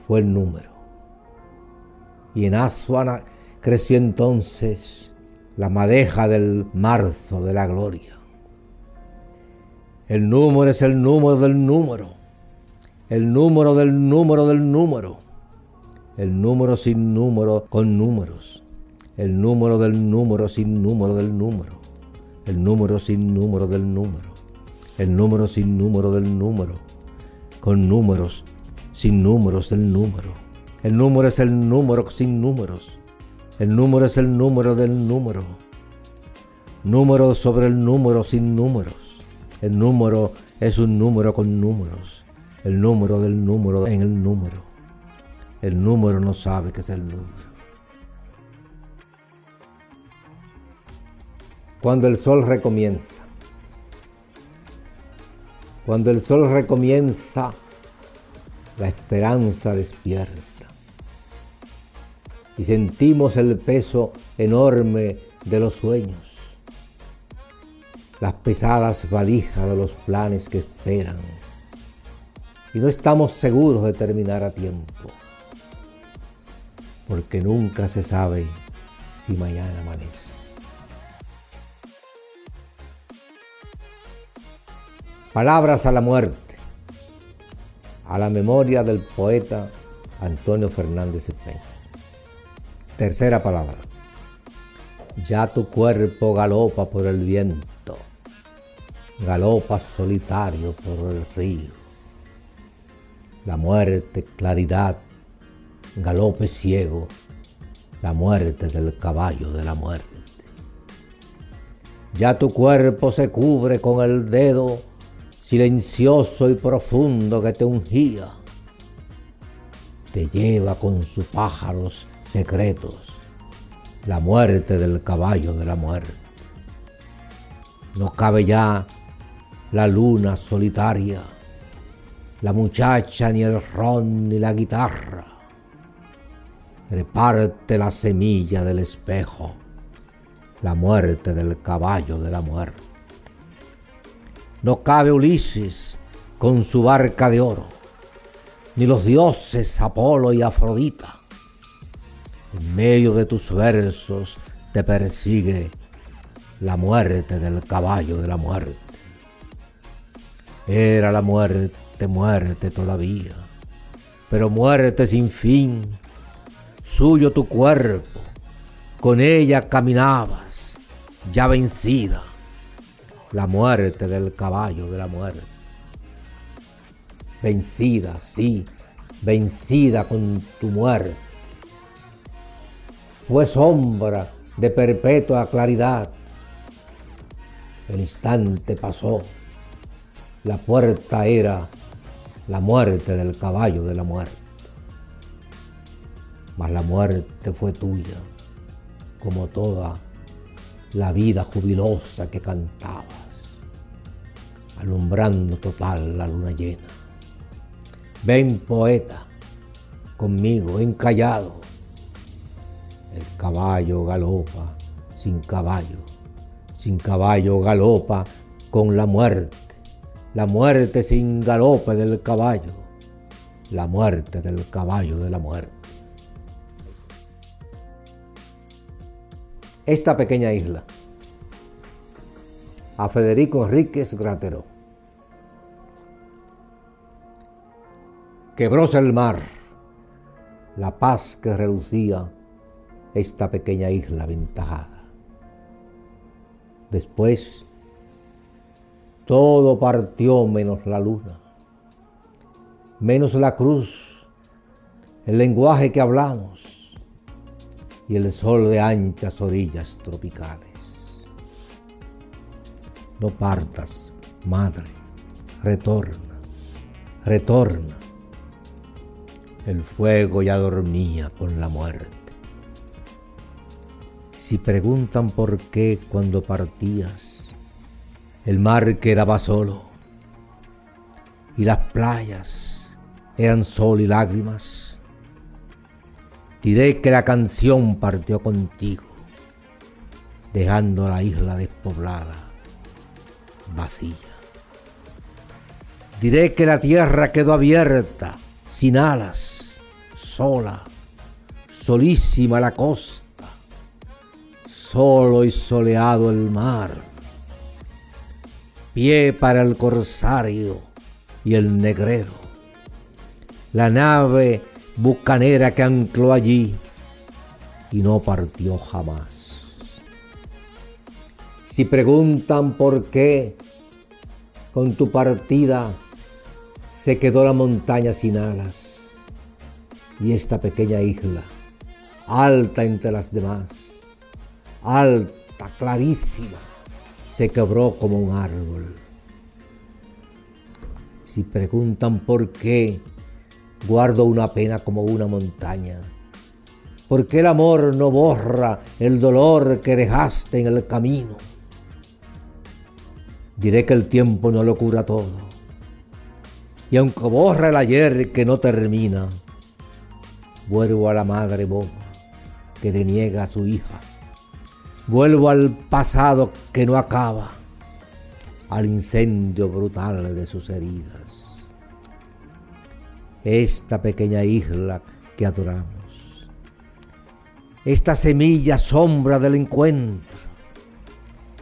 fue 0.06 0.20
el 0.20 0.32
número. 0.32 0.70
Y 2.34 2.46
en 2.46 2.54
Azuana 2.54 3.22
creció 3.60 3.96
entonces 3.96 5.12
la 5.56 5.68
madeja 5.68 6.28
del 6.28 6.66
marzo 6.72 7.42
de 7.42 7.52
la 7.52 7.66
gloria. 7.66 8.16
El 10.08 10.28
número 10.28 10.70
es 10.70 10.82
el 10.82 11.00
número 11.00 11.36
del 11.36 11.64
número. 11.64 12.14
El 13.08 13.32
número 13.32 13.74
del 13.74 14.08
número 14.08 14.46
del 14.46 14.72
número. 14.72 15.18
El 16.16 16.40
número 16.40 16.76
sin 16.76 17.14
número 17.14 17.66
con 17.68 17.96
números. 17.96 18.62
El 19.16 19.40
número 19.40 19.78
del 19.78 20.10
número 20.10 20.48
sin 20.48 20.82
número 20.82 21.14
del 21.14 21.36
número. 21.36 21.81
El 22.46 22.62
número 22.62 22.98
sin 22.98 23.34
número 23.34 23.66
del 23.66 23.94
número. 23.94 24.30
El 24.98 25.14
número 25.16 25.46
sin 25.46 25.78
número 25.78 26.10
del 26.10 26.38
número. 26.38 26.74
Con 27.60 27.88
números 27.88 28.44
sin 28.92 29.22
números 29.22 29.70
del 29.70 29.92
número. 29.92 30.32
El 30.82 30.96
número 30.96 31.28
es 31.28 31.38
el 31.38 31.68
número 31.68 32.10
sin 32.10 32.40
números. 32.40 32.98
El 33.58 33.74
número 33.76 34.06
es 34.06 34.16
el 34.16 34.36
número 34.36 34.74
del 34.74 35.06
número. 35.06 35.44
Número 36.82 37.34
sobre 37.36 37.66
el 37.66 37.84
número 37.84 38.24
sin 38.24 38.56
números. 38.56 38.94
El 39.60 39.78
número 39.78 40.32
es 40.58 40.78
un 40.78 40.98
número 40.98 41.32
con 41.34 41.60
números. 41.60 42.24
El 42.64 42.80
número 42.80 43.20
del 43.20 43.44
número 43.44 43.86
en 43.86 44.02
el 44.02 44.22
número. 44.22 44.62
El 45.60 45.82
número 45.82 46.18
no 46.18 46.34
sabe 46.34 46.72
qué 46.72 46.80
es 46.80 46.90
el 46.90 47.06
número. 47.06 47.51
Cuando 51.82 52.06
el 52.06 52.16
sol 52.16 52.46
recomienza. 52.46 53.22
Cuando 55.84 56.12
el 56.12 56.20
sol 56.20 56.48
recomienza, 56.48 57.52
la 58.78 58.86
esperanza 58.86 59.74
despierta. 59.74 60.68
Y 62.56 62.64
sentimos 62.64 63.36
el 63.36 63.58
peso 63.58 64.12
enorme 64.38 65.18
de 65.44 65.58
los 65.58 65.74
sueños, 65.74 66.18
las 68.20 68.34
pesadas 68.34 69.10
valijas 69.10 69.68
de 69.68 69.74
los 69.74 69.90
planes 69.90 70.48
que 70.48 70.58
esperan. 70.58 71.18
Y 72.74 72.78
no 72.78 72.88
estamos 72.88 73.32
seguros 73.32 73.82
de 73.82 73.92
terminar 73.92 74.44
a 74.44 74.52
tiempo, 74.52 75.10
porque 77.08 77.40
nunca 77.40 77.88
se 77.88 78.04
sabe 78.04 78.46
si 79.16 79.32
mañana 79.32 79.80
amanece. 79.80 80.31
Palabras 85.32 85.86
a 85.86 85.92
la 85.92 86.02
muerte, 86.02 86.56
a 88.06 88.18
la 88.18 88.28
memoria 88.28 88.82
del 88.82 89.00
poeta 89.00 89.70
Antonio 90.20 90.68
Fernández 90.68 91.30
Spencer. 91.30 91.78
Tercera 92.98 93.42
palabra. 93.42 93.78
Ya 95.26 95.46
tu 95.46 95.70
cuerpo 95.70 96.34
galopa 96.34 96.84
por 96.84 97.06
el 97.06 97.24
viento, 97.24 97.96
galopa 99.26 99.80
solitario 99.80 100.72
por 100.72 101.12
el 101.12 101.24
río. 101.34 101.70
La 103.46 103.56
muerte, 103.56 104.24
claridad, 104.36 104.98
galope 105.96 106.46
ciego, 106.46 107.08
la 108.02 108.12
muerte 108.12 108.66
del 108.68 108.98
caballo 108.98 109.50
de 109.50 109.64
la 109.64 109.74
muerte. 109.74 110.06
Ya 112.18 112.38
tu 112.38 112.50
cuerpo 112.50 113.10
se 113.10 113.30
cubre 113.30 113.80
con 113.80 114.04
el 114.04 114.28
dedo 114.28 114.91
silencioso 115.52 116.48
y 116.48 116.54
profundo 116.54 117.42
que 117.42 117.52
te 117.52 117.62
ungía, 117.62 118.26
te 120.10 120.26
lleva 120.28 120.76
con 120.76 121.02
sus 121.02 121.26
pájaros 121.26 122.06
secretos 122.24 122.96
la 124.06 124.18
muerte 124.18 124.78
del 124.78 125.02
caballo 125.02 125.52
de 125.52 125.66
la 125.66 125.76
muerte. 125.76 126.14
No 127.98 128.14
cabe 128.14 128.46
ya 128.46 128.86
la 129.72 129.86
luna 129.86 130.38
solitaria, 130.38 131.20
la 132.40 132.54
muchacha 132.54 133.30
ni 133.30 133.42
el 133.42 133.60
ron 133.74 134.30
ni 134.30 134.38
la 134.38 134.54
guitarra. 134.54 135.26
Reparte 136.90 137.76
la 137.76 137.90
semilla 137.90 138.64
del 138.64 138.78
espejo, 138.78 139.52
la 140.62 140.74
muerte 140.74 141.34
del 141.34 141.60
caballo 141.60 142.16
de 142.16 142.30
la 142.30 142.40
muerte. 142.40 142.91
No 144.62 144.84
cabe 144.84 145.10
Ulises 145.10 145.98
con 146.38 146.62
su 146.62 146.84
barca 146.84 147.28
de 147.28 147.40
oro, 147.40 147.66
ni 148.76 148.86
los 148.86 149.04
dioses 149.04 149.80
Apolo 149.80 150.32
y 150.32 150.40
Afrodita. 150.40 151.18
En 152.56 152.76
medio 152.76 153.12
de 153.12 153.26
tus 153.26 153.52
versos 153.52 154.36
te 154.72 154.84
persigue 154.84 155.68
la 156.60 156.76
muerte 156.76 157.40
del 157.40 157.64
caballo 157.64 158.18
de 158.18 158.28
la 158.28 158.36
muerte. 158.36 158.76
Era 160.68 161.10
la 161.10 161.22
muerte, 161.22 162.06
muerte 162.06 162.70
todavía, 162.70 163.34
pero 164.30 164.48
muerte 164.48 165.08
sin 165.08 165.28
fin, 165.28 165.98
suyo 166.84 167.32
tu 167.32 167.48
cuerpo, 167.48 168.20
con 169.00 169.20
ella 169.20 169.68
caminabas, 169.68 170.76
ya 171.32 171.48
vencida 171.48 172.22
la 173.32 173.46
muerte 173.46 174.06
del 174.08 174.32
caballo 174.34 174.90
de 174.90 174.98
la 174.98 175.06
muerte. 175.06 175.40
Vencida, 177.42 178.18
sí, 178.20 178.64
vencida 179.22 180.04
con 180.04 180.42
tu 180.60 180.68
muerte. 180.68 181.16
Fue 183.26 183.46
sombra 183.46 184.30
de 184.56 184.70
perpetua 184.70 185.46
claridad. 185.46 186.10
El 187.88 188.00
instante 188.00 188.76
pasó. 188.76 189.22
La 190.44 190.58
puerta 190.58 191.26
era 191.26 191.68
la 192.48 192.60
muerte 192.60 193.16
del 193.16 193.38
caballo 193.38 193.84
de 193.84 193.94
la 193.94 194.02
muerte. 194.02 194.36
Mas 196.56 196.70
la 196.70 196.82
muerte 196.82 197.52
fue 197.52 197.72
tuya, 197.72 198.18
como 199.20 199.46
toda 199.46 199.98
la 200.92 201.12
vida 201.12 201.44
jubilosa 201.44 202.30
que 202.30 202.40
cantabas, 202.40 203.06
alumbrando 204.82 205.56
total 205.56 206.18
la 206.18 206.26
luna 206.26 206.50
llena. 206.50 206.88
Ven 208.24 208.58
poeta, 208.58 209.26
conmigo, 210.18 210.78
encallado. 210.78 211.60
El 213.14 213.24
caballo 213.38 214.04
galopa 214.04 214.76
sin 215.16 215.40
caballo, 215.40 215.98
sin 216.76 216.98
caballo 216.98 217.60
galopa 217.60 218.24
con 218.70 218.96
la 218.96 219.06
muerte, 219.06 219.56
la 220.34 220.46
muerte 220.46 221.02
sin 221.02 221.40
galope 221.40 221.94
del 221.94 222.20
caballo, 222.20 222.72
la 223.70 223.86
muerte 223.86 224.42
del 224.42 224.68
caballo 224.68 225.18
de 225.18 225.30
la 225.30 225.38
muerte. 225.38 225.82
esta 229.86 230.16
pequeña 230.16 230.52
isla, 230.52 230.84
a 232.96 233.08
Federico 233.08 233.64
Enríquez 233.64 234.14
Gratero. 234.14 234.71
Quebróse 238.56 238.98
el 238.98 239.14
mar, 239.14 239.38
la 240.76 240.98
paz 240.98 241.38
que 241.40 241.56
reducía 241.56 242.30
esta 243.14 243.50
pequeña 243.50 243.88
isla 243.88 244.24
aventajada. 244.24 245.04
Después, 246.90 247.64
todo 249.24 249.78
partió 249.78 250.46
menos 250.46 250.84
la 250.84 251.00
luna, 251.00 251.40
menos 253.00 253.32
la 253.32 253.56
cruz, 253.56 254.26
el 255.24 255.38
lenguaje 255.38 255.90
que 255.90 256.02
hablamos, 256.02 256.92
y 258.06 258.16
el 258.16 258.30
sol 258.30 258.68
de 258.68 258.80
anchas 258.80 259.40
orillas 259.40 259.98
tropicales. 260.04 261.24
No 263.18 263.28
partas, 263.28 264.12
madre, 264.44 264.90
retorna, 265.62 266.38
retorna. 267.24 268.01
El 269.66 269.82
fuego 269.82 270.42
ya 270.42 270.56
dormía 270.56 271.30
con 271.30 271.60
la 271.60 271.68
muerte. 271.68 272.08
Si 274.36 274.58
preguntan 274.58 275.30
por 275.30 275.58
qué 275.58 275.98
cuando 276.08 276.42
partías, 276.42 277.48
el 278.44 278.58
mar 278.58 278.98
quedaba 278.98 279.38
solo 279.38 279.84
y 281.56 281.64
las 281.64 281.78
playas 281.92 282.98
eran 283.36 283.64
sol 283.64 284.00
y 284.00 284.06
lágrimas, 284.06 284.92
Diré 286.62 287.00
que 287.00 287.10
la 287.10 287.24
canción 287.24 287.96
partió 287.96 288.38
contigo, 288.38 289.02
dejando 290.52 291.08
la 291.08 291.20
isla 291.20 291.56
despoblada, 291.56 292.52
vacía. 293.74 294.14
Diré 296.20 296.54
que 296.54 296.64
la 296.64 296.78
tierra 296.78 297.32
quedó 297.32 297.52
abierta, 297.52 298.38
sin 298.68 298.96
alas, 298.96 299.51
sola, 300.36 300.82
solísima 301.70 302.58
la 302.58 302.70
costa, 302.70 303.44
solo 304.66 305.44
y 305.44 305.50
soleado 305.50 306.30
el 306.30 306.50
mar. 306.50 306.90
Pie 308.94 309.34
para 309.34 309.60
el 309.60 309.76
corsario 309.76 310.80
y 311.44 311.54
el 311.54 311.76
negrero. 311.76 312.32
La 313.74 313.90
nave 313.90 314.62
bucanera 314.96 315.74
que 315.74 315.82
ancló 315.82 316.32
allí 316.32 316.74
y 317.90 318.02
no 318.02 318.20
partió 318.20 318.78
jamás. 318.78 319.50
Si 321.68 321.84
preguntan 321.84 322.72
por 322.72 323.06
qué 323.06 323.54
con 324.72 324.94
tu 324.94 325.10
partida 325.10 325.90
se 326.90 327.18
quedó 327.18 327.44
la 327.44 327.52
montaña 327.52 328.14
sin 328.14 328.38
alas 328.38 328.81
y 330.22 330.32
esta 330.32 330.60
pequeña 330.60 331.00
isla 331.00 331.42
alta 332.26 332.84
entre 332.84 333.10
las 333.10 333.32
demás, 333.32 334.00
alta, 334.82 335.70
clarísima, 335.78 336.58
se 337.32 337.48
quebró 337.48 337.96
como 337.98 338.18
un 338.18 338.36
árbol. 338.36 338.94
Si 341.24 341.42
preguntan 341.42 342.20
por 342.20 342.50
qué, 342.52 343.00
guardo 343.86 344.24
una 344.24 344.48
pena 344.48 344.78
como 344.78 345.02
una 345.02 345.26
montaña. 345.26 346.00
¿Por 347.08 347.26
qué 347.26 347.40
el 347.40 347.46
amor 347.46 347.94
no 347.96 348.10
borra 348.10 348.80
el 348.98 349.20
dolor 349.20 349.80
que 349.80 349.96
dejaste 349.96 350.60
en 350.60 350.68
el 350.68 350.86
camino? 350.86 351.36
Diré 353.56 353.84
que 353.84 353.92
el 353.92 354.08
tiempo 354.08 354.50
no 354.50 354.62
lo 354.62 354.76
cura 354.76 355.04
todo. 355.04 355.52
Y 356.90 356.96
aunque 356.96 357.22
borra 357.22 357.68
el 357.68 357.76
ayer 357.76 358.32
que 358.32 358.44
no 358.44 358.58
termina, 358.60 359.28
vuelvo 360.72 361.10
a 361.10 361.12
la 361.12 361.22
madre 361.22 361.66
boba 361.66 361.90
que 362.80 362.92
deniega 362.92 363.42
a 363.42 363.46
su 363.46 363.66
hija. 363.66 364.00
Vuelvo 365.06 365.50
al 365.50 365.76
pasado 365.90 366.50
que 366.72 366.86
no 366.86 366.96
acaba, 366.96 367.52
al 368.70 368.86
incendio 368.86 369.68
brutal 369.68 370.34
de 370.34 370.46
sus 370.46 370.70
heridas. 370.70 371.66
Esta 373.44 374.00
pequeña 374.00 374.44
isla 374.44 375.02
que 375.36 375.44
adoramos, 375.44 376.48
esta 377.84 378.16
semilla 378.16 378.78
sombra 378.78 379.38
del 379.38 379.56
encuentro, 379.56 380.38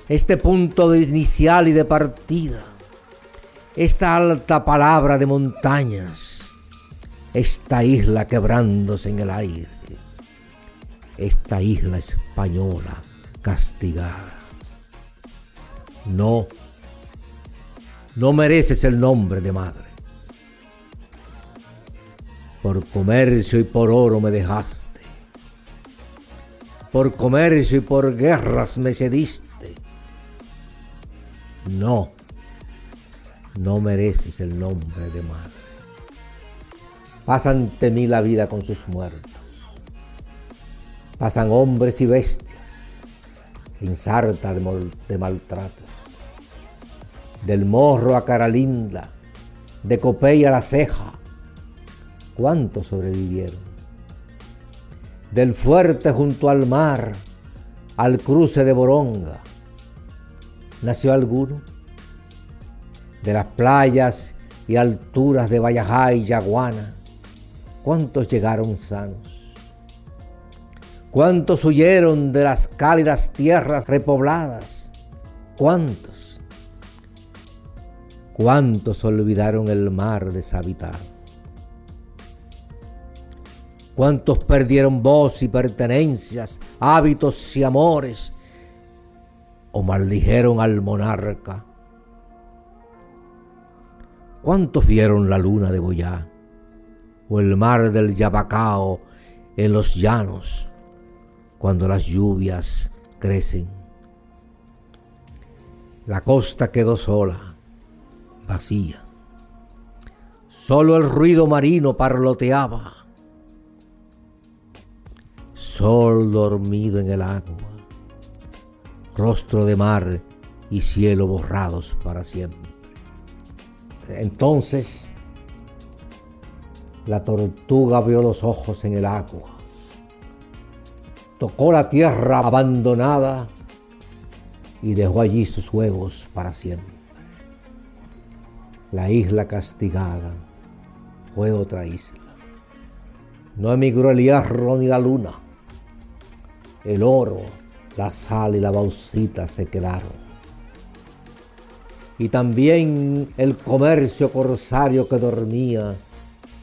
este 0.08 0.36
punto 0.36 0.88
de 0.88 1.02
inicial 1.02 1.66
y 1.66 1.72
de 1.72 1.84
partida, 1.84 2.60
esta 3.74 4.14
alta 4.14 4.64
palabra 4.64 5.18
de 5.18 5.26
montañas, 5.26 6.29
esta 7.34 7.84
isla 7.84 8.26
quebrándose 8.26 9.10
en 9.10 9.20
el 9.20 9.30
aire, 9.30 9.68
esta 11.16 11.62
isla 11.62 11.98
española 11.98 13.00
castigada. 13.42 14.36
No, 16.06 16.48
no 18.16 18.32
mereces 18.32 18.82
el 18.84 18.98
nombre 18.98 19.40
de 19.40 19.52
madre. 19.52 19.84
Por 22.62 22.84
comercio 22.86 23.58
y 23.58 23.64
por 23.64 23.90
oro 23.90 24.20
me 24.20 24.30
dejaste. 24.30 25.00
Por 26.90 27.14
comercio 27.14 27.78
y 27.78 27.80
por 27.80 28.16
guerras 28.16 28.76
me 28.78 28.92
cediste. 28.92 29.74
No, 31.70 32.10
no 33.58 33.80
mereces 33.80 34.40
el 34.40 34.58
nombre 34.58 35.08
de 35.10 35.22
madre. 35.22 35.59
Pasa 37.30 37.50
ante 37.50 37.92
mí 37.92 38.08
la 38.08 38.22
vida 38.22 38.48
con 38.48 38.60
sus 38.62 38.88
muertos. 38.88 39.30
Pasan 41.16 41.52
hombres 41.52 42.00
y 42.00 42.06
bestias, 42.06 42.98
insarta 43.80 44.52
de, 44.52 44.90
de. 45.06 45.30
Del 47.46 47.66
morro 47.66 48.16
a 48.16 48.24
cara 48.24 48.48
linda, 48.48 49.10
de 49.84 50.00
copey 50.00 50.44
a 50.44 50.50
la 50.50 50.60
ceja. 50.60 51.20
¿Cuántos 52.34 52.88
sobrevivieron? 52.88 53.60
Del 55.30 55.54
fuerte 55.54 56.10
junto 56.10 56.48
al 56.48 56.66
mar, 56.66 57.14
al 57.96 58.18
cruce 58.18 58.64
de 58.64 58.72
Boronga. 58.72 59.38
¿Nació 60.82 61.12
alguno? 61.12 61.62
De 63.22 63.32
las 63.32 63.44
playas 63.44 64.34
y 64.66 64.74
alturas 64.74 65.48
de 65.48 65.60
Vallajá 65.60 66.12
y 66.12 66.24
Yaguana 66.24 66.96
¿Cuántos 67.90 68.28
llegaron 68.28 68.76
sanos? 68.76 69.52
¿Cuántos 71.10 71.64
huyeron 71.64 72.30
de 72.30 72.44
las 72.44 72.68
cálidas 72.68 73.32
tierras 73.32 73.88
repobladas? 73.88 74.92
¿Cuántos? 75.58 76.40
¿Cuántos 78.32 79.04
olvidaron 79.04 79.66
el 79.66 79.90
mar 79.90 80.32
deshabitado? 80.32 81.00
¿Cuántos 83.96 84.38
perdieron 84.44 85.02
voz 85.02 85.42
y 85.42 85.48
pertenencias, 85.48 86.60
hábitos 86.78 87.56
y 87.56 87.64
amores? 87.64 88.32
¿O 89.72 89.82
maldijeron 89.82 90.60
al 90.60 90.80
monarca? 90.80 91.64
¿Cuántos 94.42 94.86
vieron 94.86 95.28
la 95.28 95.38
luna 95.38 95.72
de 95.72 95.80
Boyá? 95.80 96.29
O 97.30 97.40
el 97.40 97.56
mar 97.56 97.92
del 97.92 98.14
Yabacao 98.14 99.00
en 99.56 99.72
los 99.72 99.94
llanos 99.94 100.68
cuando 101.58 101.86
las 101.86 102.04
lluvias 102.04 102.92
crecen. 103.18 103.68
La 106.06 106.22
costa 106.22 106.72
quedó 106.72 106.96
sola, 106.96 107.54
vacía. 108.48 109.04
Solo 110.48 110.96
el 110.96 111.08
ruido 111.08 111.46
marino 111.46 111.96
parloteaba. 111.96 113.06
Sol 115.54 116.32
dormido 116.32 116.98
en 116.98 117.10
el 117.10 117.22
agua, 117.22 117.56
rostro 119.16 119.64
de 119.64 119.76
mar 119.76 120.20
y 120.68 120.80
cielo 120.80 121.28
borrados 121.28 121.96
para 122.02 122.24
siempre. 122.24 122.70
Entonces 124.08 125.09
la 127.10 127.24
tortuga 127.24 127.96
abrió 127.96 128.22
los 128.22 128.44
ojos 128.44 128.84
en 128.84 128.96
el 128.96 129.04
agua. 129.04 129.50
Tocó 131.40 131.72
la 131.72 131.88
tierra 131.90 132.38
abandonada 132.38 133.48
y 134.80 134.94
dejó 134.94 135.20
allí 135.20 135.44
sus 135.44 135.74
huevos 135.74 136.28
para 136.32 136.52
siempre. 136.52 136.94
La 138.92 139.10
isla 139.10 139.48
castigada 139.48 140.30
fue 141.34 141.50
otra 141.50 141.84
isla. 141.84 142.20
No 143.56 143.72
emigró 143.72 144.12
el 144.12 144.20
hierro 144.20 144.76
ni 144.76 144.86
la 144.86 145.00
luna. 145.00 145.32
El 146.84 147.02
oro, 147.02 147.40
la 147.96 148.10
sal 148.10 148.54
y 148.54 148.60
la 148.60 148.70
bauxita 148.70 149.48
se 149.48 149.66
quedaron. 149.66 150.30
Y 152.18 152.28
también 152.28 153.34
el 153.36 153.56
comercio 153.56 154.32
corsario 154.32 155.08
que 155.08 155.18
dormía 155.18 155.96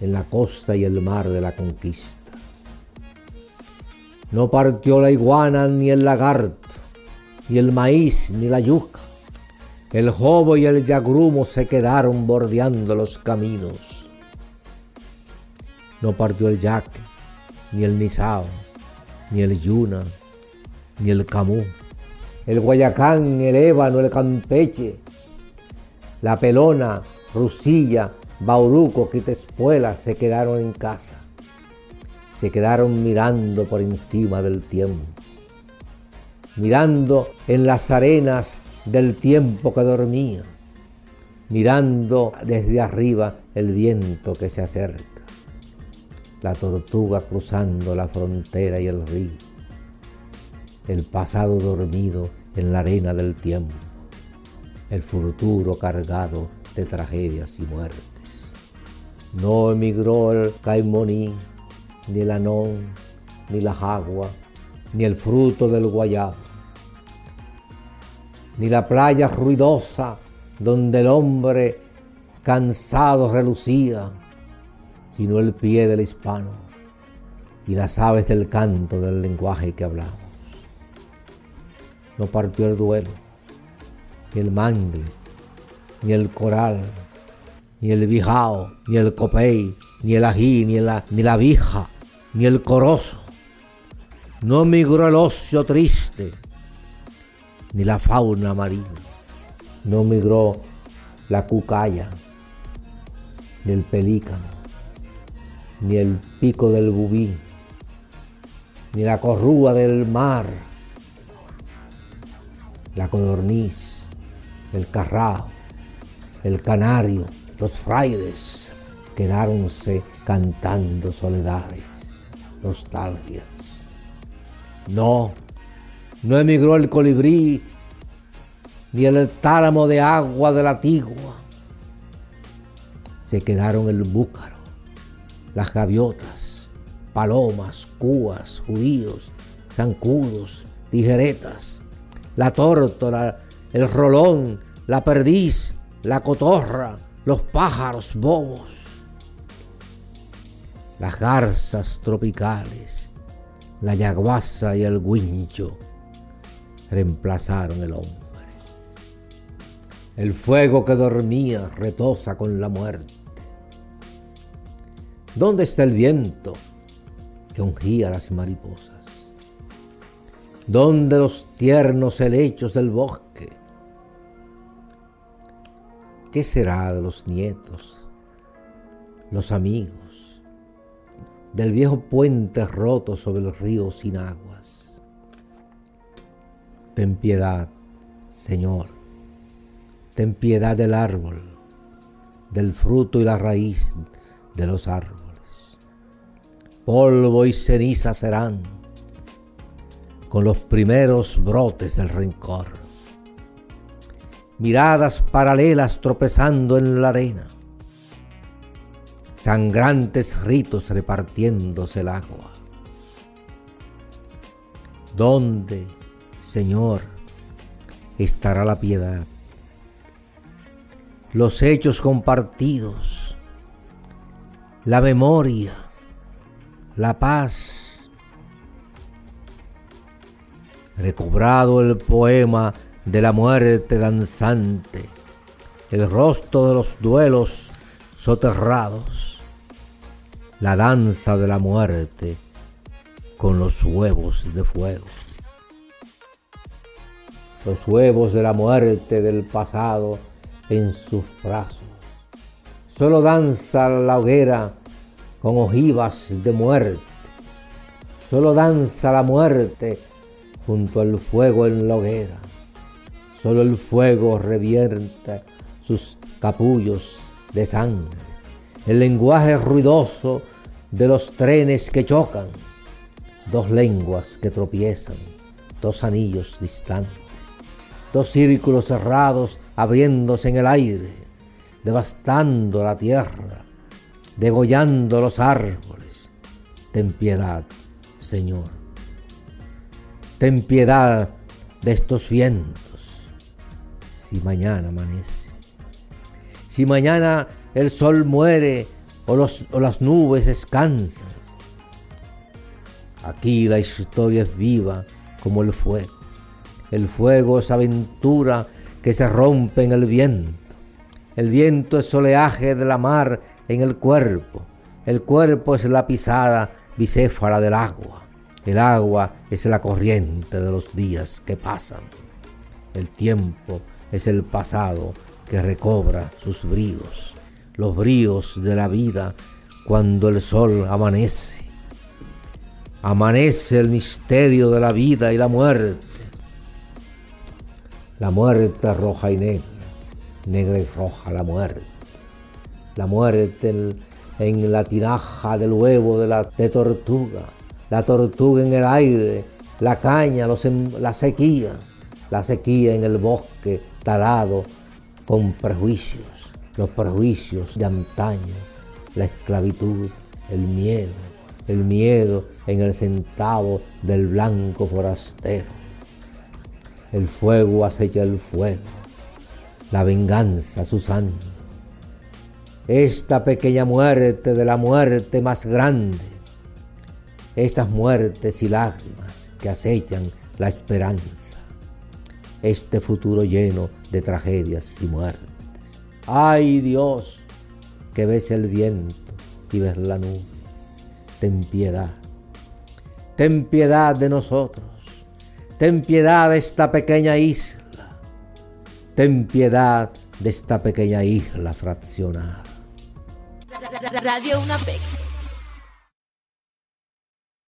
en 0.02 0.14
la 0.14 0.24
costa 0.24 0.76
y 0.76 0.84
el 0.84 1.02
mar 1.02 1.30
de 1.30 1.42
la 1.42 1.54
conquista. 1.54 2.32
No 4.32 4.50
partió 4.52 5.00
la 5.00 5.10
iguana 5.10 5.68
ni 5.68 5.90
el 5.90 6.04
lagarto, 6.04 6.68
ni 7.50 7.58
el 7.58 7.72
maíz 7.72 8.30
ni 8.30 8.48
la 8.48 8.60
yuca. 8.60 9.00
El 9.94 10.10
jobo 10.10 10.58
y 10.58 10.66
el 10.66 10.84
yagrumo 10.84 11.46
se 11.46 11.66
quedaron 11.66 12.28
bordeando 12.28 12.94
los 12.94 13.18
caminos. 13.18 14.10
No 16.02 16.12
partió 16.12 16.50
el 16.50 16.60
yaque, 16.60 17.00
ni 17.72 17.86
el 17.86 17.98
nisao, 17.98 18.44
ni 19.32 19.42
el 19.42 19.60
yuna, 19.60 20.04
ni 21.00 21.10
el 21.10 21.26
camú. 21.26 21.64
El 22.46 22.60
guayacán, 22.60 23.40
el 23.40 23.56
ébano, 23.56 24.00
el 24.00 24.10
campeche, 24.10 24.98
la 26.22 26.38
pelona, 26.38 27.02
rusilla, 27.34 28.12
Bauruco, 28.40 29.10
Quitespuela 29.10 29.96
se 29.96 30.16
quedaron 30.16 30.60
en 30.60 30.72
casa. 30.72 31.16
Se 32.40 32.52
quedaron 32.52 33.04
mirando 33.04 33.66
por 33.66 33.82
encima 33.82 34.44
del 34.44 34.62
tiempo. 34.62 35.04
Mirando 36.56 37.30
en 37.48 37.66
las 37.66 37.90
arenas 37.90 38.58
del 38.86 39.16
tiempo 39.16 39.74
que 39.74 39.82
dormía. 39.82 40.44
Mirando 41.50 42.32
desde 42.46 42.80
arriba 42.80 43.38
el 43.56 43.74
viento 43.74 44.34
que 44.34 44.50
se 44.50 44.62
acerca. 44.62 45.24
La 46.44 46.54
tortuga 46.54 47.22
cruzando 47.22 47.96
la 47.96 48.08
frontera 48.08 48.80
y 48.80 48.86
el 48.86 49.06
río. 49.08 49.32
El 50.88 51.06
pasado 51.06 51.58
dormido 51.58 52.30
en 52.56 52.72
la 52.72 52.80
arena 52.80 53.16
del 53.16 53.34
tiempo. 53.36 53.74
El 54.92 55.02
futuro 55.02 55.80
cargado 55.80 56.50
de 56.76 56.86
tragedias 56.86 57.60
y 57.60 57.64
muertes. 57.64 58.17
No 59.34 59.72
emigró 59.72 60.32
el 60.32 60.54
caimoní, 60.62 61.34
ni 62.08 62.20
el 62.20 62.32
anón, 62.32 62.94
ni 63.50 63.62
la 63.62 63.74
jagua, 63.74 64.30
ni 64.94 65.04
el 65.04 65.16
fruto 65.16 65.68
del 65.68 65.88
guayabo, 65.88 66.36
ni 68.58 68.70
la 68.70 68.88
playa 68.88 69.28
ruidosa 69.28 70.18
donde 70.60 71.02
el 71.02 71.08
hombre 71.08 71.80
cansado 72.44 73.32
relucía, 73.32 74.12
sino 75.16 75.40
el 75.40 75.54
pie 75.54 75.88
del 75.88 76.02
hispano 76.02 76.52
y 77.68 77.76
las 77.76 78.00
aves 78.00 78.28
del 78.28 78.48
canto 78.48 79.00
del 79.00 79.22
lenguaje 79.22 79.74
que 79.74 79.84
hablamos. 79.84 80.14
No 82.18 82.26
partió 82.26 82.68
el 82.68 82.78
duelo, 82.78 83.10
ni 84.34 84.42
el 84.42 84.52
mangle, 84.52 85.04
ni 86.02 86.14
el 86.14 86.30
coral, 86.30 86.82
ni 87.82 87.92
el 87.92 88.08
bijao, 88.08 88.72
ni 88.88 88.98
el 88.98 89.14
copey, 89.14 89.76
ni 90.04 90.16
el 90.16 90.26
ají, 90.26 90.66
ni 90.66 90.80
la, 90.80 91.06
ni 91.10 91.24
la 91.24 91.38
vija, 91.38 91.90
ni 92.34 92.46
el 92.46 92.62
corozo. 92.62 93.18
No 94.42 94.66
migró 94.66 95.08
el 95.08 95.16
ocio 95.16 95.64
triste, 95.64 96.32
ni 97.74 97.84
la 97.84 98.00
fauna 98.00 98.54
marina. 98.54 98.86
No 99.84 100.04
migró 100.04 100.62
la 101.30 101.46
cucaya, 101.46 102.10
ni 103.66 103.74
el 103.74 103.84
pelícano, 103.84 104.46
ni 105.82 105.98
el 105.98 106.20
pico 106.40 106.72
del 106.72 106.92
bubí, 106.92 107.36
ni 108.94 109.04
la 109.04 109.20
corrúa 109.20 109.74
del 109.74 110.08
mar, 110.08 110.46
la 112.96 113.08
codorniz, 113.10 114.08
el 114.74 114.90
carrao, 114.90 115.48
el 116.44 116.62
canario, 116.62 117.26
los 117.60 117.72
frailes 117.72 118.72
quedáronse 119.16 120.04
cantando 120.24 121.12
soledades, 121.12 121.84
nostalgias. 122.62 123.46
No, 124.88 125.32
no 126.24 126.38
emigró 126.38 126.76
el 126.76 126.90
colibrí 126.90 127.64
ni 128.94 129.06
el 129.06 129.28
tálamo 129.30 129.88
de 129.88 130.02
agua 130.02 130.52
de 130.52 130.64
la 130.64 130.80
tigua. 130.80 131.36
Se 133.24 133.42
quedaron 133.42 133.90
el 133.90 134.04
búcaro, 134.04 134.58
las 135.56 135.74
gaviotas, 135.74 136.70
palomas, 137.12 137.88
cúas, 137.98 138.62
judíos, 138.66 139.32
zancudos, 139.76 140.66
tijeretas, 140.92 141.82
la 142.36 142.52
tórtola, 142.52 143.40
el 143.74 143.92
rolón, 143.92 144.62
la 144.86 145.04
perdiz, 145.04 145.76
la 146.04 146.22
cotorra, 146.22 147.00
los 147.28 147.42
pájaros 147.42 148.16
bobos, 148.16 148.70
las 150.98 151.20
garzas 151.20 152.00
tropicales, 152.02 153.10
la 153.82 153.96
yaguasa 153.96 154.78
y 154.78 154.84
el 154.84 155.02
guincho 155.04 155.78
reemplazaron 156.90 157.84
el 157.84 157.92
hombre. 157.92 158.16
El 160.16 160.34
fuego 160.34 160.86
que 160.86 160.96
dormía 160.96 161.68
retosa 161.68 162.38
con 162.38 162.62
la 162.62 162.70
muerte. 162.70 163.14
¿Dónde 165.36 165.66
está 165.66 165.84
el 165.84 165.92
viento 165.92 166.54
que 167.54 167.62
ungía 167.62 168.10
las 168.10 168.32
mariposas? 168.32 169.04
¿Dónde 170.66 171.18
los 171.18 171.46
tiernos 171.58 172.22
helechos 172.22 172.74
del 172.74 172.90
bosque? 172.90 173.27
¿Qué 176.32 176.44
será 176.44 176.94
de 176.94 177.02
los 177.02 177.26
nietos, 177.26 178.06
los 179.32 179.54
amigos, 179.54 180.42
del 181.54 181.72
viejo 181.72 182.02
puente 182.02 182.66
roto 182.66 183.16
sobre 183.16 183.40
el 183.40 183.56
río 183.56 183.92
sin 183.92 184.18
aguas? 184.18 185.02
Ten 186.96 187.16
piedad, 187.16 187.70
Señor, 188.26 188.88
ten 190.16 190.34
piedad 190.34 190.76
del 190.76 190.94
árbol, 190.94 191.42
del 192.52 192.74
fruto 192.74 193.22
y 193.22 193.24
la 193.24 193.38
raíz 193.38 193.96
de 194.56 194.68
los 194.68 194.90
árboles. 194.90 195.78
Polvo 196.84 197.46
y 197.46 197.54
ceniza 197.54 198.14
serán 198.14 198.64
con 200.28 200.44
los 200.44 200.58
primeros 200.58 201.42
brotes 201.42 201.96
del 201.96 202.10
rencor 202.10 202.87
miradas 204.60 205.22
paralelas 205.22 206.02
tropezando 206.02 206.78
en 206.78 207.02
la 207.02 207.10
arena, 207.10 207.48
sangrantes 209.36 210.42
ritos 210.42 210.90
repartiéndose 210.90 212.02
el 212.02 212.08
agua. 212.08 212.52
¿Dónde, 215.16 215.88
Señor, 216.46 217.02
estará 218.18 218.66
la 218.66 218.80
piedad? 218.80 219.26
Los 221.34 221.62
hechos 221.62 222.02
compartidos, 222.02 223.38
la 224.86 225.02
memoria, 225.02 225.74
la 226.96 227.20
paz. 227.20 228.00
Recobrado 230.98 231.82
el 231.82 231.98
poema 231.98 232.74
de 233.08 233.22
la 233.22 233.32
muerte 233.32 233.98
danzante, 233.98 235.10
el 235.92 236.12
rostro 236.12 236.68
de 236.68 236.74
los 236.74 236.98
duelos 237.00 237.70
soterrados, 238.18 239.40
la 240.60 240.76
danza 240.76 241.38
de 241.38 241.48
la 241.48 241.58
muerte 241.58 242.36
con 243.38 243.60
los 243.60 243.82
huevos 243.84 244.54
de 244.54 244.64
fuego. 244.66 245.06
Los 247.66 247.88
huevos 247.88 248.34
de 248.34 248.44
la 248.44 248.52
muerte 248.52 249.22
del 249.22 249.46
pasado 249.46 250.20
en 250.70 250.92
sus 250.94 251.24
brazos. 251.42 251.80
Solo 252.94 253.22
danza 253.22 253.88
la 253.88 254.20
hoguera 254.20 254.74
con 255.42 255.58
ojivas 255.58 256.26
de 256.30 256.52
muerte. 256.52 257.00
Solo 258.30 258.54
danza 258.54 259.14
la 259.14 259.24
muerte 259.24 259.98
junto 260.66 261.00
al 261.00 261.18
fuego 261.18 261.68
en 261.68 261.88
la 261.88 261.96
hoguera. 261.96 262.47
Solo 263.42 263.62
el 263.62 263.78
fuego 263.78 264.40
revienta 264.40 265.44
sus 265.86 266.18
capullos 266.40 267.18
de 267.54 267.66
sangre. 267.66 268.18
El 268.88 269.00
lenguaje 269.00 269.58
ruidoso 269.58 270.42
de 270.92 271.08
los 271.08 271.32
trenes 271.32 271.92
que 271.92 272.06
chocan. 272.06 272.48
Dos 273.52 273.70
lenguas 273.70 274.38
que 274.38 274.50
tropiezan. 274.50 275.18
Dos 275.82 276.04
anillos 276.04 276.58
distantes. 276.60 277.12
Dos 278.12 278.32
círculos 278.32 278.86
cerrados 278.86 279.60
abriéndose 279.76 280.50
en 280.50 280.58
el 280.58 280.68
aire. 280.68 281.12
Devastando 281.84 282.84
la 282.84 282.98
tierra. 282.98 283.64
Degollando 284.36 285.22
los 285.22 285.40
árboles. 285.40 286.30
Ten 286.92 287.14
piedad, 287.14 287.64
Señor. 288.18 288.66
Ten 290.40 290.64
piedad 290.64 291.30
de 291.84 291.92
estos 291.92 292.30
vientos 292.30 292.87
si 294.28 294.42
mañana 294.42 294.90
amanece. 294.90 295.48
Si 296.68 296.86
mañana 296.86 297.48
el 297.74 297.90
sol 297.90 298.26
muere 298.26 298.88
o, 299.26 299.34
o 299.72 299.80
las 299.80 300.02
nubes 300.02 300.46
descansan. 300.46 301.28
Aquí 303.24 303.70
la 303.70 303.80
historia 303.80 304.44
es 304.44 304.58
viva 304.58 305.06
como 305.42 305.64
el 305.64 305.72
fuego. 305.72 306.12
El 306.92 307.08
fuego 307.08 307.60
es 307.60 307.72
aventura 307.72 308.68
que 309.02 309.14
se 309.14 309.30
rompe 309.30 309.84
en 309.84 309.94
el 309.94 310.06
viento. 310.06 310.52
El 311.38 311.50
viento 311.50 311.98
es 311.98 312.14
oleaje 312.14 312.76
de 312.76 312.84
la 312.84 312.98
mar 312.98 313.40
en 313.70 313.82
el 313.82 313.96
cuerpo. 313.96 314.62
El 315.06 315.22
cuerpo 315.22 315.76
es 315.76 315.86
la 315.86 316.06
pisada 316.06 316.72
bicéfala 316.98 317.62
del 317.62 317.74
agua. 317.74 318.24
El 318.66 318.78
agua 318.78 319.36
es 319.50 319.66
la 319.66 319.82
corriente 319.82 320.60
de 320.60 320.70
los 320.70 320.94
días 320.94 321.42
que 321.46 321.56
pasan. 321.56 322.02
El 322.94 323.08
tiempo 323.08 323.82
es 324.12 324.28
el 324.28 324.44
pasado 324.44 325.14
que 325.50 325.62
recobra 325.62 326.30
sus 326.44 326.64
bríos, 326.64 327.34
los 327.76 327.96
bríos 327.96 328.62
de 328.62 328.76
la 328.76 328.88
vida 328.88 329.36
cuando 329.86 330.30
el 330.30 330.42
sol 330.42 330.86
amanece. 330.90 331.56
Amanece 333.02 333.80
el 333.80 333.90
misterio 333.90 334.70
de 334.70 334.80
la 334.80 334.92
vida 334.92 335.32
y 335.32 335.38
la 335.38 335.48
muerte. 335.48 336.06
La 338.20 338.32
muerte 338.32 338.94
roja 338.94 339.32
y 339.32 339.38
negra, 339.38 339.64
negra 340.46 340.80
y 340.80 340.86
roja 340.96 341.32
la 341.32 341.44
muerte. 341.44 341.84
La 342.96 343.06
muerte 343.06 343.70
en, 344.40 344.72
la 344.72 344.84
tinaja 344.84 345.58
del 345.58 345.72
huevo 345.72 346.20
de 346.20 346.28
la 346.28 346.44
de 346.44 346.70
tortuga, 346.70 347.46
la 347.90 348.04
tortuga 348.04 348.64
en 348.64 348.74
el 348.74 348.84
aire, 348.84 349.46
la 349.80 350.00
caña, 350.00 350.48
la 351.00 351.14
sequía, 351.14 351.74
la 352.30 352.44
sequía 352.44 352.96
en 352.96 353.04
el 353.04 353.20
bosque 353.20 353.82
talado 354.08 354.64
con 355.26 355.52
prejuicios, 355.52 356.54
los 356.78 356.88
prejuicios 356.92 357.78
de 357.78 357.84
antaño, 357.84 358.56
la 359.16 359.26
esclavitud, 359.26 360.10
el 360.50 360.60
miedo, 360.60 361.12
el 361.68 361.84
miedo 361.84 362.46
en 362.68 362.80
el 362.80 362.94
centavo 362.94 363.82
del 364.04 364.28
blanco 364.28 364.88
forastero. 364.88 365.66
El 367.12 367.28
fuego 367.28 367.84
acecha 367.84 368.24
el 368.24 368.40
fuego, 368.40 368.80
la 369.92 370.06
venganza 370.06 370.86
su 370.86 371.02
sangre. 371.02 371.50
Esta 372.88 373.44
pequeña 373.44 373.84
muerte 373.84 374.54
de 374.54 374.64
la 374.64 374.78
muerte 374.78 375.42
más 375.42 375.66
grande, 375.66 376.24
estas 377.58 377.90
muertes 377.90 378.64
y 378.64 378.70
lágrimas 378.70 379.52
que 379.60 379.68
acechan 379.68 380.32
la 380.58 380.70
esperanza 380.70 381.57
este 382.62 383.00
futuro 383.00 383.44
lleno 383.44 383.90
de 384.12 384.22
tragedias 384.22 385.02
y 385.02 385.06
muertes. 385.06 385.48
¡Ay 386.26 386.82
Dios! 386.82 387.42
Que 388.14 388.26
ves 388.26 388.52
el 388.52 388.68
viento 388.68 389.34
y 389.72 389.80
ves 389.80 389.98
la 389.98 390.18
nube. 390.18 390.42
Ten 391.40 391.62
piedad. 391.62 392.12
Ten 393.36 393.66
piedad 393.66 394.16
de 394.16 394.30
nosotros. 394.30 394.86
Ten 395.78 396.02
piedad 396.02 396.50
de 396.50 396.58
esta 396.58 396.92
pequeña 396.92 397.38
isla. 397.38 398.20
Ten 399.16 399.46
piedad 399.46 400.10
de 400.40 400.50
esta 400.50 400.82
pequeña 400.82 401.24
isla 401.24 401.74
fraccionada. 401.74 402.64
Radio 404.24 404.60
una 404.60 404.78